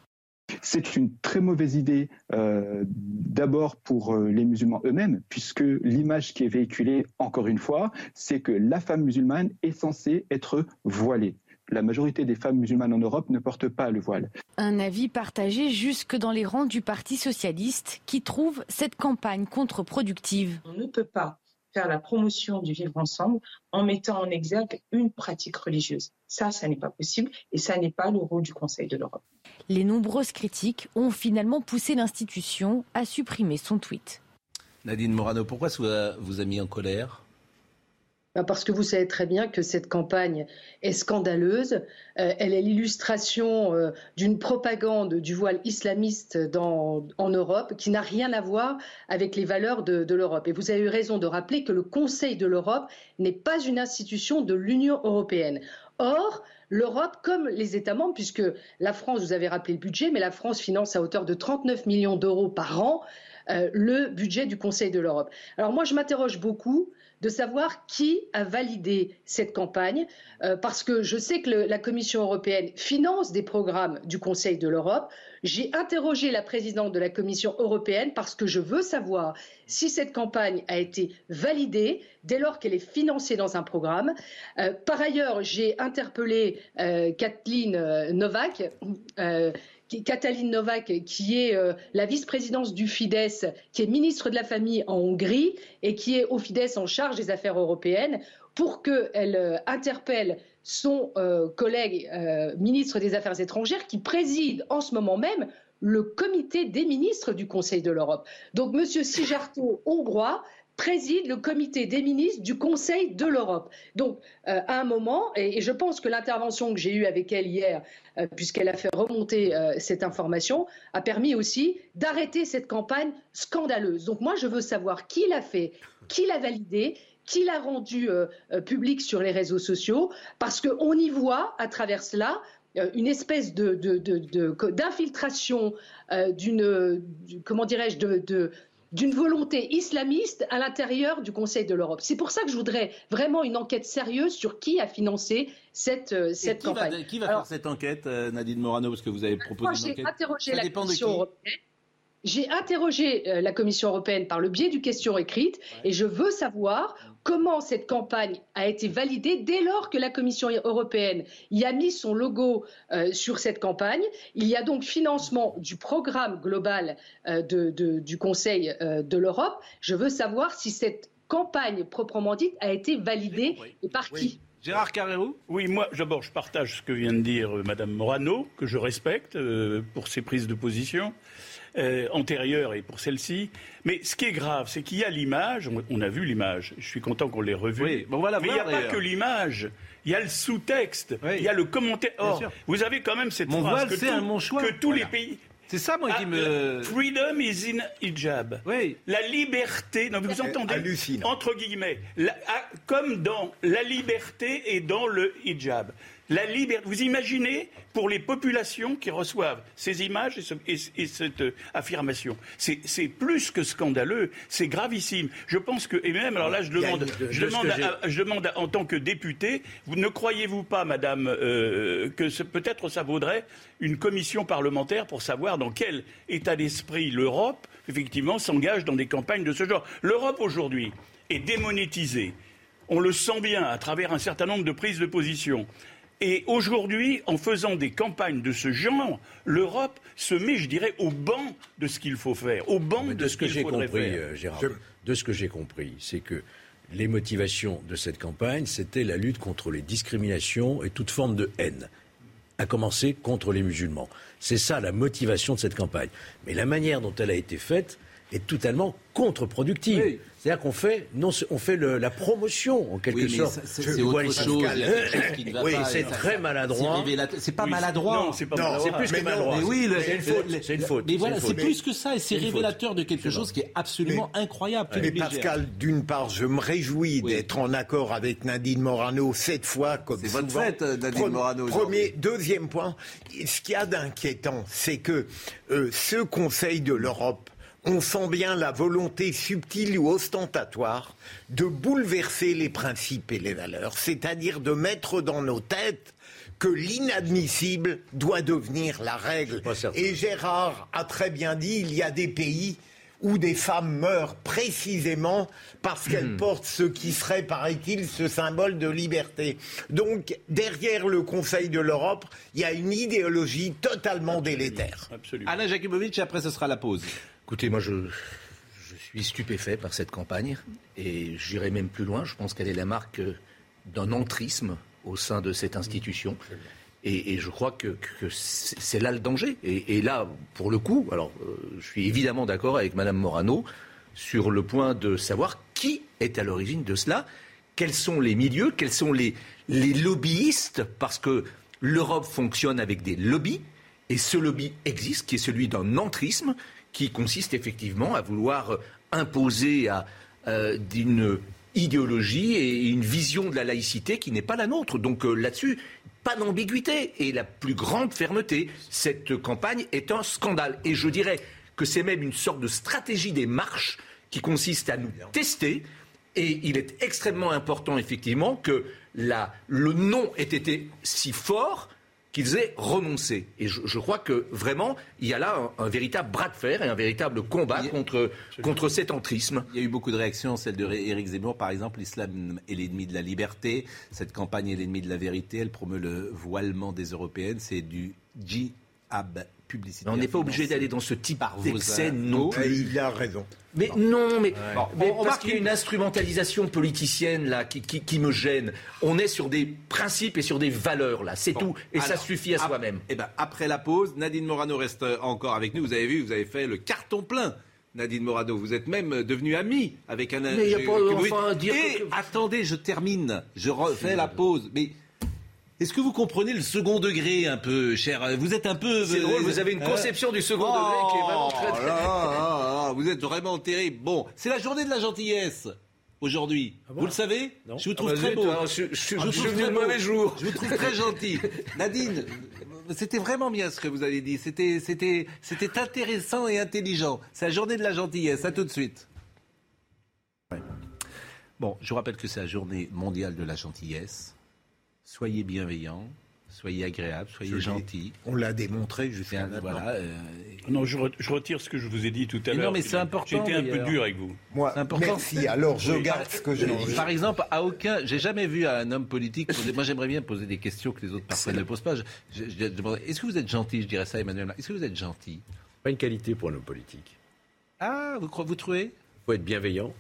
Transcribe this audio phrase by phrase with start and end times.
[0.61, 6.45] C'est une très mauvaise idée euh, d'abord pour euh, les musulmans eux-mêmes, puisque l'image qui
[6.45, 11.37] est véhiculée, encore une fois, c'est que la femme musulmane est censée être voilée.
[11.71, 14.31] La majorité des femmes musulmanes en Europe ne portent pas le voile.
[14.59, 20.61] Un avis partagé jusque dans les rangs du Parti socialiste qui trouve cette campagne contre-productive.
[20.65, 21.42] On ne peut pas
[21.73, 23.41] faire la promotion du vivre ensemble
[23.73, 26.13] en mettant en exergue une pratique religieuse.
[26.27, 29.23] Ça, ça n'est pas possible et ça n'est pas le rôle du Conseil de l'Europe.
[29.69, 34.23] Les nombreuses critiques ont finalement poussé l'institution à supprimer son tweet.
[34.85, 37.22] Nadine Morano, pourquoi ça vous a mis en colère?
[38.47, 40.47] Parce que vous savez très bien que cette campagne
[40.81, 41.75] est scandaleuse.
[42.19, 48.33] Euh, elle est l'illustration euh, d'une propagande du voile islamiste en Europe qui n'a rien
[48.33, 48.79] à voir
[49.09, 50.49] avec les valeurs de, de l'Europe.
[50.49, 53.79] Et vous avez eu raison de rappeler que le Conseil de l'Europe n'est pas une
[53.79, 55.61] institution de l'Union européenne.
[55.99, 58.43] Or, l'Europe, comme les États membres, puisque
[58.81, 61.85] la France, vous avez rappelé le budget, mais la France finance à hauteur de 39
[61.85, 63.03] millions d'euros par an
[63.51, 65.31] euh, le budget du Conseil de l'Europe.
[65.59, 66.91] Alors moi, je m'interroge beaucoup
[67.21, 70.07] de savoir qui a validé cette campagne,
[70.43, 74.69] euh, parce que je sais que la Commission européenne finance des programmes du Conseil de
[74.69, 75.13] l'Europe.
[75.45, 79.35] J'ai interrogé la présidente de la Commission européenne parce que je veux savoir
[79.67, 84.13] si cette campagne a été validée dès lors qu'elle est financée dans un programme.
[84.59, 86.61] Euh, par ailleurs, j'ai interpellé
[87.19, 88.71] Kathleen Novak
[90.01, 94.85] Katalin Novak, qui est euh, la vice-présidence du Fidesz, qui est ministre de la Famille
[94.87, 98.21] en Hongrie et qui est au Fidesz en charge des affaires européennes,
[98.55, 102.09] pour qu'elle euh, interpelle son euh, collègue
[102.57, 105.49] ministre des Affaires étrangères qui préside en ce moment même
[105.81, 108.27] le comité des ministres du Conseil de l'Europe.
[108.55, 108.85] Donc M.
[108.87, 110.45] Sijarto, hongrois,
[110.83, 113.71] préside le comité des ministres du Conseil de l'Europe.
[113.95, 114.19] Donc,
[114.49, 117.83] euh, à un moment, et, je pense que l'intervention que j'ai eue avec elle hier,
[118.19, 124.07] euh, puisqu'elle a fait remonter euh, cette information, a permis aussi d'arrêter cette campagne scandaleuse.
[124.07, 125.71] Donc, moi, je veux savoir qui l'a fait,
[126.09, 128.09] qui l'a validé, qui l'a rendu
[128.67, 130.11] public sur les réseaux sociaux,
[130.41, 132.43] parce qu'on y voit, à travers cela,
[132.95, 135.73] une espèce d'infiltration
[136.37, 137.01] d'une,
[137.45, 138.51] comment dirais-je, de,
[138.93, 142.01] d'une volonté islamiste à l'intérieur du Conseil de l'Europe.
[142.03, 146.13] C'est pour ça que je voudrais vraiment une enquête sérieuse sur qui a financé cette,
[146.13, 146.93] euh, cette qui campagne.
[146.93, 149.93] Va, qui va faire cette enquête, euh, Nadine Morano, parce que vous avez proposé une
[149.93, 151.55] enquête interrogé la Commission européenne.
[152.25, 156.31] J'ai interrogé euh, la Commission européenne par le biais du question écrite et je veux
[156.31, 161.73] savoir comment cette campagne a été validée dès lors que la Commission européenne y a
[161.73, 164.03] mis son logo euh, sur cette campagne.
[164.35, 166.97] Il y a donc financement du programme global
[167.27, 169.63] euh, du Conseil de l'Europe.
[169.81, 174.41] Je veux savoir si cette campagne proprement dite a été validée et par qui.
[174.61, 175.37] Gérard Carrérou?
[175.49, 179.37] Oui, moi, d'abord, je partage ce que vient de dire Mme Morano, que je respecte
[179.95, 181.13] pour ses prises de position.
[181.79, 183.49] Euh, antérieure et pour celle-ci.
[183.87, 186.87] Mais ce qui est grave, c'est qu'il y a l'image, on, a vu l'image, je
[186.87, 189.71] suis content qu'on l'ait revue, oui, bon, voilà, mais il n'y a pas que l'image.
[190.05, 192.11] Il y a le sous-texte, il y a le commentaire.
[192.19, 195.39] Or, vous avez quand même cette mon phrase que, que tous les pays,
[195.73, 196.83] c'est ça, moi, qui me.
[196.83, 198.61] Freedom is in hijab.
[198.67, 198.99] Oui.
[199.07, 200.75] La liberté, non, vous entendez
[201.25, 201.99] Entre guillemets,
[202.85, 205.93] comme dans la liberté et dans le hijab.
[206.31, 206.85] La liberté.
[206.87, 213.51] Vous imaginez pour les populations qui reçoivent ces images et, cette euh, affirmation, c'est plus
[213.51, 215.29] que scandaleux, c'est gravissime.
[215.47, 217.73] Je pense que et même alors là, je demande, je demande,
[218.07, 223.03] je demande en tant que député, vous ne croyez-vous pas, Madame, euh, que peut-être ça
[223.03, 223.45] vaudrait
[223.81, 229.45] une commission parlementaire pour savoir dans quel état d'esprit l'Europe effectivement s'engage dans des campagnes
[229.45, 229.85] de ce genre?
[230.03, 230.93] L'Europe aujourd'hui
[231.31, 232.33] est démonétisée.
[232.89, 235.67] On le sent bien à travers un certain nombre de prises de position.
[236.25, 241.11] Et aujourd'hui, en faisant des campagnes de ce genre, l'Europe se met, je dirais, au
[241.11, 244.63] banc de ce qu'il faut faire, au banc de, ce que j'ai compris, euh, Gérard,
[245.05, 246.45] de ce que j'ai compris, c'est que
[246.93, 251.51] les motivations de cette campagne, c'était la lutte contre les discriminations et toute forme de
[251.59, 251.89] haine,
[252.59, 254.09] à commencer contre les musulmans.
[254.39, 256.11] C'est ça la motivation de cette campagne.
[256.47, 257.99] Mais la manière dont elle a été faite
[258.33, 260.19] est totalement contre-productive.
[260.39, 263.61] C'est-à-dire qu'on fait, non, on fait le, la promotion, en quelque sorte.
[263.65, 264.65] C'est autre chose.
[265.63, 267.05] oui, c'est très maladroit.
[267.39, 268.17] C'est pas maladroit.
[268.17, 268.85] Non, c'est pas maladroit.
[268.85, 269.57] C'est plus que maladroit.
[269.59, 270.47] Mais oui, c'est une faute.
[270.63, 271.05] C'est une faute.
[271.07, 272.17] Mais voilà, c'est plus que ça.
[272.17, 274.89] Et c'est révélateur de quelque chose qui est absolument incroyable.
[275.01, 279.99] Mais Pascal, d'une part, je me réjouis d'être en accord avec Nadine Morano cette fois,
[279.99, 281.67] comme C'est votre fête, Nadine Morano.
[281.67, 282.97] Premier, deuxième point,
[283.47, 285.27] ce qu'il y a d'inquiétant, c'est que
[285.71, 287.49] euh, ce Conseil de l'Europe
[287.85, 291.17] on sent bien la volonté subtile ou ostentatoire
[291.51, 296.15] de bouleverser les principes et les valeurs, c'est-à-dire de mettre dans nos têtes
[296.59, 299.63] que l'inadmissible doit devenir la règle.
[299.95, 302.77] Et Gérard a très bien dit, il y a des pays
[303.21, 305.49] où des femmes meurent précisément
[305.81, 306.37] parce qu'elles hmm.
[306.37, 309.59] portent ce qui serait, paraît-il, ce symbole de liberté.
[309.91, 312.25] Donc, derrière le Conseil de l'Europe,
[312.55, 315.09] il y a une idéologie totalement délétère.
[315.13, 315.51] Absolument.
[315.51, 317.03] Alain Jakubowicz, après ce sera la pause.
[317.47, 318.07] Écoutez, moi je,
[318.97, 320.57] suis stupéfait par cette campagne
[320.97, 322.25] et j'irai même plus loin.
[322.25, 323.21] Je pense qu'elle est la marque
[323.87, 326.37] d'un entrisme au sein de cette institution.
[327.05, 327.97] Et, je crois que,
[328.31, 329.57] c'est là le danger.
[329.65, 333.65] Et, là, pour le coup, alors euh, je suis évidemment d'accord avec Madame Morano
[334.15, 337.27] sur le point de savoir qui est à l'origine de cela,
[337.75, 339.35] quels sont les milieux, quels sont les,
[339.69, 341.45] les lobbyistes, parce que
[341.81, 343.63] l'Europe fonctionne avec des lobbies,
[344.09, 346.55] et ce lobby existe, qui est celui d'un entrisme,
[346.93, 348.79] qui consiste effectivement à vouloir
[349.13, 350.07] imposer à
[350.49, 351.39] euh, une
[351.75, 354.99] idéologie et une vision de la laïcité qui n'est pas la nôtre.
[354.99, 355.79] Donc euh, là-dessus,
[356.25, 358.71] pas d'ambiguïté et la plus grande fermeté.
[358.91, 360.79] Cette campagne est un scandale.
[360.85, 361.41] Et je dirais
[361.77, 363.99] que c'est même une sorte de stratégie des marches
[364.31, 365.83] qui consiste à nous tester.
[366.37, 368.85] Et il est extrêmement important, effectivement, que
[369.15, 371.91] le nom ait été si fort
[372.33, 373.47] qu'ils aient renoncé.
[373.59, 376.89] Et je, crois que vraiment, il y a là un, véritable bras de fer et
[376.89, 378.31] un véritable combat contre,
[378.63, 379.65] contre cet entrisme.
[379.75, 382.75] Il y a eu beaucoup de réactions, celle de Éric Zemmour, par exemple, l'islam est
[382.75, 386.93] l'ennemi de la liberté, cette campagne est l'ennemi de la vérité, elle promeut le voilement
[386.93, 389.47] des européennes, c'est du jihad
[390.07, 393.45] on n'est pas obligé d'aller dans ce type d'excès non Il a raison.
[393.75, 394.55] Mais non, mais,
[395.25, 398.73] parce qu'il y a une instrumentalisation politicienne là qui, me gêne.
[399.01, 402.55] On est sur des principes et sur des valeurs là, c'est tout, et ça suffit
[402.55, 403.01] à soi-même.
[403.09, 405.83] Eh ben, après la pause, Nadine Morano reste encore avec nous.
[405.83, 407.55] Vous avez vu, vous avez fait le carton plein
[407.95, 408.57] Nadine Morano.
[408.57, 410.41] Vous êtes même devenu ami avec un.
[410.41, 411.75] Mais il n'y a pas enfin dire.
[411.75, 413.43] Et attendez, je termine.
[413.55, 414.71] Je refais la pause.
[414.75, 414.91] Mais
[415.83, 418.37] est-ce que vous comprenez le second degré un peu, cher?
[418.39, 419.05] Vous êtes un peu.
[419.05, 421.73] C'est drôle, vous avez une conception du second degré qui est vraiment très.
[421.73, 421.91] très...
[422.09, 423.99] Oh vous êtes vraiment terrible.
[424.01, 425.69] Bon, c'est la journée de la gentillesse
[426.21, 426.79] aujourd'hui.
[426.89, 427.51] Ah vous le savez?
[427.79, 428.47] Je vous trouve ah bah très beau.
[428.67, 430.37] je, je, vous trouve très mauvais jour.
[430.39, 431.41] Je vous trouve très gentil.
[431.77, 432.27] Nadine,
[432.95, 434.39] c'était vraiment bien ce que vous avez dit.
[434.39, 437.21] C'était, c'était, c'était intéressant et intelligent.
[437.33, 438.45] C'est la journée de la gentillesse.
[438.45, 439.09] À tout de suite.
[441.59, 444.32] Bon, je vous rappelle que c'est la journée mondiale de la gentillesse.
[445.13, 446.09] Soyez bienveillants,
[446.49, 448.15] soyez agréables, soyez gentils.
[448.25, 449.73] On l'a démontré jusqu'à maintenant.
[449.73, 450.17] Voilà, euh,
[450.71, 450.97] non, je,
[451.29, 452.65] retire ce que je vous ai dit tout à l'heure.
[452.65, 453.45] Non, mais c'est important.
[453.45, 454.35] J'étais un peu dur avec vous.
[454.55, 455.05] Moi, important.
[455.05, 455.47] merci.
[455.47, 456.95] Alors, je garde ce que j'ai dit.
[456.95, 459.51] Par exemple, à aucun, j'ai jamais vu un homme politique.
[459.75, 461.97] moi, j'aimerais bien poser des questions que les autres personnes ne posent pas.
[462.35, 464.55] Est-ce que vous êtes gentil Je dirais ça, Emmanuel?
[464.57, 465.43] Est-ce que vous êtes gentil?
[465.83, 467.19] Pas une qualité pour un homme politique.
[467.81, 468.85] Ah, vous, vous trouvez?
[468.85, 469.93] Il faut être bienveillant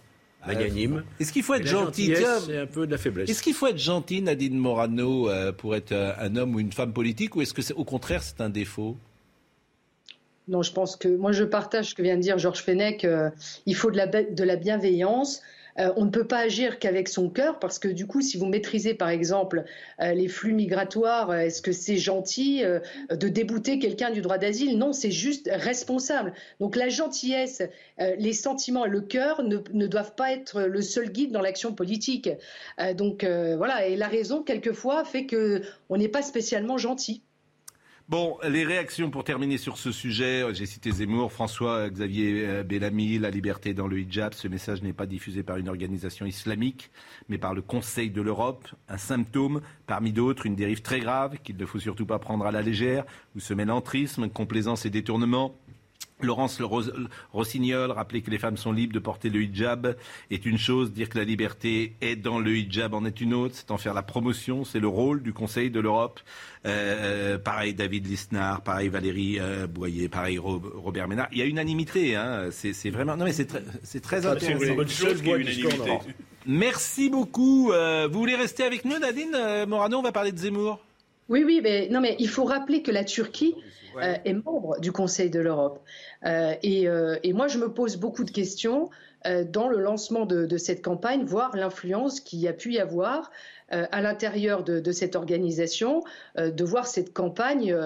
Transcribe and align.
magnanime. 0.46 1.04
Est-ce 1.20 1.32
qu'il 1.32 1.42
faut 1.42 1.54
être 1.54 1.66
gentil 1.66 2.14
C'est 2.46 2.58
un 2.58 2.66
peu 2.66 2.86
de 2.86 2.92
la 2.92 2.98
faiblesse. 2.98 3.30
Est-ce 3.30 3.42
qu'il 3.42 3.54
faut 3.54 3.66
être 3.66 3.78
gentil, 3.78 4.22
Nadine 4.22 4.56
Morano, 4.56 5.28
euh, 5.28 5.52
pour 5.52 5.74
être 5.74 5.92
euh, 5.92 6.12
un 6.18 6.36
homme 6.36 6.54
ou 6.54 6.60
une 6.60 6.72
femme 6.72 6.92
politique, 6.92 7.36
ou 7.36 7.42
est-ce 7.42 7.54
que, 7.54 7.72
au 7.74 7.84
contraire, 7.84 8.22
c'est 8.22 8.40
un 8.40 8.50
défaut? 8.50 8.96
Non, 10.48 10.62
je 10.62 10.72
pense 10.72 10.96
que 10.96 11.08
moi 11.08 11.30
je 11.32 11.44
partage 11.44 11.90
ce 11.90 11.94
que 11.94 12.02
vient 12.02 12.16
de 12.16 12.20
dire 12.22 12.36
Georges 12.38 12.62
Fenech. 12.62 13.04
Euh, 13.04 13.30
il 13.66 13.76
faut 13.76 13.90
de 13.90 13.96
la, 13.96 14.06
de 14.06 14.44
la 14.44 14.56
bienveillance. 14.56 15.40
Euh, 15.78 15.92
on 15.96 16.04
ne 16.04 16.10
peut 16.10 16.26
pas 16.26 16.38
agir 16.38 16.78
qu'avec 16.78 17.08
son 17.08 17.30
cœur 17.30 17.58
parce 17.58 17.78
que 17.78 17.88
du 17.88 18.06
coup, 18.06 18.20
si 18.20 18.36
vous 18.36 18.46
maîtrisez 18.46 18.94
par 18.94 19.08
exemple 19.08 19.64
euh, 20.00 20.12
les 20.12 20.28
flux 20.28 20.52
migratoires, 20.52 21.30
euh, 21.30 21.38
est-ce 21.38 21.62
que 21.62 21.72
c'est 21.72 21.96
gentil 21.96 22.62
de 23.10 23.28
débouter 23.28 23.78
quelqu'un 23.78 24.10
du 24.10 24.22
droit 24.22 24.38
d'asile? 24.38 24.78
Non, 24.78 24.92
c'est 24.92 25.10
juste 25.10 25.48
responsable. 25.52 26.32
Donc 26.60 26.76
la 26.76 26.88
gentillesse, 26.88 27.62
les 27.98 28.32
sentiments, 28.32 28.86
le 28.86 29.00
cœur 29.00 29.42
ne, 29.42 29.58
ne, 29.72 29.86
doivent 29.86 30.14
pas 30.14 30.32
être 30.32 30.62
le 30.62 30.82
seul 30.82 31.10
guide 31.10 31.32
dans 31.32 31.40
l'action 31.40 31.74
politique. 31.74 32.28
donc 32.96 33.24
voilà, 33.24 33.86
et 33.86 33.96
la 33.96 34.08
raison 34.08 34.42
quelquefois 34.42 35.04
fait 35.04 35.26
que 35.26 35.62
on 35.88 35.96
n'est 35.96 36.08
pas 36.08 36.22
spécialement 36.22 36.78
gentil. 36.78 37.22
Bon, 38.12 38.36
les 38.46 38.64
réactions 38.64 39.08
pour 39.08 39.24
terminer 39.24 39.56
sur 39.56 39.78
ce 39.78 39.90
sujet. 39.90 40.44
J'ai 40.52 40.66
cité 40.66 40.90
Zemmour, 40.90 41.32
François 41.32 41.88
Xavier 41.88 42.46
euh, 42.46 42.62
Bellamy, 42.62 43.18
la 43.18 43.30
liberté 43.30 43.72
dans 43.72 43.86
le 43.86 43.98
hijab. 43.98 44.34
Ce 44.34 44.48
message 44.48 44.82
n'est 44.82 44.92
pas 44.92 45.06
diffusé 45.06 45.42
par 45.42 45.56
une 45.56 45.66
organisation 45.66 46.26
islamique, 46.26 46.90
mais 47.30 47.38
par 47.38 47.54
le 47.54 47.62
Conseil 47.62 48.10
de 48.10 48.20
l'Europe. 48.20 48.68
Un 48.86 48.98
symptôme, 48.98 49.62
parmi 49.86 50.12
d'autres, 50.12 50.44
une 50.44 50.56
dérive 50.56 50.82
très 50.82 51.00
grave 51.00 51.38
qu'il 51.42 51.56
ne 51.56 51.64
faut 51.64 51.78
surtout 51.78 52.04
pas 52.04 52.18
prendre 52.18 52.44
à 52.44 52.52
la 52.52 52.60
légère, 52.60 53.06
où 53.34 53.40
se 53.40 53.54
mêlent 53.54 53.70
entrisme, 53.70 54.28
complaisance 54.28 54.84
et 54.84 54.90
détournement. 54.90 55.56
Laurence 56.26 56.60
Rossignol 57.32 57.90
rappelait 57.90 58.20
que 58.20 58.30
les 58.30 58.38
femmes 58.38 58.56
sont 58.56 58.72
libres 58.72 58.92
de 58.92 58.98
porter 58.98 59.30
le 59.30 59.42
hijab 59.42 59.96
est 60.30 60.46
une 60.46 60.58
chose, 60.58 60.92
dire 60.92 61.08
que 61.08 61.18
la 61.18 61.24
liberté 61.24 61.94
est 62.00 62.16
dans 62.16 62.38
le 62.38 62.56
hijab 62.56 62.94
en 62.94 63.04
est 63.04 63.20
une 63.20 63.34
autre, 63.34 63.54
c'est 63.56 63.70
en 63.70 63.78
faire 63.78 63.94
la 63.94 64.02
promotion, 64.02 64.64
c'est 64.64 64.80
le 64.80 64.88
rôle 64.88 65.22
du 65.22 65.32
Conseil 65.32 65.70
de 65.70 65.80
l'Europe. 65.80 66.20
Euh, 66.64 67.38
pareil 67.38 67.74
David 67.74 68.06
Lisnard, 68.06 68.62
pareil 68.62 68.88
Valérie 68.88 69.38
euh, 69.40 69.66
Boyer, 69.66 70.08
pareil 70.08 70.38
Robert 70.38 71.08
Ménard. 71.08 71.28
Il 71.32 71.38
y 71.38 71.42
a 71.42 71.46
unanimité, 71.46 72.16
hein, 72.16 72.48
c'est 72.50 72.90
vraiment... 72.90 73.16
Non 73.16 73.24
mais 73.24 73.32
c'est 73.32 73.46
très, 73.46 73.62
très 74.00 74.26
intéressant. 74.26 74.60
C'est 74.60 74.68
une 74.68 74.76
bonne 74.76 74.88
chose 74.88 75.20
qu'il 75.20 75.28
y 75.28 75.32
ait 75.32 75.40
unanimité. 75.40 75.98
Merci 76.44 77.08
beaucoup. 77.08 77.72
Euh, 77.72 78.08
vous 78.10 78.18
voulez 78.18 78.34
rester 78.34 78.64
avec 78.64 78.84
nous 78.84 78.98
Nadine 78.98 79.36
Morano, 79.68 79.98
on 79.98 80.02
va 80.02 80.12
parler 80.12 80.32
de 80.32 80.38
Zemmour 80.38 80.80
oui, 81.28 81.44
oui, 81.44 81.60
mais 81.62 81.88
non, 81.88 82.00
mais 82.00 82.16
il 82.18 82.28
faut 82.28 82.44
rappeler 82.44 82.82
que 82.82 82.90
la 82.90 83.04
Turquie 83.04 83.54
euh, 83.96 84.16
est 84.24 84.34
membre 84.34 84.78
du 84.80 84.92
Conseil 84.92 85.30
de 85.30 85.40
l'Europe. 85.40 85.82
Euh, 86.24 86.54
euh, 86.64 87.18
et, 87.22 87.32
moi, 87.32 87.48
je 87.48 87.58
me 87.58 87.72
pose 87.72 87.96
beaucoup 87.96 88.24
de 88.24 88.30
questions 88.30 88.90
dans 89.52 89.68
le 89.68 89.78
lancement 89.78 90.26
de, 90.26 90.56
cette 90.56 90.82
campagne, 90.82 91.22
voire 91.24 91.54
l'influence 91.54 92.18
qu'il 92.18 92.40
y 92.40 92.48
a 92.48 92.52
pu 92.52 92.72
y 92.72 92.80
avoir 92.80 93.30
à 93.68 94.02
l'intérieur 94.02 94.64
de, 94.64 94.90
cette 94.90 95.14
organisation, 95.14 96.02
de 96.36 96.64
voir 96.64 96.88
cette 96.88 97.12
campagne 97.12 97.76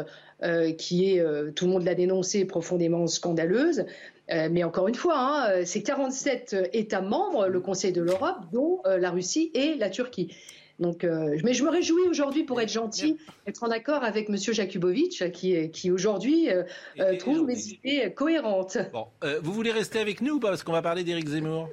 qui 0.79 1.11
est, 1.11 1.53
tout 1.53 1.67
le 1.67 1.71
monde 1.73 1.85
l'a 1.85 1.95
dénoncé, 1.95 2.47
profondément 2.47 3.07
scandaleuse. 3.07 3.85
mais 4.31 4.65
encore 4.65 4.89
une 4.89 4.95
fois, 4.95 5.19
hein, 5.19 5.65
c'est 5.67 5.83
47 5.83 6.57
États 6.73 7.03
membres, 7.03 7.49
le 7.49 7.61
Conseil 7.61 7.93
de 7.93 8.01
l'Europe, 8.01 8.39
dont 8.51 8.81
la 8.87 9.11
Russie 9.11 9.51
et 9.53 9.75
la 9.75 9.91
Turquie. 9.91 10.35
Donc, 10.79 11.05
euh, 11.05 11.39
mais 11.43 11.55
je 11.55 11.65
me 11.65 11.71
réjouis 11.71 12.03
aujourd'hui, 12.09 12.45
pour 12.45 12.61
être 12.61 12.71
gentil, 12.71 13.17
être 13.47 13.63
en 13.63 13.71
accord 13.71 14.05
avec 14.05 14.29
M. 14.29 14.37
Jakubovic, 14.37 15.33
qui, 15.33 15.71
qui 15.71 15.91
aujourd'hui 15.91 16.51
euh, 16.51 16.65
euh, 17.01 17.17
trouve 17.17 17.47
mes 17.47 17.59
idées 17.69 18.13
cohérentes. 18.15 18.79
Bon, 18.93 19.07
vous 19.43 19.53
voulez 19.53 19.73
rester 19.73 19.99
avec 19.99 20.21
nous 20.21 20.35
ou 20.35 20.41
pas? 20.41 20.49
Parce 20.49 20.63
qu'on 20.63 20.73
va 20.73 20.83
parler 20.83 21.05
d'Éric 21.05 21.29
Zemmour. 21.29 21.71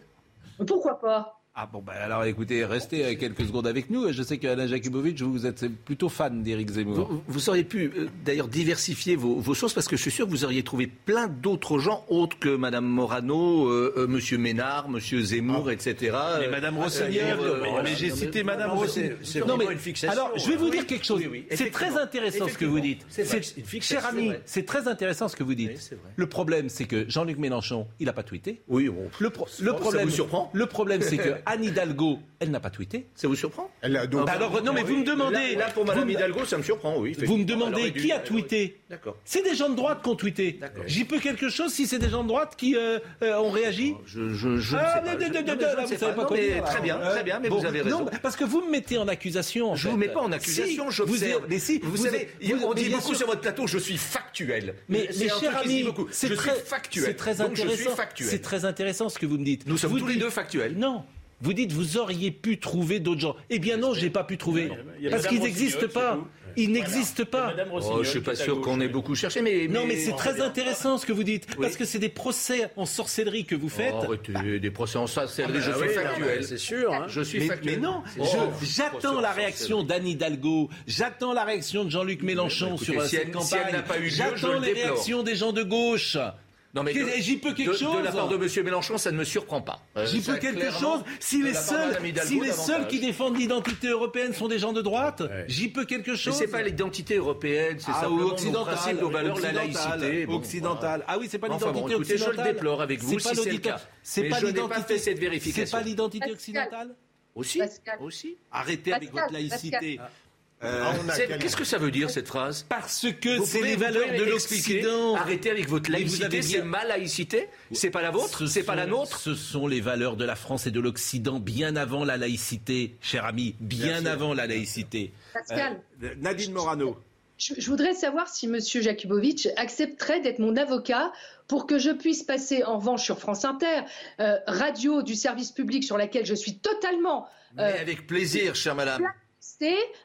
Pourquoi 0.66 1.00
pas? 1.00 1.43
Ah 1.56 1.70
bon, 1.72 1.84
ben 1.86 1.94
alors 1.94 2.24
écoutez, 2.24 2.66
restez 2.66 3.06
euh, 3.06 3.16
quelques 3.16 3.46
secondes 3.46 3.68
avec 3.68 3.92
nous. 3.92 4.12
Je 4.12 4.24
sais 4.24 4.40
qu'Alain 4.40 4.66
Jakubovic, 4.66 5.22
vous 5.22 5.46
êtes 5.46 5.68
plutôt 5.86 6.10
fan 6.10 6.42
d'Éric 6.42 6.72
Zemmour. 6.72 7.22
Vous, 7.28 7.48
auriez 7.48 7.64
pu 7.64 7.92
euh, 7.96 8.08
d'ailleurs 8.26 8.48
diversifier 8.48 9.16
vos, 9.16 9.36
vos, 9.36 9.54
sources 9.54 9.76
parce 9.76 9.88
que 9.88 9.96
je 9.96 10.02
suis 10.02 10.10
sûr 10.10 10.26
que 10.26 10.32
vous 10.32 10.46
auriez 10.46 10.64
trouvé 10.64 10.88
plein 10.88 11.28
d'autres 11.28 11.78
gens 11.78 12.06
autres 12.10 12.40
que 12.40 12.50
Madame 12.56 12.86
Morano, 12.86 13.68
euh, 13.68 13.94
euh 13.98 14.08
Monsieur 14.08 14.40
Ménard, 14.40 14.90
Monsieur 14.90 15.22
Zemmour, 15.22 15.68
ah. 15.68 15.74
etc. 15.74 16.18
Mais 16.40 16.48
Madame 16.48 16.80
Rossignol, 16.80 17.38
mais, 17.84 17.96
j'ai 17.98 18.10
cité 18.10 18.44
Madame 18.44 18.72
Rossignol. 18.72 19.18
C'est 19.22 19.42
vraiment 19.42 19.70
une 19.70 19.78
fixation. 19.78 20.12
Alors, 20.12 20.36
je 20.36 20.50
vais 20.50 20.56
vous 20.56 20.72
dire 20.72 20.88
quelque 20.88 21.06
chose. 21.06 21.22
c'est 21.52 21.70
très 21.70 21.96
intéressant 21.98 22.48
ce 22.48 22.58
que 22.58 22.66
vous 22.66 22.80
dites. 22.80 23.06
Cher 23.80 24.08
ami, 24.08 24.32
c'est 24.46 24.66
très 24.66 24.88
intéressant 24.88 25.28
ce 25.28 25.36
que 25.36 25.44
vous 25.44 25.54
dites. 25.54 25.96
Le 26.16 26.26
problème, 26.26 26.70
c'est 26.70 26.86
que 26.86 27.08
Jean-Luc 27.08 27.38
Mélenchon, 27.38 27.86
il 28.00 28.08
n'a 28.08 28.14
pas 28.14 28.24
tweeté. 28.24 28.64
Oui, 28.68 28.90
bon. 28.90 29.08
Le, 29.20 29.30
problème, 29.30 29.92
ça 29.92 30.06
vous 30.06 30.10
surprend 30.10 30.50
Le 30.52 30.66
problème, 30.66 31.04
c'est 31.04 31.18
que 31.18 31.36
Anne 31.46 31.64
Hidalgo, 31.64 32.20
elle 32.40 32.52
n'a 32.52 32.60
pas 32.60 32.70
tweeté. 32.70 33.08
Ça 33.16 33.28
vous 33.28 33.36
surprend 33.36 33.70
elle 33.82 33.98
a 33.98 34.08
donc... 34.08 34.30
Alors, 34.30 34.64
non, 34.64 34.74
mais 34.74 34.84
vous 34.84 34.98
me 34.98 35.04
demandez. 35.04 35.56
Là, 35.56 35.70
pour 35.74 35.86
Madame 35.86 36.10
Hidalgo, 36.10 36.46
ça 36.46 36.58
me 36.58 36.64
surprend, 36.64 36.98
oui. 36.98 37.16
Vous 37.26 37.38
me 37.38 37.44
demandez 37.44 37.92
qui 37.92 38.12
a 38.12 38.20
tweeté. 38.20 38.78
D'accord. 38.90 39.18
C'est 39.26 39.44
des 39.44 39.56
gens 39.56 39.70
de 39.70 39.76
droite 39.76 40.02
qui 40.02 40.10
ont 40.10 40.16
tweeté. 40.16 40.60
J'y 40.86 41.04
peux 41.06 41.20
quelque 41.20 41.50
chose 41.50 41.74
si 41.74 41.86
c'est 41.86 42.00
des 42.00 42.10
gens 42.10 42.24
de 42.24 42.30
droite 42.30 42.54
qui 42.58 42.76
euh, 42.76 43.00
euh, 43.24 43.38
ont 43.38 43.52
réagi 43.52 43.96
Je, 44.06 44.30
je, 44.30 44.58
je 44.58 44.78
ah, 44.78 45.02
ne 45.02 45.88
sais 45.88 45.98
pas. 45.98 46.26
Très 46.64 46.82
bien, 46.82 46.98
très 46.98 47.24
bien, 47.24 47.40
mais 47.40 47.50
vous 47.50 47.66
avez 47.66 47.82
raison. 47.82 48.06
parce 48.22 48.36
que 48.36 48.44
vous 48.46 48.62
me 48.62 48.72
mettez 48.72 48.98
en 48.98 49.08
accusation. 49.08 49.76
Je 49.76 49.88
ne 49.88 49.94
vous 49.94 49.98
mets 49.98 50.08
pas 50.08 50.22
en 50.22 50.32
accusation, 50.32 50.90
je 50.90 51.04
vous 51.04 51.16
Mais 51.50 51.60
si, 51.60 51.80
vous 51.80 51.98
savez, 51.98 52.30
on 52.64 52.74
dit 52.74 52.90
beaucoup 52.90 53.16
sur 53.16 53.28
votre 53.28 53.42
plateau, 53.42 53.68
je 53.68 53.78
suis 53.78 53.98
factuel. 53.98 54.76
Mais 54.88 55.10
mes 55.20 55.30
chers 55.30 55.58
amis, 55.58 55.86
c'est 56.12 56.36
très 56.36 56.56
factuel. 56.56 57.06
C'est 57.06 57.16
très 57.16 57.42
intéressant. 57.42 57.96
C'est 58.16 58.42
très 58.42 58.66
intéressant 58.66 59.10
ce 59.10 59.20
que 59.20 59.26
vous 59.26 59.38
me 59.38 59.46
dites. 59.46 59.68
Nous 59.68 59.78
sommes 59.78 59.98
tous 59.98 60.08
les 60.08 60.16
deux 60.16 60.30
factuels. 60.30 60.78
Non. 60.78 61.04
Vous 61.44 61.54
dites 61.54 61.74
vous 61.74 61.98
auriez 61.98 62.32
pu 62.32 62.58
trouver 62.58 63.00
d'autres 63.00 63.22
gens. 63.22 63.36
Eh 63.50 63.60
bien 63.60 63.78
non, 63.78 63.94
j'ai 63.94 64.10
pas 64.10 64.24
pu 64.24 64.38
trouver. 64.38 64.72
Parce 65.10 65.28
qu'ils 65.28 65.42
n'existent 65.42 65.88
pas. 65.94 66.20
Ils 66.56 66.72
n'existent 66.72 67.26
pas. 67.26 67.54
Oh, 67.72 68.04
je 68.04 68.10
suis 68.10 68.22
pas 68.22 68.36
sûr 68.36 68.62
qu'on 68.62 68.80
ait 68.80 68.88
beaucoup 68.88 69.16
cherché, 69.16 69.42
mais, 69.42 69.68
non, 69.68 69.86
mais 69.88 69.98
c'est 69.98 70.16
très 70.16 70.40
intéressant 70.40 70.98
ce 70.98 71.06
que 71.06 71.12
vous 71.12 71.24
dites, 71.24 71.48
parce 71.60 71.78
que 71.78 71.86
c'est 71.86 72.00
des 72.00 72.10
procès 72.10 72.70
en 72.76 72.86
sorcellerie 72.86 73.46
que 73.46 73.56
vous 73.56 73.70
faites. 73.70 73.94
Oh, 74.08 74.16
des 74.16 74.72
procès 74.72 74.98
en 74.98 75.08
sorcellerie, 75.08 75.62
je 75.62 75.72
suis 75.72 75.90
factuel, 75.90 76.44
c'est 76.44 76.58
sûr. 76.58 76.94
Hein. 76.94 77.06
Je 77.08 77.22
suis 77.22 77.40
mais, 77.40 77.48
factuel. 77.48 77.76
Mais 77.76 77.82
non, 77.82 78.04
j'attends 78.62 79.20
la 79.20 79.32
réaction 79.32 79.84
d'Anne 79.84 80.08
Hidalgo, 80.08 80.70
j'attends 80.88 81.34
la 81.34 81.44
réaction 81.44 81.84
de 81.86 81.90
Jean-Luc 81.90 82.24
Mélenchon 82.24 82.78
sur 82.78 83.02
cette 83.04 83.32
campagne. 83.32 83.84
J'attends 84.06 84.60
les 84.60 84.74
réactions 84.74 85.24
des 85.24 85.36
gens 85.36 85.52
de 85.52 85.64
gauche. 85.64 86.18
Non 86.74 86.82
mais 86.82 86.94
j'y 87.22 87.38
peux 87.38 87.54
quelque 87.54 87.76
chose. 87.76 87.98
De 87.98 88.04
la 88.04 88.12
part 88.12 88.28
de 88.28 88.36
M. 88.36 88.66
Mélenchon, 88.66 88.98
ça 88.98 89.12
ne 89.12 89.18
me 89.18 89.24
surprend 89.24 89.62
pas. 89.62 89.80
Euh, 89.96 90.06
j'y 90.08 90.22
peux 90.22 90.38
quelque 90.38 90.72
chose. 90.72 91.04
Si 91.20 91.44
les 91.44 91.54
seuls, 91.54 91.98
si 92.24 92.40
les 92.40 92.52
seuls 92.52 92.88
qui 92.88 93.00
défendent 93.00 93.38
l'identité 93.38 93.90
européenne 93.90 94.34
sont 94.34 94.48
des 94.48 94.58
gens 94.58 94.74
de 94.74 94.82
droite, 94.82 95.22
j'y 95.48 95.70
peux 95.70 95.86
quelque 95.86 96.16
chose. 96.16 96.34
Mais 96.34 96.46
c'est 96.46 96.52
pas 96.52 96.64
l'identité 96.64 97.16
européenne, 97.18 97.78
c'est 97.80 97.92
ah, 97.94 98.02
simplement 98.02 98.32
occidentale, 98.32 98.76
principe, 98.76 99.02
nos 99.02 99.10
valeurs, 99.10 99.40
la 99.40 99.52
laïcité, 99.52 100.26
occidentale. 100.28 101.04
Ah 101.08 101.18
oui, 101.20 101.28
c'est 101.30 101.38
pas 101.38 101.48
l'identité 101.48 101.96
occidentale. 101.96 102.34
Je 102.36 102.42
le 102.42 102.54
déplore 102.54 102.82
avec 102.82 103.02
vous 103.02 103.20
si 103.20 103.36
c'est 103.36 103.52
le 103.52 103.58
cas. 103.60 103.80
C'est 104.02 104.24
pas 104.24 104.40
l'identité. 104.40 104.98
cette 104.98 105.20
vérification. 105.20 105.66
C'est 105.66 105.72
pas 105.72 105.84
l'identité 105.84 106.32
occidentale. 106.32 106.96
Aussi. 107.36 107.62
Aussi. 108.00 108.38
Arrêtez 108.52 108.94
avec 108.94 109.12
votre 109.12 109.34
laïcité. 109.34 110.00
Euh, 110.64 111.38
qu'est-ce 111.40 111.58
que 111.58 111.64
ça 111.64 111.78
veut 111.78 111.92
dire 111.92 112.10
cette 112.10 112.28
phrase 112.28 112.66
Parce 112.70 113.08
que 113.20 113.44
c'est 113.44 113.62
les 113.62 113.76
valeurs 113.76 114.14
de 114.18 114.24
l'Occident. 114.24 115.16
Arrêtez 115.16 115.52
avec 115.52 115.68
votre 115.68 115.92
laïcité. 115.92 116.42
C'est 116.42 116.62
ma 116.62 116.86
laïcité 116.86 117.50
C'est 117.72 117.90
pas 117.90 118.02
la 118.02 118.12
vôtre 118.12 118.48
C'est 118.48 118.64
pas 118.64 118.76
la 118.76 118.86
nôtre 118.86 119.18
Ce 119.18 119.36
sont 119.36 119.68
les 119.68 119.82
valeurs 119.82 120.16
de 120.16 120.26
la 120.26 120.36
France 120.36 120.68
et 120.68 120.72
de 120.72 120.80
l'Occident 120.80 121.40
bien 121.40 121.76
avant 121.76 122.06
la 122.06 122.18
laïcité, 122.18 122.96
cher 123.02 123.26
ami, 123.26 123.56
bien 123.60 124.06
avant 124.06 124.34
la 124.34 124.48
laïcité. 124.48 125.12
Pascal. 125.34 125.82
Euh, 126.04 126.14
Nadine 126.18 126.54
Morano. 126.54 126.98
Je, 127.38 127.70
voudrais 127.70 127.94
savoir 127.94 128.30
si 128.30 128.46
M. 128.46 128.60
Jakubowicz 128.60 129.48
accepterait 129.58 130.22
d'être 130.22 130.40
mon 130.40 130.56
avocat 130.56 131.12
pour 131.48 131.66
que 131.66 131.78
je 131.78 131.90
puisse 131.90 132.24
passer 132.24 132.64
en 132.64 132.78
revanche 132.78 133.04
sur 133.04 133.20
France 133.20 133.44
Inter, 133.44 133.82
euh, 134.20 134.38
radio 134.48 135.02
du 135.02 135.16
service 135.16 135.52
public 135.52 135.84
sur 135.84 135.98
laquelle 135.98 136.26
je 136.26 136.36
suis 136.36 136.58
totalement. 136.58 137.28
Mais 137.56 137.80
avec 137.80 138.08
plaisir, 138.08 138.56
chère 138.56 138.76
madame. 138.76 139.04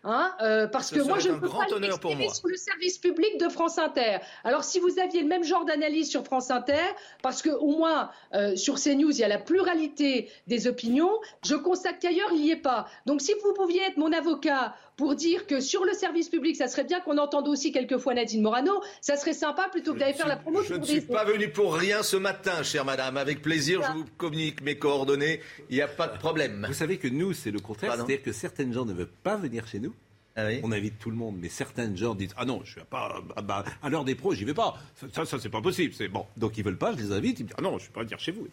Hein, 0.04 0.32
euh, 0.40 0.66
parce 0.66 0.90
que 0.90 1.00
moi 1.00 1.18
je 1.18 1.30
ne 1.30 1.38
peux 1.38 1.48
pas 1.48 1.66
m'exprimer 1.78 2.28
sur 2.28 2.48
le 2.48 2.56
service 2.56 2.98
public 2.98 3.38
de 3.38 3.48
France 3.48 3.78
Inter. 3.78 4.18
Alors 4.44 4.64
si 4.64 4.78
vous 4.78 4.98
aviez 4.98 5.22
le 5.22 5.28
même 5.28 5.44
genre 5.44 5.64
d'analyse 5.64 6.10
sur 6.10 6.24
France 6.24 6.50
Inter, 6.50 6.84
parce 7.22 7.42
que 7.42 7.50
au 7.50 7.76
moins 7.76 8.10
euh, 8.34 8.56
sur 8.56 8.76
CNews 8.76 9.10
il 9.10 9.18
y 9.18 9.24
a 9.24 9.28
la 9.28 9.38
pluralité 9.38 10.30
des 10.46 10.66
opinions, 10.66 11.20
je 11.44 11.54
constate 11.54 11.98
qu'ailleurs 12.00 12.30
il 12.32 12.42
n'y 12.42 12.50
est 12.50 12.56
pas. 12.56 12.86
Donc 13.06 13.20
si 13.20 13.32
vous 13.42 13.52
pouviez 13.54 13.82
être 13.82 13.96
mon 13.96 14.12
avocat 14.12 14.74
pour 14.98 15.14
dire 15.14 15.46
que 15.46 15.60
sur 15.60 15.84
le 15.84 15.92
service 15.94 16.28
public, 16.28 16.56
ça 16.56 16.66
serait 16.66 16.84
bien 16.84 17.00
qu'on 17.00 17.18
entende 17.18 17.46
aussi 17.46 17.70
quelquefois 17.70 18.14
Nadine 18.14 18.42
Morano. 18.42 18.82
Ça 19.00 19.16
serait 19.16 19.32
sympa 19.32 19.68
plutôt 19.70 19.94
que 19.94 20.00
d'aller 20.00 20.12
faire 20.12 20.26
la 20.26 20.36
promo. 20.36 20.60
Je 20.62 20.74
ne 20.74 20.84
suis 20.84 21.00
pas 21.00 21.24
venu 21.24 21.48
pour 21.48 21.74
rien 21.76 22.02
ce 22.02 22.16
matin, 22.16 22.64
chère 22.64 22.84
madame. 22.84 23.16
Avec 23.16 23.40
plaisir, 23.40 23.80
je 23.86 23.92
vous 23.92 24.04
communique 24.16 24.60
mes 24.60 24.76
coordonnées. 24.76 25.40
Il 25.70 25.76
n'y 25.76 25.82
a 25.82 25.88
pas 25.88 26.08
de 26.08 26.18
problème. 26.18 26.66
Vous 26.66 26.74
savez 26.74 26.98
que 26.98 27.06
nous, 27.06 27.32
c'est 27.32 27.52
le 27.52 27.60
contraire. 27.60 27.94
C'est-à-dire 27.94 28.22
que 28.22 28.32
certaines 28.32 28.72
gens 28.72 28.84
ne 28.84 28.92
veulent 28.92 29.06
pas 29.22 29.36
venir 29.36 29.68
chez 29.68 29.78
nous. 29.78 29.94
Ah 30.34 30.48
On 30.62 30.70
invite 30.70 30.98
tout 31.00 31.10
le 31.10 31.16
monde, 31.16 31.36
mais 31.40 31.48
certaines 31.48 31.96
gens 31.96 32.14
disent 32.14 32.34
ah 32.36 32.44
non, 32.44 32.60
je 32.64 32.72
suis 32.72 32.80
pas 32.88 33.20
ah 33.34 33.42
bah, 33.42 33.64
à 33.82 33.88
l'heure 33.88 34.04
des 34.04 34.14
pros, 34.14 34.34
j'y 34.34 34.44
vais 34.44 34.54
pas. 34.54 34.78
Ça, 35.12 35.24
ça, 35.24 35.38
c'est 35.40 35.48
pas 35.48 35.60
possible. 35.60 35.92
C'est 35.94 36.06
bon. 36.06 36.26
Donc 36.36 36.58
ils 36.58 36.64
veulent 36.64 36.78
pas, 36.78 36.92
je 36.92 36.98
les 36.98 37.12
invite. 37.12 37.40
Ils 37.40 37.44
me 37.44 37.48
disent 37.48 37.56
ah 37.58 37.62
non, 37.62 37.78
je 37.78 37.86
vais 37.86 37.92
pas 37.92 38.02
venir 38.02 38.18
chez 38.20 38.32
vous. 38.32 38.46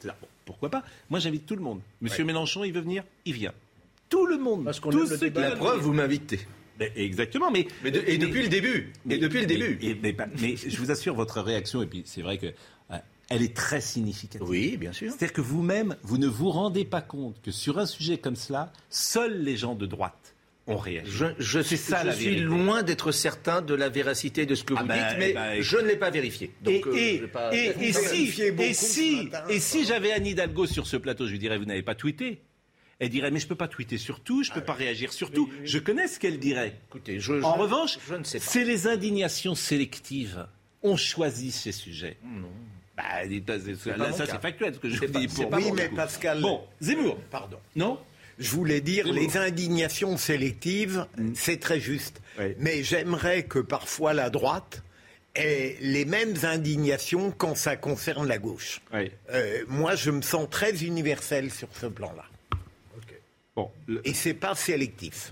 pourquoi 0.46 0.70
pas? 0.70 0.84
Moi, 1.10 1.20
j'invite 1.20 1.46
tout 1.46 1.56
le 1.56 1.62
monde. 1.62 1.82
Monsieur 2.02 2.24
Mélenchon, 2.24 2.64
il 2.64 2.74
veut 2.74 2.82
venir, 2.82 3.04
il 3.26 3.34
vient 3.34 3.54
tout 4.16 4.26
le 4.26 4.38
monde. 4.38 4.64
Parce 4.64 4.80
qu'on 4.80 4.92
La 4.92 5.52
preuve, 5.52 5.82
vous 5.82 5.94
m'invitez. 5.94 6.40
exactement, 6.96 7.52
mais, 7.52 7.68
et 7.84 8.18
depuis 8.18 8.44
le 8.44 8.50
début. 8.50 8.94
Mais, 9.06 9.18
depuis 9.18 9.42
le 9.42 9.46
début. 9.46 9.78
mais, 10.42 10.56
je 10.56 10.78
vous 10.78 10.92
assure, 10.92 11.16
votre 11.16 11.42
réaction, 11.42 11.82
et 11.82 11.86
puis 11.86 12.04
c'est 12.06 12.22
vrai 12.22 12.38
que 12.38 12.48
euh, 12.48 12.98
elle 13.30 13.42
est 13.42 13.56
très 13.56 13.82
significative. 13.82 14.48
Oui, 14.48 14.78
bien 14.78 14.94
sûr. 14.94 15.10
C'est-à-dire 15.10 15.34
que 15.34 15.42
vous-même, 15.42 15.96
vous 16.04 16.18
ne 16.18 16.28
vous 16.28 16.50
rendez 16.50 16.86
pas 16.86 17.02
compte 17.02 17.42
que 17.42 17.52
sur 17.52 17.78
un 17.78 17.86
sujet 17.86 18.18
comme 18.18 18.36
cela, 18.36 18.72
seuls 18.90 19.42
les 19.42 19.58
gens 19.58 19.76
de 19.76 19.86
droite 19.86 20.36
ont 20.68 20.78
réagi. 20.78 21.12
Je, 21.12 21.26
je, 21.38 21.62
ça, 21.62 22.10
je 22.10 22.16
suis 22.16 22.40
loin 22.40 22.82
d'être 22.84 23.12
certain 23.12 23.62
de 23.62 23.76
la 23.76 23.90
véracité 23.90 24.46
de 24.46 24.56
ce 24.56 24.64
que 24.64 24.74
vous 24.74 24.80
ah 24.82 24.88
ben, 24.88 24.96
dites, 25.10 25.18
mais 25.20 25.34
ben, 25.34 25.62
je 25.62 25.78
ne 25.78 25.88
l'ai 25.88 25.96
pas 25.96 26.10
vérifié. 26.10 26.52
Donc, 26.62 26.88
et, 26.96 27.22
euh, 27.36 27.52
et, 27.52 27.94
si, 27.94 28.42
et 28.42 28.74
si, 28.74 29.30
et 29.50 29.60
si 29.60 29.86
j'avais 29.86 30.12
Anne 30.12 30.26
Hidalgo 30.26 30.66
sur 30.66 30.88
ce 30.88 30.98
plateau, 30.98 31.28
je 31.28 31.32
lui 31.34 31.40
dirais, 31.40 31.58
vous 31.58 31.66
n'avez 31.66 31.84
pas 31.84 31.94
tweeté 31.96 32.42
elle 33.00 33.10
dirait 33.10 33.32
mais 33.32 33.40
je 33.40 33.48
peux 33.48 33.56
pas 33.56 33.68
tweeter 33.68 33.98
sur 33.98 34.20
tout, 34.22 34.44
je 34.44 34.52
peux 34.52 34.60
ah 34.60 34.68
pas 34.68 34.74
réagir 34.74 35.14
sur 35.14 35.32
tout. 35.32 35.50
Je 35.64 35.80
connais 35.80 36.08
ce 36.08 36.20
qu'elle 36.20 36.40
dirait. 36.40 36.80
Écoutez, 36.88 37.20
je, 37.20 37.34
en 37.42 37.54
revanche, 37.54 37.98
c'est 38.24 38.64
les 38.64 38.88
indignations 38.88 39.56
sélectives. 39.56 40.48
On 40.84 40.98
choisit 40.98 41.52
ces 41.52 41.72
sujets. 41.72 42.18
Non. 42.24 42.50
Bah, 42.96 43.04
ça 44.14 44.26
c'est 44.26 44.42
factuel 44.42 44.74
ce 44.74 44.80
que 44.80 44.90
je 44.90 45.06
dis. 45.06 45.28
Pour 45.28 45.52
oui, 45.52 45.72
mais 45.76 45.90
Pascal. 45.90 46.40
Bon, 46.42 46.62
Zemmour. 46.80 47.18
Pardon. 47.30 47.58
Non. 47.76 48.00
Je 48.38 48.52
voulais 48.52 48.82
dire, 48.82 49.12
les 49.12 49.38
indignations 49.38 50.18
sélectives, 50.18 51.06
mm. 51.18 51.32
c'est 51.36 51.60
très 51.60 51.80
juste. 51.80 52.22
Mais 52.60 52.84
j'aimerais 52.84 53.44
que 53.44 53.60
parfois 53.60 54.14
la 54.14 54.30
droite 54.30 54.84
ait 55.36 55.78
les 55.82 56.06
mêmes 56.06 56.36
indignations 56.44 57.32
quand 57.32 57.56
ça 57.56 57.76
concerne 57.76 58.28
la 58.28 58.38
gauche. 58.38 58.82
Euh, 58.94 59.64
moi, 59.68 59.96
je 59.96 60.12
me 60.12 60.22
sens 60.22 60.50
très 60.50 60.84
universel 60.84 61.52
sur 61.52 61.68
ce 61.74 61.88
plan-là. 61.88 62.26
Bon, 63.56 63.72
Et 64.04 64.14
c'est 64.14 64.34
pas 64.34 64.54
sélectif. 64.56 65.32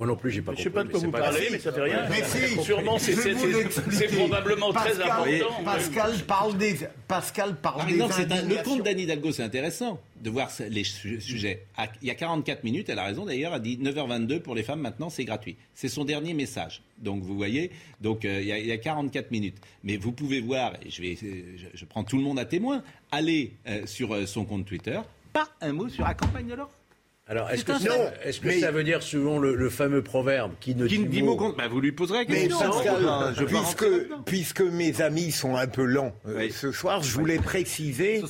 Moi 0.00 0.06
non 0.06 0.16
plus, 0.16 0.30
j'ai 0.30 0.40
pas 0.40 0.52
compris. 0.52 0.62
Je 0.62 0.68
sais 0.68 0.72
pas 0.72 0.82
de 0.82 0.88
quoi 0.88 0.98
vous 0.98 1.10
parlez, 1.10 1.48
mais 1.52 1.58
ça 1.58 1.72
fait 1.72 1.82
rien. 1.82 2.08
Mais 2.08 2.24
si, 2.24 2.58
Sûrement, 2.62 2.98
c'est 2.98 4.16
probablement 4.16 4.72
très 4.72 4.98
important. 4.98 5.62
Pascal 5.62 6.12
parle 6.26 6.56
des. 6.56 6.78
Pascal 7.06 7.56
parle 7.56 7.86
des 7.86 7.96
Le 7.96 8.64
compte 8.64 8.82
d'Anne 8.82 8.98
Hidalgo, 8.98 9.30
c'est 9.30 9.42
intéressant 9.42 10.00
de 10.22 10.30
voir 10.30 10.50
les 10.70 10.84
sujets. 10.84 11.66
Il 12.00 12.08
y 12.08 12.10
a 12.10 12.14
44 12.14 12.64
minutes, 12.64 12.88
elle 12.88 12.98
a 12.98 13.04
raison 13.04 13.26
d'ailleurs, 13.26 13.54
elle 13.54 13.60
dit 13.60 13.76
9h22 13.76 14.40
pour 14.40 14.54
les 14.54 14.62
femmes 14.62 14.80
maintenant, 14.80 15.10
c'est 15.10 15.26
gratuit. 15.26 15.56
C'est 15.74 15.88
son 15.88 16.06
dernier 16.06 16.32
message. 16.32 16.82
Donc 16.96 17.22
vous 17.22 17.36
voyez, 17.36 17.70
donc 18.00 18.24
euh, 18.24 18.40
il, 18.40 18.46
y 18.46 18.72
a, 18.72 18.78
44 18.78 19.30
minutes. 19.30 19.58
Mais 19.84 19.98
vous 19.98 20.12
pouvez 20.12 20.40
voir, 20.40 20.74
et 20.82 20.88
je, 20.88 21.02
vais, 21.02 21.18
je, 21.74 21.84
prends 21.84 22.04
tout 22.04 22.16
le 22.16 22.22
monde 22.22 22.38
à 22.38 22.46
témoin, 22.46 22.82
aller 23.10 23.52
euh, 23.68 23.84
sur 23.84 24.14
euh, 24.14 24.24
son 24.24 24.46
compte 24.46 24.64
Twitter, 24.64 25.00
pas 25.34 25.48
un 25.60 25.72
mot 25.74 25.88
sur 25.90 26.04
la 26.04 26.14
campagne 26.14 26.46
de 26.46 26.54
l'or. 26.54 26.70
Alors, 27.30 27.48
est-ce 27.48 27.64
que, 27.64 27.78
ça, 27.78 28.12
est 28.24 28.40
que 28.40 28.58
ça 28.58 28.72
veut 28.72 28.82
dire, 28.82 29.04
selon 29.04 29.38
le, 29.38 29.70
fameux 29.70 30.02
proverbe, 30.02 30.50
qui 30.60 30.74
ne 30.74 30.88
dit, 30.88 31.22
mot 31.22 31.36
contre 31.36 31.56
bah, 31.56 31.68
Vous 31.68 31.80
lui 31.80 31.92
poserez 31.92 32.26
question. 32.26 32.58
Mais 33.38 33.46
puisque, 33.46 33.86
puisque 34.26 34.60
mes 34.62 35.00
amis 35.00 35.30
sont 35.30 35.54
un 35.54 35.68
peu 35.68 35.84
lents 35.84 36.12
euh, 36.26 36.48
ce 36.50 36.72
soir, 36.72 37.04
je 37.04 37.14
voulais 37.14 37.38
préciser 37.38 38.20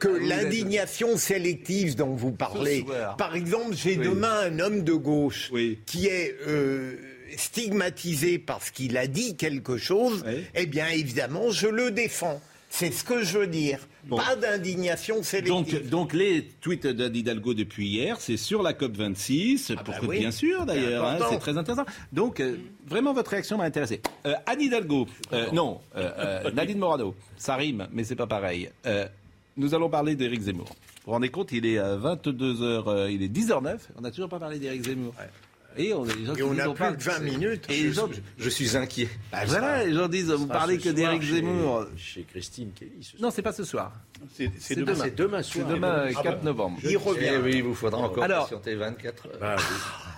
que 0.00 0.08
ah, 0.08 0.18
l'indignation 0.20 1.16
sélective 1.16 1.94
dont 1.94 2.16
vous 2.16 2.32
parlez, 2.32 2.84
par 3.16 3.36
exemple, 3.36 3.76
j'ai 3.76 3.94
demain 3.94 4.40
un 4.46 4.58
homme 4.58 4.82
de 4.82 4.92
gauche 4.92 5.52
qui 5.86 6.08
est... 6.08 6.36
Euh, 6.46 6.96
stigmatisé 7.36 8.38
parce 8.38 8.70
qu'il 8.70 8.96
a 8.96 9.06
dit 9.06 9.36
quelque 9.36 9.76
chose, 9.76 10.24
eh 10.54 10.64
bien 10.64 10.88
évidemment, 10.88 11.50
je 11.50 11.68
le 11.68 11.90
défends. 11.90 12.40
C'est 12.70 12.90
ce 12.90 13.04
que 13.04 13.22
je 13.22 13.38
veux 13.38 13.46
dire. 13.46 13.80
Pas 14.08 14.36
d'indignation 14.36 15.22
sélective. 15.22 15.82
Donc, 15.82 15.90
donc 15.90 16.12
les 16.12 16.44
tweets 16.60 16.86
d'Hidalgo 16.86 17.54
depuis 17.54 17.88
hier, 17.88 18.20
c'est 18.20 18.36
sur 18.36 18.62
la 18.62 18.72
COP26, 18.72 19.74
ah 19.76 19.82
bah 19.82 19.92
bien 20.08 20.30
sûr 20.30 20.64
d'ailleurs, 20.66 21.04
hein, 21.04 21.18
c'est 21.30 21.38
très 21.38 21.58
intéressant. 21.58 21.84
Donc 22.12 22.40
euh, 22.40 22.56
vraiment 22.86 23.12
votre 23.12 23.30
réaction 23.30 23.58
m'a 23.58 23.64
intéressé. 23.64 24.00
Euh, 24.26 24.34
Anne 24.46 24.60
Hidalgo, 24.60 25.06
euh, 25.32 25.46
non, 25.52 25.80
Nadine 26.54 26.78
Morano, 26.78 27.14
ça 27.36 27.56
rime, 27.56 27.88
mais 27.92 28.04
c'est 28.04 28.16
pas 28.16 28.26
pareil. 28.26 28.70
nous 29.56 29.74
allons 29.74 29.90
parler 29.90 30.14
d'Éric 30.14 30.42
Zemmour. 30.42 30.68
Vous 30.68 31.06
vous 31.06 31.12
rendez 31.12 31.30
compte, 31.30 31.52
il 31.52 31.66
est 31.66 31.78
22h, 31.78 33.10
il 33.10 33.22
est 33.22 33.34
10h09, 33.34 33.78
on 33.96 34.02
n'a 34.02 34.10
toujours 34.10 34.28
pas 34.28 34.38
parlé 34.38 34.58
d'Éric 34.58 34.84
Zemmour. 34.84 35.14
Et 35.76 35.92
on, 35.94 36.04
a 36.04 36.08
plus 36.74 36.96
de 36.96 37.02
20 37.02 37.18
minutes. 37.20 37.66
Et 37.68 37.82
les 37.82 37.92
gens, 37.92 38.08
je, 38.38 38.48
suis 38.48 38.76
inquiet. 38.76 39.08
Bah, 39.30 39.38
voilà, 39.46 39.84
les 39.84 39.94
gens 39.94 40.08
disent, 40.08 40.30
vous 40.30 40.46
parlez 40.46 40.78
que 40.78 40.88
d'Éric 40.88 41.22
Zemmour. 41.22 41.86
Chez 41.96 42.22
Christine 42.22 42.72
Kelly. 42.72 43.12
Non, 43.20 43.30
c'est 43.30 43.42
pas 43.42 43.52
ce 43.52 43.64
soir. 43.64 43.92
C'est 44.36 44.74
demain. 44.74 44.94
C'est 44.94 45.14
demain 45.14 45.42
soir. 45.42 45.66
C'est 45.68 45.74
demain, 45.74 46.08
4 46.08 46.18
ah 46.18 46.22
bah, 46.22 46.38
novembre. 46.42 46.78
Il 46.82 46.96
revient. 46.96 47.30
oui, 47.42 47.52
il 47.56 47.62
vous 47.62 47.74
faudra 47.74 48.00
encore 48.00 48.26
patienter 48.26 48.74
24 48.74 49.26
heures. 49.26 49.32
Bah, 49.40 49.56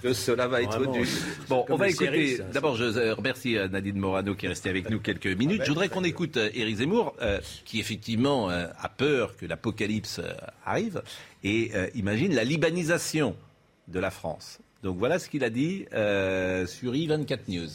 que 0.03 0.13
cela 0.13 0.49
va 0.49 0.63
être 0.63 0.93
dur. 0.93 1.05
Bon, 1.49 1.65
on 1.69 1.77
va 1.77 1.89
écouter. 1.89 2.39
D'abord, 2.53 2.77
je 2.77 3.13
remercie 3.13 3.59
euh, 3.59 3.69
Nadine 3.69 3.99
Morano 3.99 4.35
qui 4.35 4.47
est 4.47 4.51
restée 4.51 4.71
avec 4.71 4.89
nous 4.89 5.01
quelques 5.01 5.27
minutes. 5.27 5.63
Je 5.65 5.69
voudrais 5.69 5.89
qu'on 5.89 6.05
écoute 6.05 6.37
euh, 6.37 6.49
Éric 6.55 6.77
Zemmour, 6.77 7.15
euh, 7.21 7.39
qui 7.65 7.81
effectivement 7.81 8.49
a 8.49 8.89
peur 8.89 9.37
que 9.37 9.47
l'apocalypse 9.47 10.21
arrive 10.65 11.03
et 11.45 11.73
imagine 11.95 12.35
la 12.35 12.45
libanisation 12.45 13.37
de 13.91 14.01
la 14.01 14.11
France. 14.11 14.59
Donc 14.83 14.99
voilà 14.99 15.19
ce 15.19 15.29
qu'il 15.29 15.45
a 15.45 15.51
dit 15.51 15.87
euh, 15.93 16.67
sur 16.67 16.93
i24 16.93 17.41
News. 17.49 17.69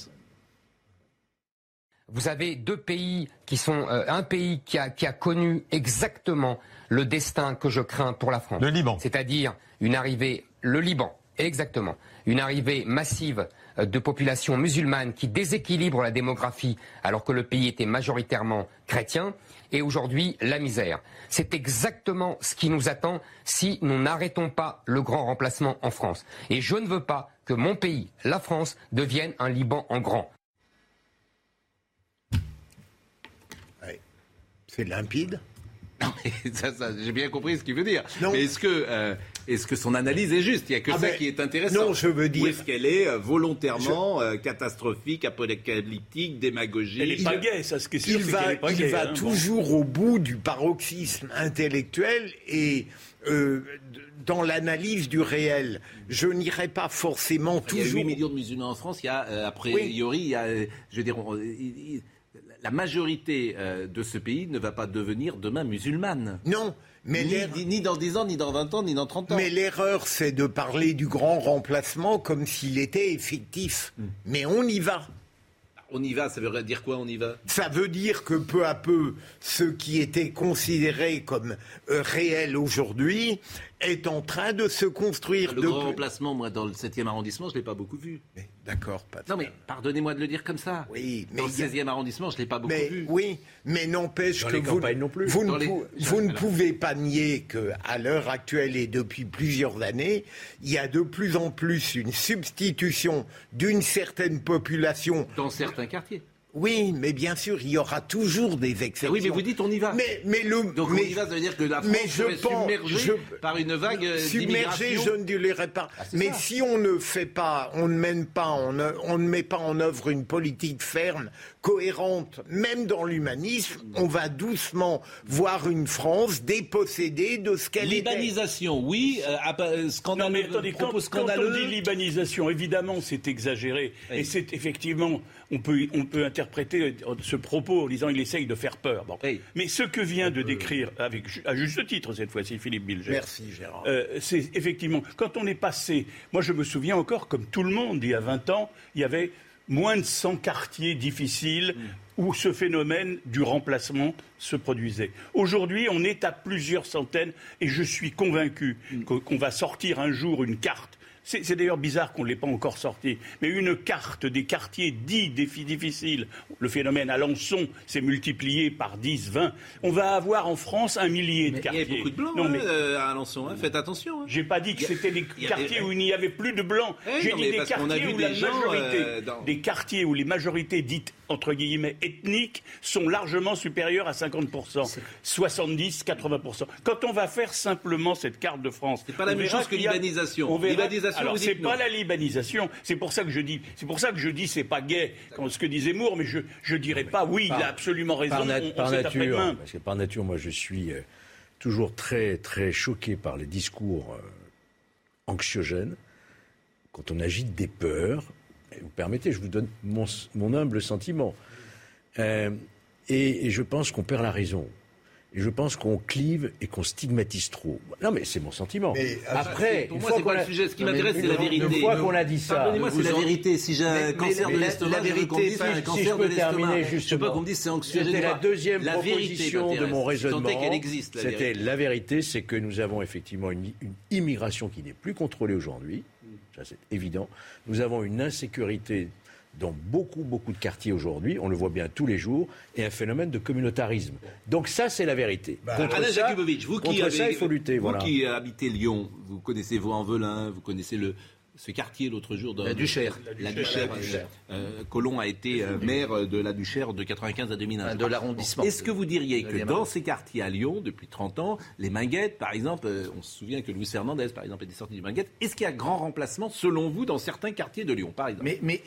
Vous 2.08 2.28
avez 2.28 2.56
deux 2.56 2.78
pays 2.78 3.30
qui 3.46 3.58
sont 3.58 3.88
euh, 3.90 4.04
un 4.08 4.24
pays 4.24 4.62
qui 4.66 4.78
a, 4.78 4.90
qui 4.90 5.06
a 5.06 5.14
connu 5.14 5.64
exactement 5.72 6.60
le 6.90 7.06
destin 7.06 7.56
que 7.56 7.70
je 7.70 7.82
crains 7.82 8.14
pour 8.14 8.32
la 8.32 8.40
France. 8.40 8.62
Le 8.62 8.70
Liban. 8.70 8.98
C'est-à-dire 9.00 9.56
une 9.82 9.96
arrivée, 9.96 10.46
le 10.62 10.82
Liban, 10.82 11.16
exactement, 11.38 11.96
une 12.26 12.40
arrivée 12.40 12.84
massive 12.86 13.48
de 13.78 14.00
populations 14.00 14.58
musulmanes 14.58 15.14
qui 15.14 15.28
déséquilibre 15.28 16.02
la 16.02 16.12
démographie 16.12 16.78
alors 17.04 17.24
que 17.24 17.32
le 17.32 17.44
pays 17.44 17.68
était 17.68 17.86
majoritairement 17.86 18.68
chrétien 18.88 19.34
et 19.72 19.82
aujourd'hui 19.82 20.38
la 20.42 20.60
misère. 20.60 21.02
C'est 21.30 21.54
exactement 21.54 22.38
ce 22.42 22.56
qui 22.56 22.70
nous 22.70 22.90
attend 22.90 23.22
si 23.44 23.80
nous 23.82 24.02
n'arrêtons 24.02 24.50
pas 24.50 24.84
le 24.86 25.02
grand 25.02 25.26
remplacement 25.26 25.78
en 25.82 25.92
France. 25.92 26.26
Et 26.50 26.62
je 26.62 26.76
ne 26.76 26.88
veux 26.88 27.04
pas 27.04 27.30
que 27.46 27.54
mon 27.54 27.76
pays, 27.76 28.10
la 28.24 28.40
France, 28.40 28.78
devienne 28.92 29.34
un 29.40 29.50
Liban 29.50 29.86
en 29.90 30.00
grand. 30.00 30.32
C'est 34.76 34.84
limpide? 34.84 35.40
Non, 36.02 36.14
ça, 36.54 36.72
j'ai 37.02 37.14
bien 37.14 37.30
compris 37.30 37.58
ce 37.58 37.64
qu'il 37.64 37.76
veut 37.76 37.86
dire. 37.86 38.04
Mais 38.20 38.44
est-ce 38.44 38.60
que, 38.60 38.68
euh, 38.68 39.16
est-ce 39.48 39.68
que 39.68 39.76
son 39.76 39.94
analyse 39.94 40.34
est 40.34 40.42
juste 40.42 40.70
Il 40.70 40.74
n'y 40.74 40.78
a 40.78 40.82
que 40.82 40.92
ah 40.92 40.98
ça 40.98 41.10
qui 41.12 41.28
est 41.28 41.40
intéressant. 41.40 41.88
Non, 41.88 41.94
je 41.94 42.08
veux 42.08 42.30
dire. 42.30 42.44
Ou 42.44 42.48
est-ce 42.48 42.64
qu'elle 42.64 42.86
est 42.86 43.08
euh, 43.08 43.18
volontairement 43.18 44.22
euh, 44.22 44.36
catastrophique, 44.38 45.26
apocalyptique, 45.26 46.40
démagogique 46.40 47.02
Elle 47.02 47.10
n'est 47.10 47.24
pas 47.24 47.38
gaie, 47.38 47.64
ça, 47.64 47.80
ce 47.80 47.88
qui 47.88 47.98
est 47.98 48.00
sûr, 48.00 48.20
Il 48.20 48.26
va, 48.26 48.54
il 48.72 48.86
va 48.88 49.10
hein, 49.10 49.14
toujours 49.14 49.74
au 49.74 49.84
bout 49.84 50.20
du 50.20 50.38
paroxysme 50.38 51.30
intellectuel 51.36 52.34
et 52.48 52.88
euh, 53.28 53.62
dans 54.26 54.42
l'analyse 54.42 55.10
du 55.10 55.22
réel. 55.22 55.82
Je 56.10 56.28
n'irai 56.28 56.68
pas 56.68 56.90
forcément 56.90 57.62
toujours. 57.62 57.86
Il 57.86 57.90
y 57.90 57.92
a 57.92 58.04
8 58.04 58.04
millions 58.04 58.30
de 58.30 58.36
musulmans 58.36 58.70
en 58.72 58.76
France. 58.76 59.04
Il 59.04 59.08
y 59.08 59.10
a, 59.10 59.48
a 59.48 59.52
priori, 59.52 60.20
il 60.20 60.28
y 60.28 60.36
a, 60.36 60.48
je 60.56 60.98
veux 60.98 61.04
dire, 61.04 61.18
la 62.64 62.72
majorité 62.72 63.56
de 63.88 64.04
ce 64.04 64.18
pays 64.18 64.48
ne 64.48 64.58
va 64.58 64.72
pas 64.72 64.88
devenir 64.88 65.38
demain 65.38 65.64
musulmane. 65.64 66.40
Non, 66.46 66.74
mais 67.06 67.24
ni, 67.56 67.82
dans 67.82 67.96
10 67.96 68.18
ans, 68.18 68.26
ni 68.26 68.36
dans 68.36 68.52
20 68.52 68.74
ans, 68.74 68.84
ni 68.84 68.94
dans 68.94 69.06
30 69.06 69.32
ans. 69.32 69.36
Mais 69.36 69.50
l'erreur, 69.50 70.08
c'est 70.08 70.32
de 70.32 70.48
parler 70.48 70.94
du 70.94 71.08
grand 71.08 71.40
remplacement 71.40 72.18
comme 72.18 72.48
s'il 72.48 72.80
était 72.80 73.14
effectif. 73.14 73.94
Hmm. 73.98 74.08
Mais 74.26 74.46
on 74.46 74.64
y 74.64 74.80
va. 74.80 75.08
On 75.92 76.02
y 76.02 76.16
va, 76.16 76.30
ça 76.30 76.42
veut 76.42 76.64
dire 76.64 76.84
quoi 76.84 76.98
on 76.98 77.08
y 77.08 77.16
va? 77.16 77.36
Ça 77.46 77.70
veut 77.70 77.88
dire 77.88 78.24
que 78.24 78.34
peu 78.34 78.66
à 78.66 78.74
peu, 78.74 79.14
ce 79.40 79.64
qui 79.64 80.02
était 80.02 80.32
considéré 80.32 81.22
comme 81.22 81.56
euh, 81.90 82.02
réel 82.02 82.58
aujourd'hui 82.58 83.40
est 83.82 84.08
en 84.08 84.22
train 84.22 84.52
de 84.52 84.68
se 84.68 84.88
construire. 84.88 85.54
Le 85.54 85.62
grand 85.62 85.82
remplacement, 85.82 86.34
moi, 86.34 86.50
dans 86.50 86.66
le 86.66 86.74
7e 86.74 87.06
arrondissement, 87.06 87.50
je 87.50 87.54
ne 87.54 87.60
l'ai 87.60 87.64
pas 87.64 87.76
beaucoup 87.76 87.98
vu. 87.98 88.22
D'accord, 88.66 89.04
pas 89.04 89.22
Non, 89.30 89.38
mais 89.38 89.52
pardonnez-moi 89.68 90.16
de 90.16 90.20
le 90.20 90.28
dire 90.28 90.44
comme 90.44 90.58
ça. 90.58 90.88
Oui, 90.90 91.28
mais. 91.32 91.42
Dans 91.42 91.48
le 91.48 91.52
16e 91.52 91.88
arrondissement, 91.88 92.32
je 92.32 92.36
ne 92.38 92.42
l'ai 92.42 92.48
pas 92.48 92.58
beaucoup 92.58 92.74
vu. 92.74 93.06
Oui, 93.08 93.38
mais 93.64 93.86
n'empêche 93.86 94.44
que 94.46 94.58
vous, 94.58 94.80
non 94.80 95.08
plus. 95.08 95.28
vous, 95.28 95.44
ne, 95.44 95.66
vous 96.00 96.22
ne 96.22 96.34
pouvez 96.34 96.74
pas 96.74 96.96
nier 96.96 97.46
qu'à 97.48 97.98
l'heure 98.00 98.28
actuelle 98.30 98.76
et 98.76 98.88
depuis 98.88 99.24
plusieurs 99.24 99.84
années, 99.84 100.26
il 100.64 100.72
y 100.72 100.80
a 100.80 100.88
de 100.88 101.02
plus 101.02 101.36
en 101.36 101.52
plus 101.52 101.94
une 101.94 102.12
substitution 102.12 103.28
d'une 103.54 103.84
certaine 103.84 104.42
population. 104.42 105.28
Dans 105.36 105.52
certains 105.52 105.86
quartiers. 105.86 106.24
Oui, 106.56 106.94
mais 106.98 107.12
bien 107.12 107.36
sûr, 107.36 107.60
il 107.62 107.68
y 107.68 107.78
aura 107.78 108.00
toujours 108.00 108.56
des 108.56 108.82
exceptions. 108.82 109.12
oui, 109.12 109.20
mais 109.22 109.28
vous 109.28 109.42
dites 109.42 109.60
on 109.60 109.70
y 109.70 109.78
va. 109.78 109.92
Mais, 109.92 110.22
mais 110.24 110.42
le, 110.42 110.74
Donc 110.74 110.90
on 110.90 110.96
y 110.96 111.14
va, 111.14 111.28
ça 111.28 111.34
veut 111.34 111.42
dire 111.42 111.58
que 111.58 111.66
la 111.66 111.82
France 111.82 111.92
mais 111.92 112.08
je 112.08 112.24
submergée 112.38 113.12
par 113.42 113.58
une 113.58 113.76
vague 113.76 114.06
euh, 114.06 114.18
Submergée, 114.18 114.98
je 115.04 115.10
ne 115.10 115.26
dirais 115.26 115.68
pas. 115.68 115.90
Ah, 116.00 116.04
mais 116.14 116.32
si 116.34 116.62
on 116.62 116.78
ne 116.78 116.98
fait 116.98 117.26
pas, 117.26 117.72
on 117.74 117.90
ne 117.90 117.98
mène 117.98 118.26
pas, 118.26 118.52
on 118.52 118.72
ne, 118.72 118.90
on 119.04 119.18
ne 119.18 119.28
met 119.28 119.44
pas 119.44 119.58
en 119.58 119.82
œuvre 119.82 120.08
une 120.08 120.26
politique 120.26 120.82
ferme, 120.82 121.30
cohérente, 121.66 122.42
même 122.48 122.86
dans 122.86 123.06
l'humanisme, 123.06 123.82
on 123.96 124.06
va 124.06 124.30
doucement 124.30 125.02
voir 125.26 125.68
une 125.68 125.88
France 125.88 126.44
dépossédée 126.44 127.40
de 127.40 127.56
ce 127.56 127.72
qu'elle 127.72 127.92
est. 127.92 127.98
Libanisation, 127.98 128.80
oui, 128.86 129.20
euh, 129.28 129.90
scandaleux, 129.90 130.30
non, 130.30 130.32
mais 130.32 130.46
attendez, 130.46 130.74
quand, 130.74 130.92
quand, 131.10 131.26
on 131.26 131.52
dit 131.52 131.66
libanisation, 131.66 132.52
évidemment, 132.52 133.02
c'est 133.02 133.28
exagéré. 133.28 133.94
Et 134.12 134.24
c'est 134.24 134.54
effectivement 134.54 135.22
on 135.52 135.60
peut, 135.60 135.88
on 135.94 136.06
peut 136.06 136.26
interpréter 136.26 136.96
ce 137.22 137.36
propos 137.36 137.84
en 137.84 137.88
disant 137.88 138.10
il 138.10 138.20
essaye 138.20 138.46
de 138.46 138.56
faire 138.56 138.78
peur. 138.78 139.06
Mais 139.56 139.68
ce 139.68 139.84
que 139.84 140.02
vient 140.02 140.32
de 140.32 140.42
décrire, 140.42 140.92
avec, 140.98 141.26
à 141.46 141.56
juste 141.56 141.86
titre 141.88 142.14
cette 142.14 142.32
fois-ci, 142.32 142.60
Philippe 142.60 142.86
Bilger. 142.86 143.12
Merci 143.12 143.52
Gérard. 143.52 143.84
Euh, 143.88 144.06
c'est 144.20 144.56
effectivement, 144.56 145.02
quand 145.16 145.38
on 145.38 145.48
est 145.48 145.56
passé, 145.56 146.06
moi 146.32 146.42
je 146.42 146.54
me 146.54 146.64
souviens 146.64 146.98
encore, 146.98 147.28
comme 147.28 147.46
tout 147.46 147.64
le 147.64 147.72
monde, 147.72 148.04
il 148.04 148.10
y 148.10 148.14
a 148.14 148.20
20 148.20 148.50
ans, 148.50 148.70
il 148.96 149.02
y 149.02 149.04
avait 149.04 149.32
moins 149.68 149.98
de 149.98 150.04
100 150.04 150.38
quartiers 150.38 150.96
difficiles 150.96 151.76
mm. 151.78 152.24
où 152.24 152.34
ce 152.34 152.54
phénomène 152.54 153.20
du 153.26 153.42
remplacement 153.42 154.14
se 154.38 154.56
produisait. 154.56 155.12
Aujourd'hui, 155.34 155.88
on 155.90 156.04
est 156.04 156.24
à 156.24 156.32
plusieurs 156.32 156.86
centaines 156.86 157.34
et 157.62 157.68
je 157.68 157.84
suis 157.84 158.12
convaincu 158.12 158.78
mm. 158.92 159.04
qu'on 159.04 159.38
va 159.38 159.52
sortir 159.52 160.00
un 160.00 160.12
jour 160.12 160.44
une 160.44 160.58
carte 160.58 160.98
c'est 161.26 161.56
d'ailleurs 161.56 161.78
bizarre 161.78 162.14
qu'on 162.14 162.24
ne 162.24 162.30
l'ait 162.30 162.36
pas 162.36 162.48
encore 162.48 162.78
sorti. 162.78 163.18
Mais 163.42 163.50
une 163.50 163.76
carte 163.76 164.28
des 164.28 164.46
quartiers 164.46 164.92
dits 164.92 165.30
difficiles, 165.30 166.28
le 166.60 166.70
phénomène 166.70 167.10
Alençon 167.10 167.68
s'est 167.88 168.02
multiplié 168.02 168.70
par 168.70 168.98
10, 168.98 169.32
20. 169.32 169.54
On 169.82 169.92
va 169.92 170.12
avoir 170.16 170.48
en 170.48 170.56
France 170.56 170.98
un 170.98 171.10
millier 171.10 171.50
de 171.50 171.60
quartiers. 171.60 171.82
Il 171.82 171.90
y 171.90 171.94
a 171.94 171.98
beaucoup 171.98 172.10
de 172.12 172.16
blancs 172.16 172.36
non, 172.38 172.46
hein, 172.46 172.60
euh, 172.62 173.00
à 173.00 173.10
Alençon, 173.10 173.48
hein. 173.48 173.56
faites 173.60 173.76
attention. 173.76 174.22
Hein. 174.22 174.26
J'ai 174.28 174.44
pas 174.44 174.60
dit 174.60 174.76
que 174.76 174.84
c'était 174.84 175.12
des 175.12 175.24
quartiers 175.24 175.82
où 175.82 175.92
il 175.92 175.98
n'y 175.98 176.14
avait 176.14 176.30
plus 176.30 176.54
de 176.54 176.62
blancs. 176.62 176.96
Eh 177.08 177.22
J'ai 177.22 177.34
dit 177.34 177.50
des 177.50 177.64
quartiers 177.66 178.14
où 178.14 178.18
la 178.20 178.30
majorité, 178.30 178.98
euh, 179.00 179.22
des 179.46 179.60
quartiers 179.60 180.06
où 180.06 180.14
les 180.14 180.26
majorités 180.26 180.84
dites 180.84 181.15
entre 181.30 181.54
guillemets, 181.54 181.96
ethniques 182.02 182.64
sont 182.82 183.08
largement 183.08 183.56
supérieurs 183.56 184.08
à 184.08 184.12
50%, 184.12 184.98
70, 185.24 186.04
80%. 186.06 186.64
Quand 186.84 187.04
on 187.04 187.12
va 187.12 187.28
faire 187.28 187.54
simplement 187.54 188.16
cette 188.16 188.40
carte 188.40 188.62
de 188.62 188.70
France, 188.70 189.04
c'est 189.06 189.16
pas 189.16 189.26
la 189.26 189.36
même 189.36 189.48
chose 189.48 189.68
que 189.68 189.76
libanisation. 189.76 190.58
libanisation 190.60 191.20
Alors 191.20 191.38
c'est 191.38 191.56
pas 191.56 191.76
la 191.76 191.90
libanisation. 191.90 192.70
C'est 192.84 192.96
pour 192.96 193.14
ça 193.14 193.24
que 193.24 193.30
je 193.30 193.40
dis, 193.40 193.62
c'est 193.76 193.86
pour 193.86 194.00
ça 194.00 194.12
que 194.12 194.18
je 194.18 194.30
dis 194.30 194.48
c'est 194.48 194.64
pas 194.64 194.82
gay, 194.82 195.16
comme 195.36 195.50
ce 195.50 195.58
que 195.58 195.66
disait 195.66 195.94
Moore, 195.94 196.18
mais 196.18 196.26
je 196.26 196.40
je 196.62 196.76
dirais 196.76 197.04
pas 197.04 197.26
oui, 197.26 197.46
il 197.48 197.64
a 197.64 197.68
absolument 197.68 198.16
raison. 198.16 198.36
Par, 198.36 198.46
nature, 198.46 198.74
parce 198.76 199.72
que 199.72 199.78
par 199.78 199.96
nature, 199.96 200.24
moi 200.24 200.38
je 200.38 200.50
suis 200.50 200.92
euh, 200.92 201.02
toujours 201.60 201.96
très 201.96 202.38
très 202.38 202.72
choqué 202.72 203.16
par 203.16 203.38
les 203.38 203.46
discours 203.46 204.14
euh, 204.14 205.32
anxiogènes 205.32 205.96
quand 206.92 207.12
on 207.12 207.20
agite 207.20 207.56
des 207.56 207.68
peurs 207.68 208.24
vous 208.82 208.90
permettez, 208.90 209.32
je 209.32 209.40
vous 209.40 209.48
donne 209.48 209.68
mon, 209.84 210.54
humble 210.54 210.82
sentiment. 210.82 211.36
Euh, 212.20 212.50
et, 213.10 213.50
je 213.50 213.62
pense 213.62 213.92
qu'on 213.92 214.04
perd 214.04 214.24
la 214.24 214.32
raison. 214.32 214.68
Et 215.38 215.42
je 215.42 215.50
pense 215.50 215.76
qu'on 215.76 215.98
clive 215.98 216.54
et 216.62 216.68
qu'on 216.68 216.84
stigmatise 216.84 217.50
trop. 217.50 217.78
Non, 218.02 218.12
mais 218.12 218.24
c'est 218.24 218.40
mon 218.40 218.52
sentiment. 218.52 218.94
Mais, 218.94 219.16
euh, 219.16 219.36
Après, 219.36 219.88
pour 219.90 220.00
moi, 220.00 220.12
c'est 220.16 220.24
pas 220.24 220.40
le 220.40 220.46
sujet. 220.46 220.70
Ce 220.70 220.76
qui 220.76 220.86
m'intéresse, 220.86 221.18
c'est 221.20 221.28
la 221.28 221.36
vérité. 221.36 221.66
Une 221.66 221.82
fois 221.82 221.98
qu'on 221.98 222.12
a 222.12 222.24
dit 222.24 222.40
ça, 222.40 222.56
pardonnez-moi, 222.56 222.90
c'est 222.92 223.04
la 223.04 223.12
vérité. 223.12 223.58
Si 223.58 223.76
j'ai 223.76 223.84
un 223.84 224.14
cancer 224.14 224.50
de 224.50 224.58
l'estomac, 224.58 224.96
la 224.96 225.04
vérité, 225.04 225.50
c'est 225.52 225.64
un 225.64 225.82
cancer 225.82 226.18
de 226.18 226.26
l'estomac. 226.26 226.84
Je 226.84 227.00
sais 227.00 227.18
pas 227.18 227.32
qu'on 227.32 227.42
me 227.42 227.46
dise 227.46 227.60
c'est. 227.60 228.04
C'était 228.04 228.22
la 228.22 228.36
deuxième 228.36 228.84
proposition 228.84 229.76
de 229.76 229.86
mon 229.86 230.06
raisonnement. 230.06 230.50
C'était 231.14 231.54
la 231.54 231.76
vérité, 231.76 232.22
c'est 232.22 232.44
que 232.44 232.56
nous 232.56 232.80
avons 232.80 233.02
effectivement 233.02 233.52
une 233.52 233.74
immigration 234.12 234.70
qui 234.70 234.84
n'est 234.84 234.94
plus 234.94 235.14
contrôlée 235.14 235.56
aujourd'hui 235.56 236.04
ça 236.56 236.64
c'est 236.64 236.78
évident. 236.92 237.30
Nous 237.68 237.82
avons 237.82 238.04
une 238.04 238.22
insécurité 238.22 239.10
dans 239.60 239.74
beaucoup, 239.74 240.24
beaucoup 240.24 240.52
de 240.52 240.58
quartiers 240.58 240.92
aujourd'hui, 240.92 241.38
on 241.40 241.48
le 241.48 241.56
voit 241.56 241.70
bien 241.70 241.88
tous 241.88 242.06
les 242.06 242.18
jours, 242.18 242.48
et 242.76 242.86
un 242.86 242.90
phénomène 242.90 243.32
de 243.32 243.38
communautarisme. 243.38 244.16
Donc 244.48 244.68
ça, 244.68 244.90
c'est 244.90 245.06
la 245.06 245.16
vérité. 245.16 245.60
Bah, 245.66 245.78
contre 245.78 246.04
ça, 246.06 246.34
vous 246.34 246.80
qui 246.80 246.98
ça, 247.12 247.30
il 247.30 247.36
faut 247.36 247.48
lutter. 247.48 247.78
Vous 247.80 247.94
qui 247.94 248.26
habitez 248.26 248.70
Lyon, 248.70 249.10
vous 249.28 249.40
connaissez 249.40 249.78
Vaux-en-Velin, 249.78 250.52
vous 250.52 250.62
connaissez 250.62 250.98
le, 250.98 251.16
ce 251.56 251.72
quartier 251.72 252.10
l'autre 252.10 252.36
jour. 252.36 252.54
De, 252.54 252.64
la 252.64 252.74
Duchère. 252.74 253.18
La 253.40 253.52
Duchère. 253.52 253.90
Euh, 254.50 254.84
Colomb 254.90 255.20
a 255.20 255.28
été 255.28 255.64
euh, 255.64 255.78
maire 255.78 256.28
de 256.28 256.38
la 256.38 256.54
Duchère 256.54 256.94
de 256.94 257.04
95 257.04 257.52
à 257.52 257.56
2001. 257.56 257.96
De 257.96 258.06
l'arrondissement. 258.06 258.64
Est-ce 258.64 258.84
que 258.84 258.92
vous 258.92 259.06
diriez 259.06 259.44
que 259.44 259.64
dans 259.64 259.86
ces 259.86 260.02
quartiers 260.02 260.42
à 260.42 260.50
Lyon, 260.50 260.82
depuis 260.82 261.08
30 261.08 261.40
ans, 261.40 261.58
les 261.80 261.90
Minguettes, 261.90 262.38
par 262.38 262.54
exemple, 262.54 262.88
euh, 262.88 263.08
on 263.18 263.22
se 263.22 263.40
souvient 263.40 263.62
que 263.62 263.72
Louis 263.72 263.90
Hernandez, 263.94 264.28
par 264.30 264.44
exemple, 264.44 264.66
était 264.66 264.74
sorti 264.74 264.96
du 264.96 265.02
Minguette, 265.02 265.30
est-ce 265.42 265.56
qu'il 265.56 265.66
y 265.66 265.68
a 265.68 265.72
grand 265.72 265.98
remplacement, 265.98 266.50
selon 266.50 266.90
vous, 266.90 267.06
dans 267.06 267.18
certains 267.18 267.52
quartiers 267.52 267.86
de 267.86 267.94
Lyon, 267.94 268.14
par 268.16 268.28
exemple? 268.28 268.46
Mais, 268.46 268.60
mais 268.62 268.82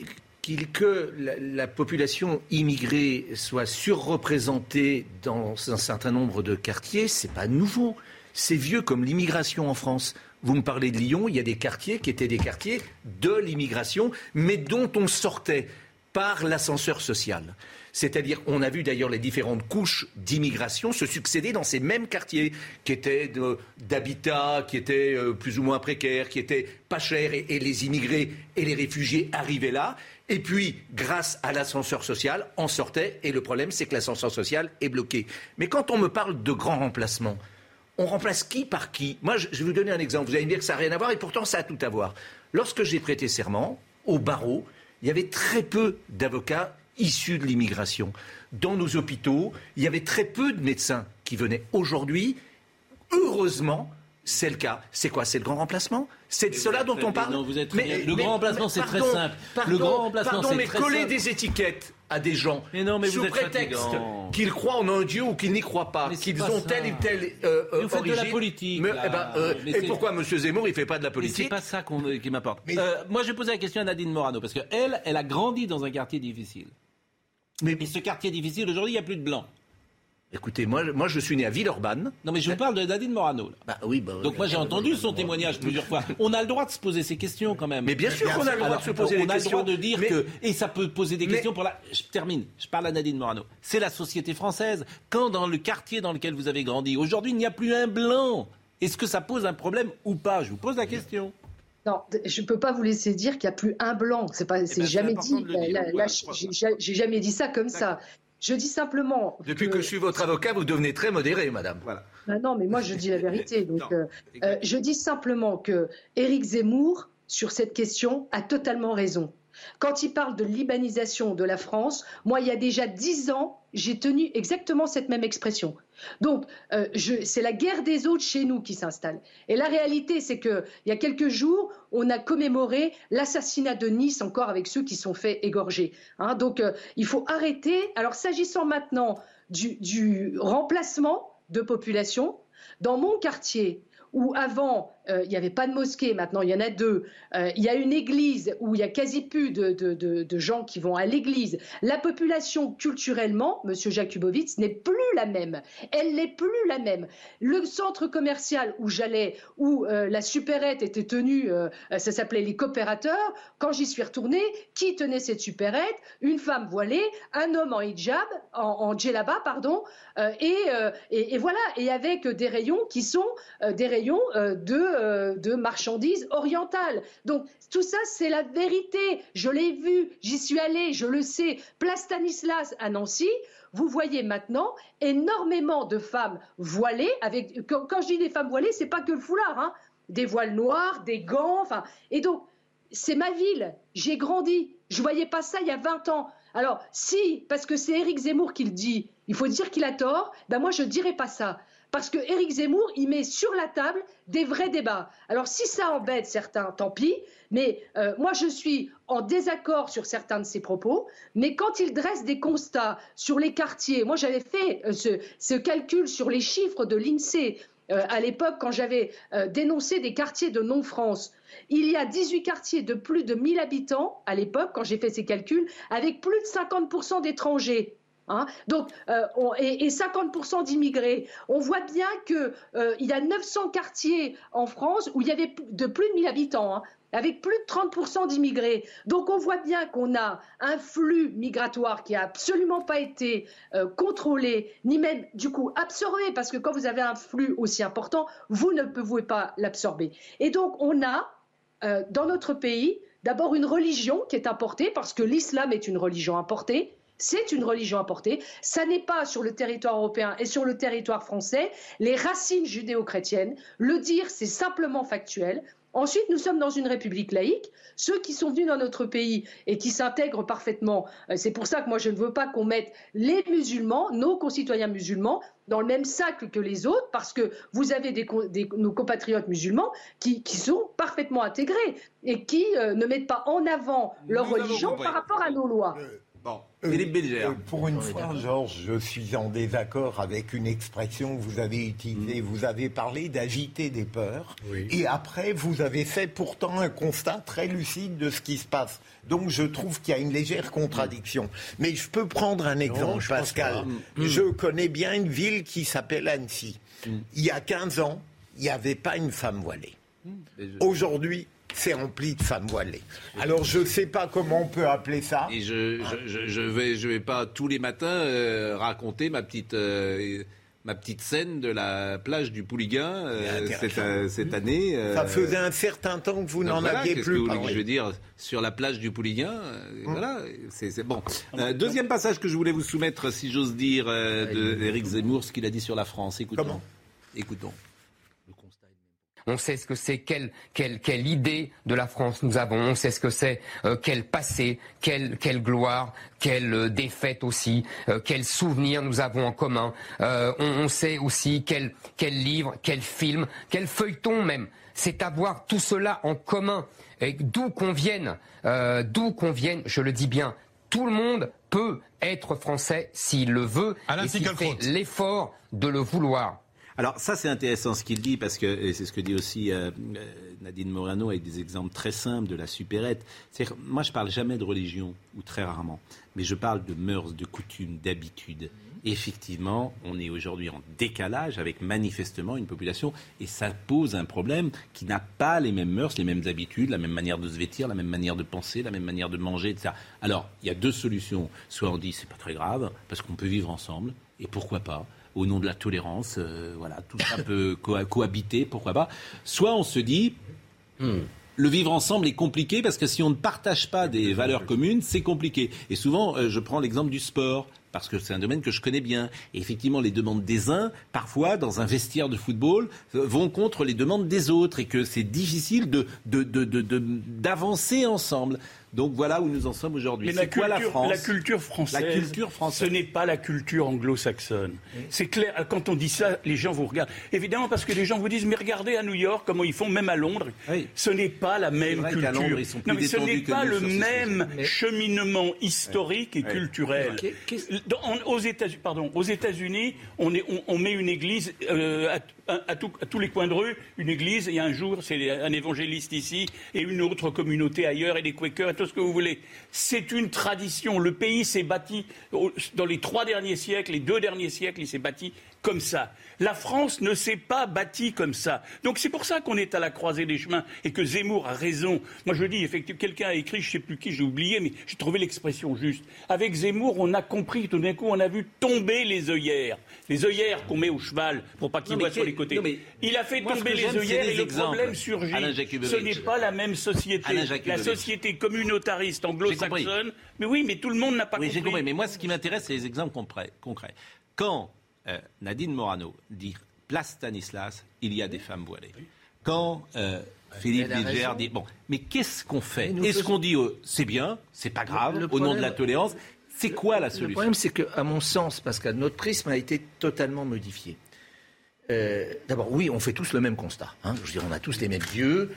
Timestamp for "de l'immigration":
13.05-14.13, 47.39-48.13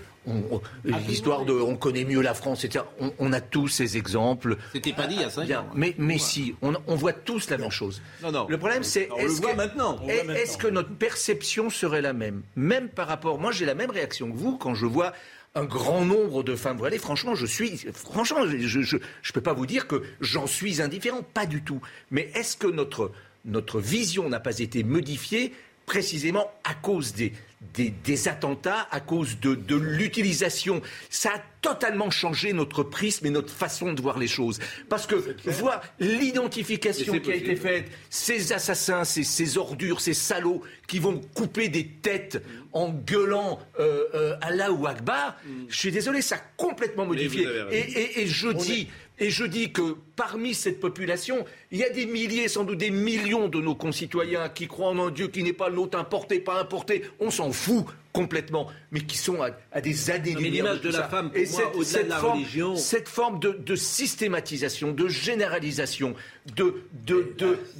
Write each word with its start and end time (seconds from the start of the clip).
l'histoire 1.07 1.45
de 1.45 1.53
on 1.53 1.75
connaît 1.75 2.05
mieux 2.05 2.21
la 2.21 2.33
France, 2.33 2.63
etc. 2.63 2.85
On, 3.19 3.33
a 3.33 3.41
tous 3.41 3.67
ces 3.67 3.97
exemples. 3.97 4.57
C'était 4.73 4.93
pas 4.93 5.07
dit 5.07 5.15
il 5.15 5.21
y 5.21 5.23
a 5.23 5.29
5 5.29 5.49
ans. 5.51 5.65
Mais, 5.73 5.95
mais 5.97 6.17
si, 6.17 6.55
on, 6.61 6.95
voit 6.95 7.13
tous 7.13 7.49
la 7.49 7.57
même 7.57 7.71
chose. 7.71 8.01
Non, 8.21 8.31
non. 8.31 8.47
Le 8.47 8.57
problème, 8.57 8.83
c'est 8.83 9.09
est-ce 9.17 9.41
que, 9.41 9.55
maintenant. 9.55 9.99
Est-ce 10.07 10.57
que 10.57 10.67
notre 10.67 10.93
perception 10.93 11.69
serait 11.69 12.01
la 12.01 12.13
même? 12.13 12.43
Même 12.55 12.89
par 12.89 13.07
rapport. 13.07 13.39
Moi, 13.39 13.51
j'ai 13.51 13.65
la 13.65 13.75
même 13.75 13.91
réaction 13.91 14.31
que 14.31 14.37
vous 14.37 14.57
quand 14.57 14.75
je 14.75 14.85
vois 14.85 15.13
un 15.55 15.65
grand 15.65 16.05
nombre 16.05 16.43
de 16.43 16.55
femmes 16.55 16.77
voilées. 16.77 16.99
Franchement, 16.99 17.35
je 17.35 17.45
suis, 17.45 17.77
franchement, 17.93 18.45
je 18.47 18.79
ne 18.79 19.33
peux 19.33 19.41
pas 19.41 19.53
vous 19.53 19.65
dire 19.65 19.87
que 19.87 20.03
j'en 20.21 20.47
suis 20.47 20.81
indifférent, 20.81 21.23
pas 21.33 21.45
du 21.45 21.61
tout. 21.61 21.81
Mais 22.09 22.29
est-ce 22.35 22.55
que 22.55 22.67
notre 22.67 23.11
notre 23.45 23.79
vision 23.79 24.29
n'a 24.29 24.39
pas 24.39 24.59
été 24.59 24.83
modifiée 24.83 25.53
précisément 25.85 26.51
à 26.63 26.73
cause 26.73 27.13
des, 27.13 27.33
des, 27.73 28.27
attentats, 28.27 28.87
à 28.91 28.99
cause 28.99 29.39
de, 29.39 29.55
de 29.55 29.75
l'utilisation. 29.75 30.81
Ça 31.09 31.29
a 31.35 31.41
totalement 31.61 32.09
changé 32.09 32.53
notre 32.53 32.83
prisme 32.83 33.27
et 33.27 33.29
notre 33.29 33.53
façon 33.53 33.93
de 33.93 34.01
voir 34.01 34.17
les 34.17 34.27
choses. 34.27 34.59
Parce 34.89 35.05
que 35.05 35.15
voir 35.51 35.81
l'identification 35.99 37.19
qui 37.19 37.31
a 37.31 37.35
été 37.35 37.55
faite, 37.55 37.85
ces 38.09 38.51
assassins, 38.51 39.03
ces, 39.03 39.23
ces, 39.23 39.57
ordures, 39.57 40.01
ces 40.01 40.13
salauds 40.13 40.63
qui 40.87 40.99
vont 40.99 41.21
couper 41.33 41.69
des 41.69 41.87
têtes 41.87 42.43
en 42.73 42.89
gueulant 42.89 43.59
euh, 43.79 44.05
euh, 44.15 44.35
Allah 44.41 44.71
ou 44.71 44.87
Akbar, 44.87 45.37
mm. 45.45 45.65
je 45.69 45.77
suis 45.77 45.91
désolé, 45.91 46.21
ça 46.21 46.35
a 46.35 46.41
complètement 46.57 47.05
modifié. 47.05 47.47
Et, 47.71 47.77
et, 47.77 48.21
et, 48.21 48.27
je 48.27 48.49
dis, 48.49 48.87
et 49.19 49.29
je 49.29 49.43
dis 49.43 49.71
que 49.71 49.97
parmi 50.15 50.55
cette 50.55 50.79
population, 50.79 51.45
il 51.71 51.79
y 51.79 51.83
a 51.83 51.89
des 51.89 52.05
milliers, 52.05 52.47
sans 52.47 52.63
doute 52.63 52.77
des 52.77 52.91
millions 52.91 53.47
de 53.47 53.61
nos 53.61 53.75
concitoyens 53.75 54.49
qui 54.49 54.67
croient 54.67 54.89
en 54.89 55.07
un 55.07 55.11
Dieu 55.11 55.27
qui 55.27 55.41
n'est 55.41 55.53
pas 55.53 55.69
le 55.69 55.75
nôtre, 55.75 55.97
importé, 55.97 56.39
pas 56.39 56.59
importé. 56.59 57.03
On 57.19 57.31
s'en 57.31 57.51
fout 57.51 57.85
complètement, 58.13 58.67
mais 58.91 59.01
qui 59.01 59.17
sont 59.17 59.39
à, 59.41 59.81
des 59.81 60.11
années-lumière 60.11 60.79
de, 60.79 60.89
de, 60.89 60.89
la 60.89 61.07
femme, 61.07 61.31
pour 61.31 61.51
moi, 61.51 61.71
au-delà 61.75 62.03
de 62.03 62.09
la 62.09 62.17
forme, 62.17 62.39
religion... 62.39 62.75
Cette 62.75 63.07
forme 63.07 63.39
de, 63.39 63.75
systématisation, 63.75 64.91
de 64.91 65.07
généralisation, 65.07 66.13
de, 66.55 66.83
de, 67.05 67.33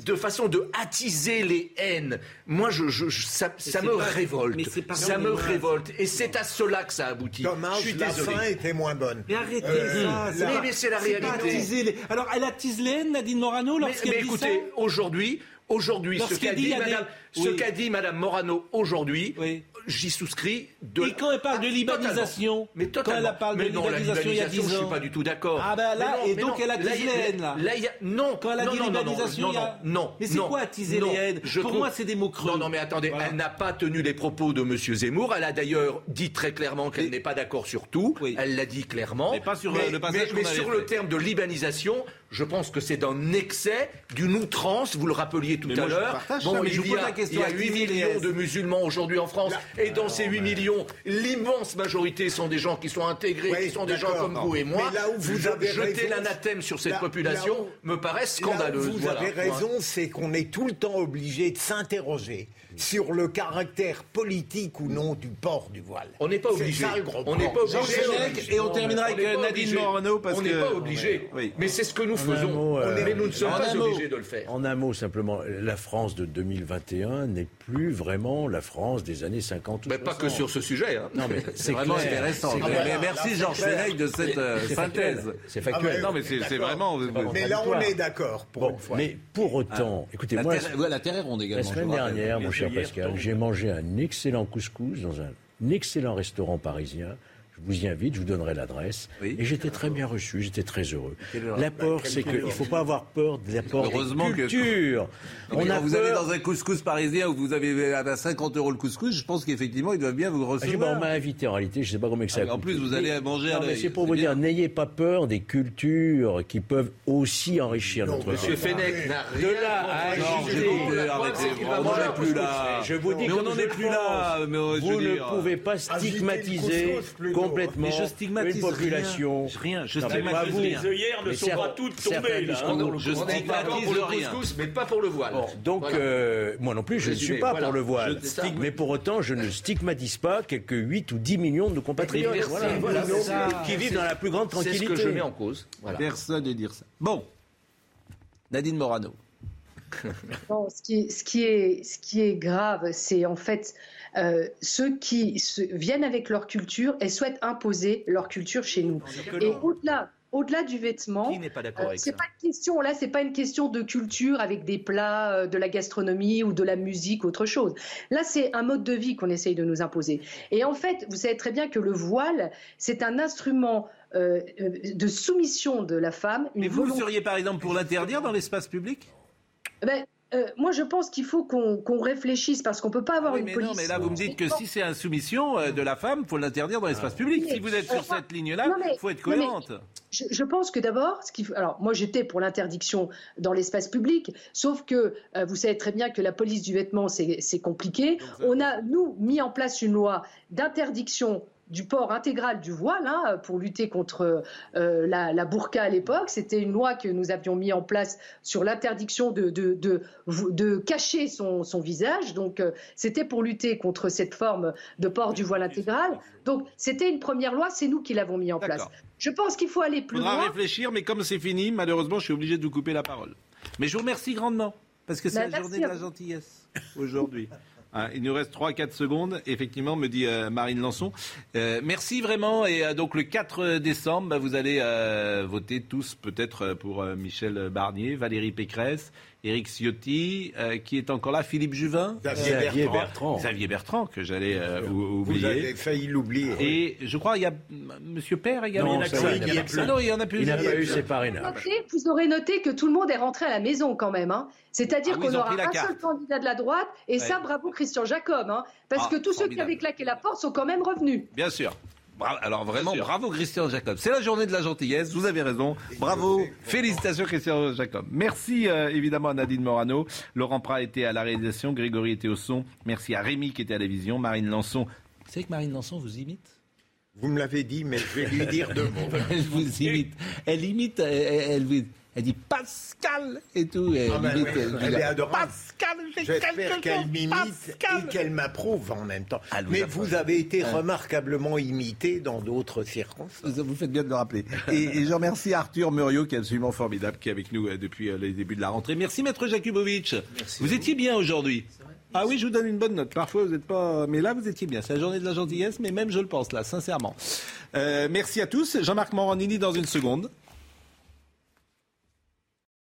de, 0.06 0.16
façon 0.16 0.48
de 0.48 0.70
attiser 0.82 1.44
les 1.44 1.74
haines, 1.78 2.20
moi, 2.48 2.70
je, 2.70 2.88
je, 2.88 3.10
ça, 3.10 3.54
ça 3.58 3.82
me 3.82 3.94
révolte. 3.94 4.60
ça 4.94 5.18
me 5.18 5.32
révolte. 5.32 5.92
Et 6.00 6.06
c'est 6.06 6.36
à 6.36 6.44
cela 6.44 6.84
que 6.84 6.94
ça 6.94 7.08
aboutit. 7.08 7.44
Dommage, 7.44 7.84
je 7.84 7.90
suis 7.90 7.98
la 7.98 8.10
fin 8.10 8.42
était 8.44 8.74
moins 8.74 8.96
bonne. 8.96 9.24
Mais 9.28 9.36
arrêtez 9.36 9.66
euh, 9.68 10.32
ça. 10.34 10.62
Mais, 10.62 10.72
c'est 10.72 10.90
la 10.90 11.00
réalité. 11.00 11.84
Les... 11.84 11.96
Alors, 12.10 12.28
elle 12.34 12.44
attise 12.44 12.80
les 12.80 12.92
haines, 12.92 13.12
Nadine 13.12 13.40
Morano, 13.40 13.78
lorsqu'elle 13.82 14.22
dit 14.22 14.28
écoutez, 14.28 14.64
aujourd'hui, 14.78 15.42
aujourd'hui, 15.70 16.20
ce 16.20 16.36
qu'a 16.36 16.54
dit, 16.54 16.74
dit 17.76 17.90
Madame 17.90 18.18
Morano 18.18 18.66
aujourd'hui, 18.72 19.36
j'y 19.88 20.10
souscris. 20.10 20.70
De... 20.82 21.06
Et 21.06 21.14
quand 21.14 21.32
elle 21.32 21.42
parle 21.42 21.62
de 21.62 21.68
libanisation, 21.68 22.68
mais 22.74 22.90
quand 22.90 23.04
elle 23.12 23.36
parle 23.40 23.58
de 23.58 23.64
libanisation, 23.64 24.32
il 24.32 24.38
y 24.38 24.42
a 24.42 24.48
10 24.48 24.60
ans, 24.60 24.64
je 24.68 24.76
suis 24.78 24.86
pas 24.86 25.00
du 25.00 25.12
tout 25.12 25.22
d'accord. 25.24 25.62
Ah 25.64 25.76
ben 25.76 25.94
là, 25.96 26.18
et 26.26 26.36
donc 26.36 26.60
elle 26.60 26.72
a 26.72 26.74
attisé 26.74 27.06
les 27.06 27.30
haines 27.30 27.42
là. 27.42 27.56
Là, 27.60 27.76
il 27.76 27.84
y 27.84 27.88
a 27.88 27.92
non. 28.02 28.40
Quand 28.42 28.52
elle 28.54 28.62
a 28.62 28.66
dit 28.66 28.80
libanisation, 28.80 29.52
il 29.52 29.56
y 29.56 29.58
a 29.58 29.80
non. 29.84 30.14
Mais 30.20 30.26
c'est 30.26 30.40
quoi 30.40 30.60
attiser 30.62 31.00
les 31.00 31.14
haines 31.14 31.40
Pour 31.62 31.74
moi, 31.74 31.92
c'est 31.92 32.06
des 32.06 32.16
mots 32.16 32.30
creux. 32.30 32.52
Non, 32.52 32.58
non, 32.58 32.70
mais 32.70 32.80
attendez, 32.80 33.14
elle 33.30 33.36
n'a 33.36 33.50
pas 33.50 33.74
tenu 33.74 34.02
les 34.02 34.14
propos 34.14 34.54
de 34.54 34.64
Monsieur 34.64 34.96
Zemmour. 34.96 35.36
Elle 35.36 35.44
a 35.44 35.52
d'ailleurs 35.52 36.02
dit 36.08 36.32
très 36.32 36.54
clairement 36.54 36.90
qu'elle 36.90 37.10
n'est 37.10 37.20
pas 37.20 37.34
d'accord 37.34 37.68
sur 37.68 37.88
tout. 37.88 38.16
Elle 38.38 38.56
l'a 38.56 38.66
dit 38.66 38.86
clairement. 38.86 39.32
Mais 39.32 39.40
pas 39.40 39.56
sur 39.56 39.72
le 39.72 40.00
passage 40.00 40.34
Mais 40.34 40.44
sur 40.44 40.72
le 40.72 40.86
terme 40.86 41.08
de 41.08 41.18
libanisation, 41.18 42.06
je 42.32 42.44
pense 42.44 42.72
que 42.72 42.80
c'est 42.80 42.98
d'un 42.98 43.34
excès, 43.34 43.92
d'une 44.16 44.36
outrance. 44.36 44.96
Vous 44.96 45.06
le 45.06 45.14
rappeliez 45.14 45.60
tout 45.60 45.70
à 45.72 45.86
l'heure. 45.86 46.22
Bon, 46.44 46.64
il 46.64 46.74
y 46.74 47.44
a 47.44 47.50
8 47.50 47.70
millions 47.72 48.20
de 48.20 48.32
musulmans 48.32 48.82
aujourd'hui 48.82 49.20
en 49.20 49.28
France, 49.28 49.54
et 49.78 49.92
dans 49.92 50.10
ces 50.10 50.26
8 50.26 50.42
millions, 50.42 50.71
l'immense 51.06 51.76
majorité 51.76 52.30
sont 52.30 52.48
des 52.48 52.60
gens 52.60 52.76
qui 52.76 52.90
sont 52.90 53.06
intégrés, 53.06 53.66
qui 53.66 53.70
sont 53.72 53.86
des 53.86 53.98
gens 53.98 54.14
comme 54.14 54.38
vous 54.38 54.56
et 54.56 54.64
moi. 54.64 54.90
Mais 54.92 55.00
là 55.00 55.10
où 55.10 55.20
vous 55.20 55.48
avez 55.48 55.68
jeter 55.68 56.08
l'anathème 56.08 56.62
sur 56.62 56.80
cette 56.80 57.00
population 57.00 57.68
me 57.84 57.96
paraît 58.00 58.26
scandaleux. 58.26 58.80
vous 58.80 59.08
avez 59.08 59.30
raison, 59.30 59.70
c'est 59.80 60.10
qu'on 60.10 60.34
est 60.34 60.52
tout 60.52 60.68
le 60.68 60.74
temps 60.74 60.96
obligé 60.96 61.52
de 61.52 61.58
s'interroger 61.58 62.50
sur 62.76 63.14
le 63.14 63.28
caractère 63.28 64.04
politique 64.04 64.80
ou 64.80 64.88
non 64.88 65.16
du 65.16 65.30
port 65.30 65.70
du 65.72 65.82
voile. 65.82 66.10
On 66.20 66.28
n'est 66.28 66.40
pas 66.40 66.52
obligé. 66.52 66.86
on 67.26 67.36
n'est 67.36 67.50
pas 67.50 67.64
obligé. 67.64 68.56
Et 68.56 68.60
on 68.60 68.70
terminera 68.70 69.06
avec 69.06 69.40
Nadine 69.40 69.74
Morano 69.76 70.20
parce 70.20 70.40
on 70.40 70.42
n'est 70.42 70.52
pas 70.52 70.74
obligé. 70.74 71.30
Mais 71.58 71.68
c'est 71.68 71.84
ce 71.84 71.94
que 71.94 72.04
nous 72.04 72.18
faisons. 72.18 72.80
mais 72.96 73.14
nous 73.14 73.28
ne 73.28 73.32
sommes 73.32 73.52
pas 73.52 73.76
obligés 73.76 74.08
de 74.08 74.16
le 74.16 74.24
faire. 74.24 74.52
En 74.52 74.64
un 74.64 74.76
mot 74.76 74.94
simplement, 74.94 75.42
la 75.48 75.76
France 75.76 76.16
de 76.16 76.26
2021 76.26 76.52
2020 76.52 77.28
n'est 77.28 77.48
plus 77.60 77.92
vraiment 77.92 78.48
la 78.48 78.62
France 78.62 79.04
des 79.04 79.24
années 79.24 79.42
50 79.42 79.86
ou 79.86 79.90
mais 79.90 79.98
Pas 79.98 80.14
que 80.14 80.30
sur 80.30 80.50
ce 80.50 80.62
sujet. 80.62 80.98
Hein. 80.98 81.10
Non, 81.14 81.28
mais 81.30 81.42
c'est 81.56 81.72
vraiment 81.72 81.96
intéressant. 81.96 82.58
Mais 82.58 82.98
merci 83.00 83.36
Georges 83.36 83.58
Fenech 83.58 83.96
de 83.96 84.08
cette 84.08 84.38
euh, 84.38 84.68
synthèse. 84.68 85.34
C'est 85.48 85.62
factuel. 85.62 85.98
Ah, 86.00 86.02
non, 86.02 86.14
mais 86.14 86.22
c'est 86.24 86.58
vraiment. 86.58 86.98
Mais 87.34 87.48
là, 87.48 87.62
on 87.66 87.80
est 87.80 87.94
d'accord. 87.94 88.46
Pour 88.46 88.78
mais 88.96 89.18
pour 89.34 89.54
autant, 89.54 90.06
ah. 90.08 90.12
écoutez, 90.14 90.38
moi, 90.38 90.56
la 90.90 91.00
terre 91.00 91.16
est 91.16 91.22
ronde 91.22 91.42
également. 91.42 91.70
La 91.70 91.76
semaine 91.76 91.92
dernière, 91.92 92.40
mon 92.40 92.52
cher 92.52 92.61
Pascal, 92.70 93.14
j'ai 93.16 93.34
mangé 93.34 93.72
un 93.72 93.98
excellent 93.98 94.46
couscous 94.46 95.02
dans 95.02 95.22
un 95.22 95.32
excellent 95.70 96.16
restaurant 96.16 96.58
parisien 96.58 97.16
vous 97.66 97.84
y 97.84 97.88
invite, 97.88 98.16
je 98.16 98.20
vous 98.20 98.26
donnerai 98.26 98.54
l'adresse. 98.54 99.10
Et 99.24 99.46
j'étais 99.46 99.70
très 99.70 99.90
bien 99.90 100.08
reçu, 100.08 100.42
j'étais 100.42 100.64
très 100.64 100.84
heureux. 100.84 101.16
L'apport, 101.58 102.02
c'est 102.06 102.24
qu'il 102.24 102.46
ne 102.46 102.50
faut 102.50 102.66
pas 102.66 102.80
avoir 102.80 103.06
peur 103.06 103.38
de 103.38 103.54
l'apport 103.54 103.90
de 103.90 104.34
culture. 104.34 105.08
On 105.52 105.70
a 105.70 105.80
vous 105.80 105.96
allez 105.96 106.12
dans 106.12 106.30
un 106.30 106.40
couscous 106.40 106.82
parisien 106.82 107.28
où 107.28 107.36
vous 107.36 107.54
avez 107.54 107.94
à 107.94 108.16
50 108.16 108.58
euros 108.58 108.72
le 108.72 108.78
couscous, 108.78 109.16
je 109.16 109.24
pense 109.24 109.46
qu'effectivement, 109.46 109.94
ils 109.94 110.00
doivent 110.00 110.16
bien 110.16 110.30
vous 110.30 110.46
recevoir. 110.46 110.98
on 110.98 111.00
m'a 111.00 111.08
invité 111.08 111.48
en 111.48 111.54
réalité, 111.54 111.84
je 111.84 111.90
ne 111.90 111.92
sais 111.94 112.00
pas 112.00 112.10
comment 112.10 112.28
ça 112.28 112.42
ah, 112.48 112.54
En 112.54 112.60
plus, 112.60 112.78
vous 112.78 112.94
allez 112.94 113.20
manger 113.22 113.52
à 113.52 113.62
C'est 113.76 113.90
pour 113.90 114.08
vous 114.08 114.16
dire, 114.16 114.36
n'ayez 114.36 114.70
pas 114.70 114.86
peur 114.86 115.28
des 115.28 115.42
cultures 115.42 116.44
qui 116.48 116.60
peuvent 116.60 116.92
aussi 117.06 117.62
enrichir 117.62 118.06
notre 118.06 118.32
Monsieur 118.32 118.56
Fenech 118.56 119.08
de 119.08 119.62
là 119.62 119.86
à 119.90 120.14
On 121.80 121.84
n'en 121.84 121.96
est 121.98 122.14
plus 122.16 122.34
là. 122.34 122.82
Je 122.84 122.96
vous 122.96 123.14
dis 123.14 123.28
qu'on 123.28 123.44
n'en 123.44 123.58
est 123.58 123.68
plus 123.68 123.86
là. 123.86 124.40
Vous 124.46 125.02
ne 125.02 125.30
pouvez 125.30 125.58
pas 125.58 125.78
stigmatiser 125.78 127.00
complètement 127.52 127.88
mais 127.88 127.92
je 127.92 128.06
stigmatise 128.06 128.56
une 128.56 128.62
population. 128.62 129.48
Rien, 129.60 129.86
je 129.86 130.00
stigmatise 130.00 130.56
rien. 130.56 130.82
Les 130.82 130.88
œillères 130.88 131.24
ne 131.26 131.34
sont 131.34 131.50
pas 131.50 131.70
toutes 131.70 132.02
tombées. 132.02 132.50
Hein. 132.50 132.98
Je 132.98 133.14
stigmatise 133.14 134.30
couscous, 134.32 134.56
mais 134.58 134.68
pas 134.68 134.86
pour 134.86 135.02
le 135.02 135.08
voile. 135.08 135.34
donc, 135.64 135.86
euh, 135.94 136.56
moi 136.60 136.74
non 136.74 136.84
plus, 136.84 137.00
je 137.00 137.12
ne 137.12 137.16
suis 137.16 137.40
pas 137.40 137.54
pour 137.56 137.72
le 137.72 137.82
voile. 137.82 138.20
Mais 138.60 138.72
pour 138.72 138.90
autant, 138.90 139.22
je 139.22 139.34
ne 139.34 139.50
stigmatise 139.50 140.18
pas 140.18 140.44
quelques 140.44 140.72
8 140.72 141.12
ou 141.12 141.18
10 141.18 141.38
millions 141.38 141.70
de 141.70 141.76
nos 141.76 141.82
compatriotes 141.82 142.48
qui 143.66 143.76
vivent 143.76 143.94
dans 143.94 144.04
la 144.04 144.16
plus 144.16 144.30
grande 144.30 144.50
tranquillité. 144.50 144.80
C'est 144.80 144.86
ce 144.86 144.90
que 144.90 144.96
je 144.96 145.10
mets 145.10 145.22
en 145.22 145.32
cause. 145.32 145.68
Personne 145.98 146.44
ne 146.44 146.54
dire 146.54 146.74
ça. 146.74 146.86
Bon, 147.00 147.24
Nadine 148.52 148.78
Morano. 148.78 149.16
ce, 150.70 150.82
qui, 150.82 151.12
ce, 151.12 151.24
qui 151.24 151.44
est, 151.44 151.84
ce 151.84 152.00
qui 152.00 152.22
est 152.22 152.36
grave, 152.36 152.92
c'est 152.94 153.26
en 153.26 153.36
fait 153.36 153.74
euh, 154.18 154.48
ceux 154.62 154.98
qui 154.98 155.42
viennent 155.72 156.04
avec 156.04 156.30
leur 156.30 156.48
culture 156.48 156.96
et 157.00 157.10
souhaitent 157.10 157.40
imposer 157.42 158.04
leur 158.08 158.28
culture 158.28 158.64
chez 158.64 158.84
nous. 158.84 159.02
Et 159.40 159.54
au-delà, 159.62 160.10
au-delà 160.32 160.64
du 160.64 160.78
vêtement, 160.78 161.32
euh, 161.32 161.94
c'est 161.96 162.16
pas 162.16 162.26
une 162.26 162.50
question. 162.50 162.82
Là, 162.82 162.94
c'est 162.94 163.08
pas 163.08 163.22
une 163.22 163.34
question 163.34 163.70
de 163.70 163.82
culture 163.82 164.40
avec 164.40 164.66
des 164.66 164.78
plats, 164.78 165.34
euh, 165.34 165.48
de 165.48 165.58
la 165.58 165.70
gastronomie 165.70 166.44
ou 166.44 166.54
de 166.54 166.64
la 166.64 166.76
musique, 166.76 167.24
autre 167.26 167.46
chose. 167.46 167.74
Là, 168.10 168.24
c'est 168.24 168.54
un 168.56 168.64
mode 168.64 168.84
de 168.84 168.94
vie 168.94 169.16
qu'on 169.16 169.30
essaye 169.30 169.56
de 169.56 169.64
nous 169.64 169.82
imposer. 169.82 170.22
Et 170.52 170.64
en 170.64 170.74
fait, 170.74 171.06
vous 171.10 171.18
savez 171.18 171.38
très 171.38 171.52
bien 171.52 171.70
que 171.70 171.80
le 171.80 171.92
voile, 171.92 172.52
c'est 172.78 173.04
un 173.04 173.20
instrument 173.20 173.88
de 174.14 175.08
soumission 175.08 175.84
de 175.84 175.96
la 175.96 176.12
femme. 176.12 176.50
Mais 176.54 176.68
vous, 176.68 176.84
vous 176.84 177.00
seriez 177.00 177.22
par 177.22 177.38
exemple 177.38 177.62
pour 177.62 177.74
l'interdire 177.74 178.22
dans 178.22 178.34
l'espace 178.34 178.68
public? 178.68 179.08
Ben, 179.82 180.06
euh, 180.34 180.48
moi, 180.56 180.72
je 180.72 180.84
pense 180.84 181.10
qu'il 181.10 181.26
faut 181.26 181.44
qu'on 181.44 182.00
réfléchisse 182.00 182.62
parce 182.62 182.80
qu'on 182.80 182.88
ne 182.88 182.94
peut 182.94 183.04
pas 183.04 183.18
avoir 183.18 183.36
une 183.36 183.46
mais 183.46 183.54
police. 183.54 183.70
Non, 183.70 183.76
mais 183.76 183.88
là, 183.88 184.00
vous 184.00 184.10
me 184.10 184.16
dites 184.16 184.38
que 184.38 184.48
si 184.48 184.66
c'est 184.66 184.82
une 184.82 184.94
soumission 184.94 185.60
euh, 185.60 185.72
de 185.72 185.82
la 185.82 185.98
femme, 185.98 186.22
il 186.24 186.28
faut 186.28 186.38
l'interdire 186.38 186.80
dans 186.80 186.88
l'espace 186.88 187.16
public. 187.16 187.46
si 187.50 187.60
vous 187.60 187.76
êtes 187.76 187.90
sur 187.90 188.04
cette 188.04 188.32
ligne-là, 188.32 188.70
il 188.94 188.98
faut 188.98 189.10
être 189.10 189.22
cohérente. 189.22 189.74
Je, 190.12 190.44
pense 190.44 190.72
que 190.72 190.80
d'abord, 190.80 191.22
alors 191.56 191.78
moi 191.80 191.94
j'étais 191.94 192.26
pour 192.26 192.42
l'interdiction 192.42 193.10
dans 193.38 193.54
l'espace 193.54 193.88
public, 193.88 194.32
sauf 194.52 194.84
que 194.84 195.14
euh, 195.38 195.46
vous 195.46 195.56
savez 195.56 195.78
très 195.78 195.94
bien 195.94 196.10
que 196.10 196.22
la 196.22 196.34
police 196.34 196.62
du 196.62 196.74
vêtement 196.74 197.08
c'est 197.08 197.60
compliqué. 197.60 198.18
On 198.42 198.60
a 198.60 198.82
nous 198.82 199.16
mis 199.20 199.42
en 199.42 199.50
place 199.50 199.82
une 199.82 199.94
loi 199.94 200.24
d'interdiction 200.50 201.44
du 201.72 201.86
port 201.86 202.12
intégral 202.12 202.60
du 202.60 202.72
voile 202.72 203.08
hein, 203.08 203.38
pour 203.44 203.58
lutter 203.58 203.90
contre 203.90 204.44
euh, 204.76 205.08
la, 205.08 205.46
burqa 205.46 205.82
à 205.82 205.90
l'époque. 205.90 206.30
C'était 206.30 206.60
une 206.60 206.72
loi 206.72 206.94
que 206.94 207.08
nous 207.08 207.32
avions 207.32 207.56
mis 207.56 207.74
en 207.74 207.82
place 207.82 208.20
sur 208.44 208.64
l'interdiction 208.64 209.32
de, 209.32 209.50
de, 209.50 210.78
cacher 210.78 211.28
son, 211.28 211.64
visage. 211.82 212.34
Donc 212.34 212.60
euh, 212.60 212.72
c'était 212.96 213.26
pour 213.26 213.42
lutter 213.42 213.78
contre 213.78 214.10
cette 214.10 214.36
forme 214.36 214.74
de 215.00 215.08
port 215.08 215.34
du 215.34 215.44
voile 215.44 215.64
intégral. 215.64 216.20
Donc 216.46 216.68
c'était 216.78 217.10
une 217.10 217.20
première 217.20 217.54
loi, 217.54 217.70
c'est 217.70 217.88
nous 217.88 218.02
qui 218.02 218.14
l'avons 218.14 218.38
mis 218.38 218.52
en 218.52 218.60
place. 218.60 218.86
Je 219.18 219.30
pense 219.30 219.56
qu'il 219.56 219.70
faut 219.70 219.82
aller 219.82 220.02
plus 220.02 220.20
loin. 220.20 220.40
Il 220.42 220.48
réfléchir, 220.48 220.92
mais 220.92 221.04
comme 221.04 221.24
c'est 221.24 221.40
fini, 221.40 221.72
malheureusement, 221.72 222.20
je 222.20 222.26
suis 222.26 222.34
obligé 222.34 222.58
de 222.58 222.64
vous 222.64 222.72
couper 222.72 222.94
la 222.94 223.04
parole. 223.04 223.36
Mais 223.80 223.88
je 223.88 223.94
vous 223.94 224.00
remercie 224.00 224.34
grandement, 224.34 224.74
parce 225.06 225.22
que 225.22 225.30
c'est 225.30 225.50
bah, 225.50 225.58
la 225.58 225.62
journée 225.62 225.80
de 225.80 225.88
la 225.88 225.98
gentillesse 225.98 226.68
aujourd'hui. 226.98 227.48
Ah, 227.94 228.10
il 228.16 228.24
nous 228.24 228.34
reste 228.34 228.54
3-4 228.54 228.92
secondes, 228.94 229.42
effectivement, 229.46 229.98
me 229.98 230.08
dit 230.08 230.26
euh, 230.26 230.50
Marine 230.50 230.80
Lançon. 230.80 231.12
Euh, 231.58 231.82
merci 231.84 232.22
vraiment. 232.22 232.66
Et 232.66 232.86
euh, 232.86 232.94
donc 232.94 233.16
le 233.16 233.24
4 233.24 233.80
décembre, 233.80 234.30
bah, 234.30 234.38
vous 234.38 234.56
allez 234.56 234.82
voter 235.46 235.82
tous 235.82 236.16
peut-être 236.16 236.74
pour 236.74 237.04
Michel 237.04 237.70
Barnier, 237.70 238.16
Valérie 238.16 238.52
Pécresse 238.52 239.12
Éric 239.44 239.68
Ciotti, 239.68 240.54
euh, 240.58 240.78
qui 240.78 240.98
est 240.98 241.10
encore 241.10 241.32
là, 241.32 241.42
Philippe 241.42 241.74
Juvin, 241.74 242.20
Xavier, 242.24 242.88
Bertrand. 242.88 243.38
Xavier 243.38 243.68
Bertrand, 243.68 244.06
que 244.06 244.22
j'allais 244.22 244.56
euh, 244.56 244.88
oublier. 244.88 245.40
Vous 245.40 245.46
avez 245.46 245.76
failli 245.76 246.08
l'oublier. 246.08 246.54
Et 246.60 246.98
je 247.02 247.18
crois 247.18 247.38
il 247.38 247.42
y 247.42 247.46
a 247.46 247.54
Monsieur 248.02 248.38
Père 248.38 248.64
également. 248.64 249.00
Non, 249.00 250.00
il 250.00 250.06
n'y 250.06 250.12
en 250.12 250.20
a 250.20 250.26
plus. 250.28 250.42
Il 250.42 250.48
n'a 250.48 250.58
pas 250.58 250.76
eu 250.76 250.86
ses 250.86 251.04
parrainages. 251.04 251.68
Vous 251.92 252.08
aurez 252.08 252.28
noté 252.28 252.62
que 252.62 252.70
tout 252.70 252.88
le 252.88 252.94
monde 252.94 253.10
est 253.10 253.18
rentré 253.18 253.46
à 253.46 253.50
la 253.50 253.60
maison 253.60 253.96
quand 253.96 254.12
même. 254.12 254.32
Hein. 254.32 254.48
C'est-à-dire 254.72 255.18
ah 255.18 255.22
qu'on 255.22 255.36
aura 255.36 255.52
un 255.52 255.72
seul 255.72 255.98
candidat 255.98 256.40
de 256.40 256.46
la 256.46 256.56
droite, 256.56 256.88
et 257.08 257.20
ça, 257.20 257.40
bravo 257.40 257.72
Christian 257.72 258.06
Jacob, 258.06 258.50
hein, 258.50 258.64
parce 258.90 259.08
ah, 259.08 259.16
que 259.16 259.22
tous 259.22 259.34
ceux 259.34 259.48
qui 259.48 259.60
avaient 259.60 259.78
claqué 259.78 260.06
la 260.06 260.16
porte 260.16 260.40
sont 260.40 260.52
quand 260.52 260.66
même 260.66 260.82
revenus. 260.82 261.24
Bien 261.36 261.50
sûr. 261.50 261.76
Alors 262.42 262.66
vraiment, 262.66 262.96
bravo 262.96 263.30
Christian 263.30 263.70
Jacob. 263.70 263.98
C'est 263.98 264.12
la 264.12 264.22
journée 264.22 264.46
de 264.46 264.52
la 264.52 264.62
gentillesse, 264.62 265.14
vous 265.14 265.26
avez 265.26 265.42
raison. 265.42 265.76
Bravo, 266.00 266.42
félicitations 266.62 267.26
Christian 267.26 267.74
Jacob. 267.74 268.06
Merci 268.12 268.68
euh, 268.68 268.90
évidemment 268.90 269.30
à 269.30 269.34
Nadine 269.34 269.62
Morano. 269.62 270.08
Laurent 270.36 270.60
Prat 270.60 270.82
était 270.82 271.06
à 271.06 271.14
la 271.14 271.24
réalisation, 271.24 271.74
Grégory 271.74 272.12
était 272.12 272.28
au 272.28 272.36
son. 272.36 272.66
Merci 272.86 273.16
à 273.16 273.22
Rémi 273.22 273.52
qui 273.52 273.62
était 273.62 273.76
à 273.76 273.80
la 273.80 273.88
vision, 273.88 274.20
Marine 274.20 274.48
Lançon. 274.48 274.86
Vous 275.26 275.32
savez 275.32 275.46
que 275.46 275.52
Marine 275.52 275.72
Lançon 275.72 276.00
vous 276.00 276.20
imite? 276.20 276.62
Vous 277.16 277.28
me 277.28 277.40
l'avez 277.40 277.64
dit, 277.64 277.84
mais 277.84 277.98
je 277.98 278.06
vais 278.16 278.26
lui 278.26 278.46
dire 278.48 278.74
deux 278.74 278.90
mots. 278.90 279.10
je 279.30 279.50
vous 279.50 279.84
imite. 279.84 280.14
Elle 280.46 280.64
imite, 280.64 281.00
elle, 281.00 281.68
elle, 281.70 281.86
elle 282.14 282.24
dit 282.24 282.34
Pascal 282.34 283.42
et 283.56 283.68
tout. 283.68 283.94
Elle, 283.96 284.12
ah 284.12 284.36
imite, 284.36 284.48
elle, 284.82 284.96
est 284.96 285.04
adorable. 285.04 285.48
Pascal, 285.48 285.98
J'espère 286.16 286.82
qu'elle 286.82 287.08
m'imite 287.08 287.78
et 287.80 288.08
qu'elle 288.10 288.32
m'approuve 288.32 288.92
en 288.92 289.06
même 289.06 289.26
temps. 289.26 289.42
Mais 289.70 289.84
vous 289.84 290.14
avez 290.14 290.38
été 290.38 290.64
remarquablement 290.64 291.58
imité 291.58 292.20
dans 292.20 292.42
d'autres 292.42 292.84
circonstances. 292.84 293.58
Vous 293.58 293.76
faites 293.76 293.92
bien 293.92 294.04
de 294.04 294.10
le 294.10 294.16
rappeler. 294.16 294.46
et, 294.72 295.06
je 295.06 295.14
remercie 295.14 295.54
Arthur 295.54 295.92
Muriot, 295.92 296.26
qui 296.26 296.36
est 296.36 296.40
absolument 296.40 296.72
formidable, 296.72 297.18
qui 297.20 297.30
est 297.30 297.32
avec 297.32 297.52
nous 297.52 297.68
euh, 297.68 297.78
depuis 297.78 298.10
euh, 298.10 298.18
les 298.18 298.32
débuts 298.34 298.56
de 298.56 298.62
la 298.62 298.70
rentrée. 298.70 298.96
Merci, 298.96 299.24
Maître 299.24 299.48
Jakubovic. 299.48 300.16
Vous 300.60 300.74
étiez 300.74 300.96
bien 300.96 301.16
aujourd'hui. 301.16 301.66
Ah 302.14 302.26
oui, 302.28 302.38
je 302.38 302.46
vous 302.46 302.52
donne 302.52 302.68
une 302.68 302.78
bonne 302.78 302.96
note. 302.96 303.14
Parfois, 303.14 303.46
vous 303.46 303.52
n'êtes 303.52 303.66
pas. 303.66 304.06
Mais 304.08 304.20
là, 304.20 304.34
vous 304.34 304.48
étiez 304.50 304.68
bien. 304.68 304.82
C'est 304.82 304.94
la 304.94 305.00
journée 305.00 305.20
de 305.20 305.26
la 305.26 305.34
gentillesse, 305.34 305.80
mais 305.80 305.92
même 305.92 306.12
je 306.12 306.20
le 306.20 306.28
pense 306.28 306.52
là, 306.52 306.66
sincèrement. 306.66 307.16
Euh, 307.74 308.10
merci 308.12 308.42
à 308.42 308.48
tous. 308.48 308.82
Jean-Marc 308.82 309.14
Morandini 309.14 309.58
dans 309.60 309.72
une 309.72 309.86
seconde. 309.86 310.30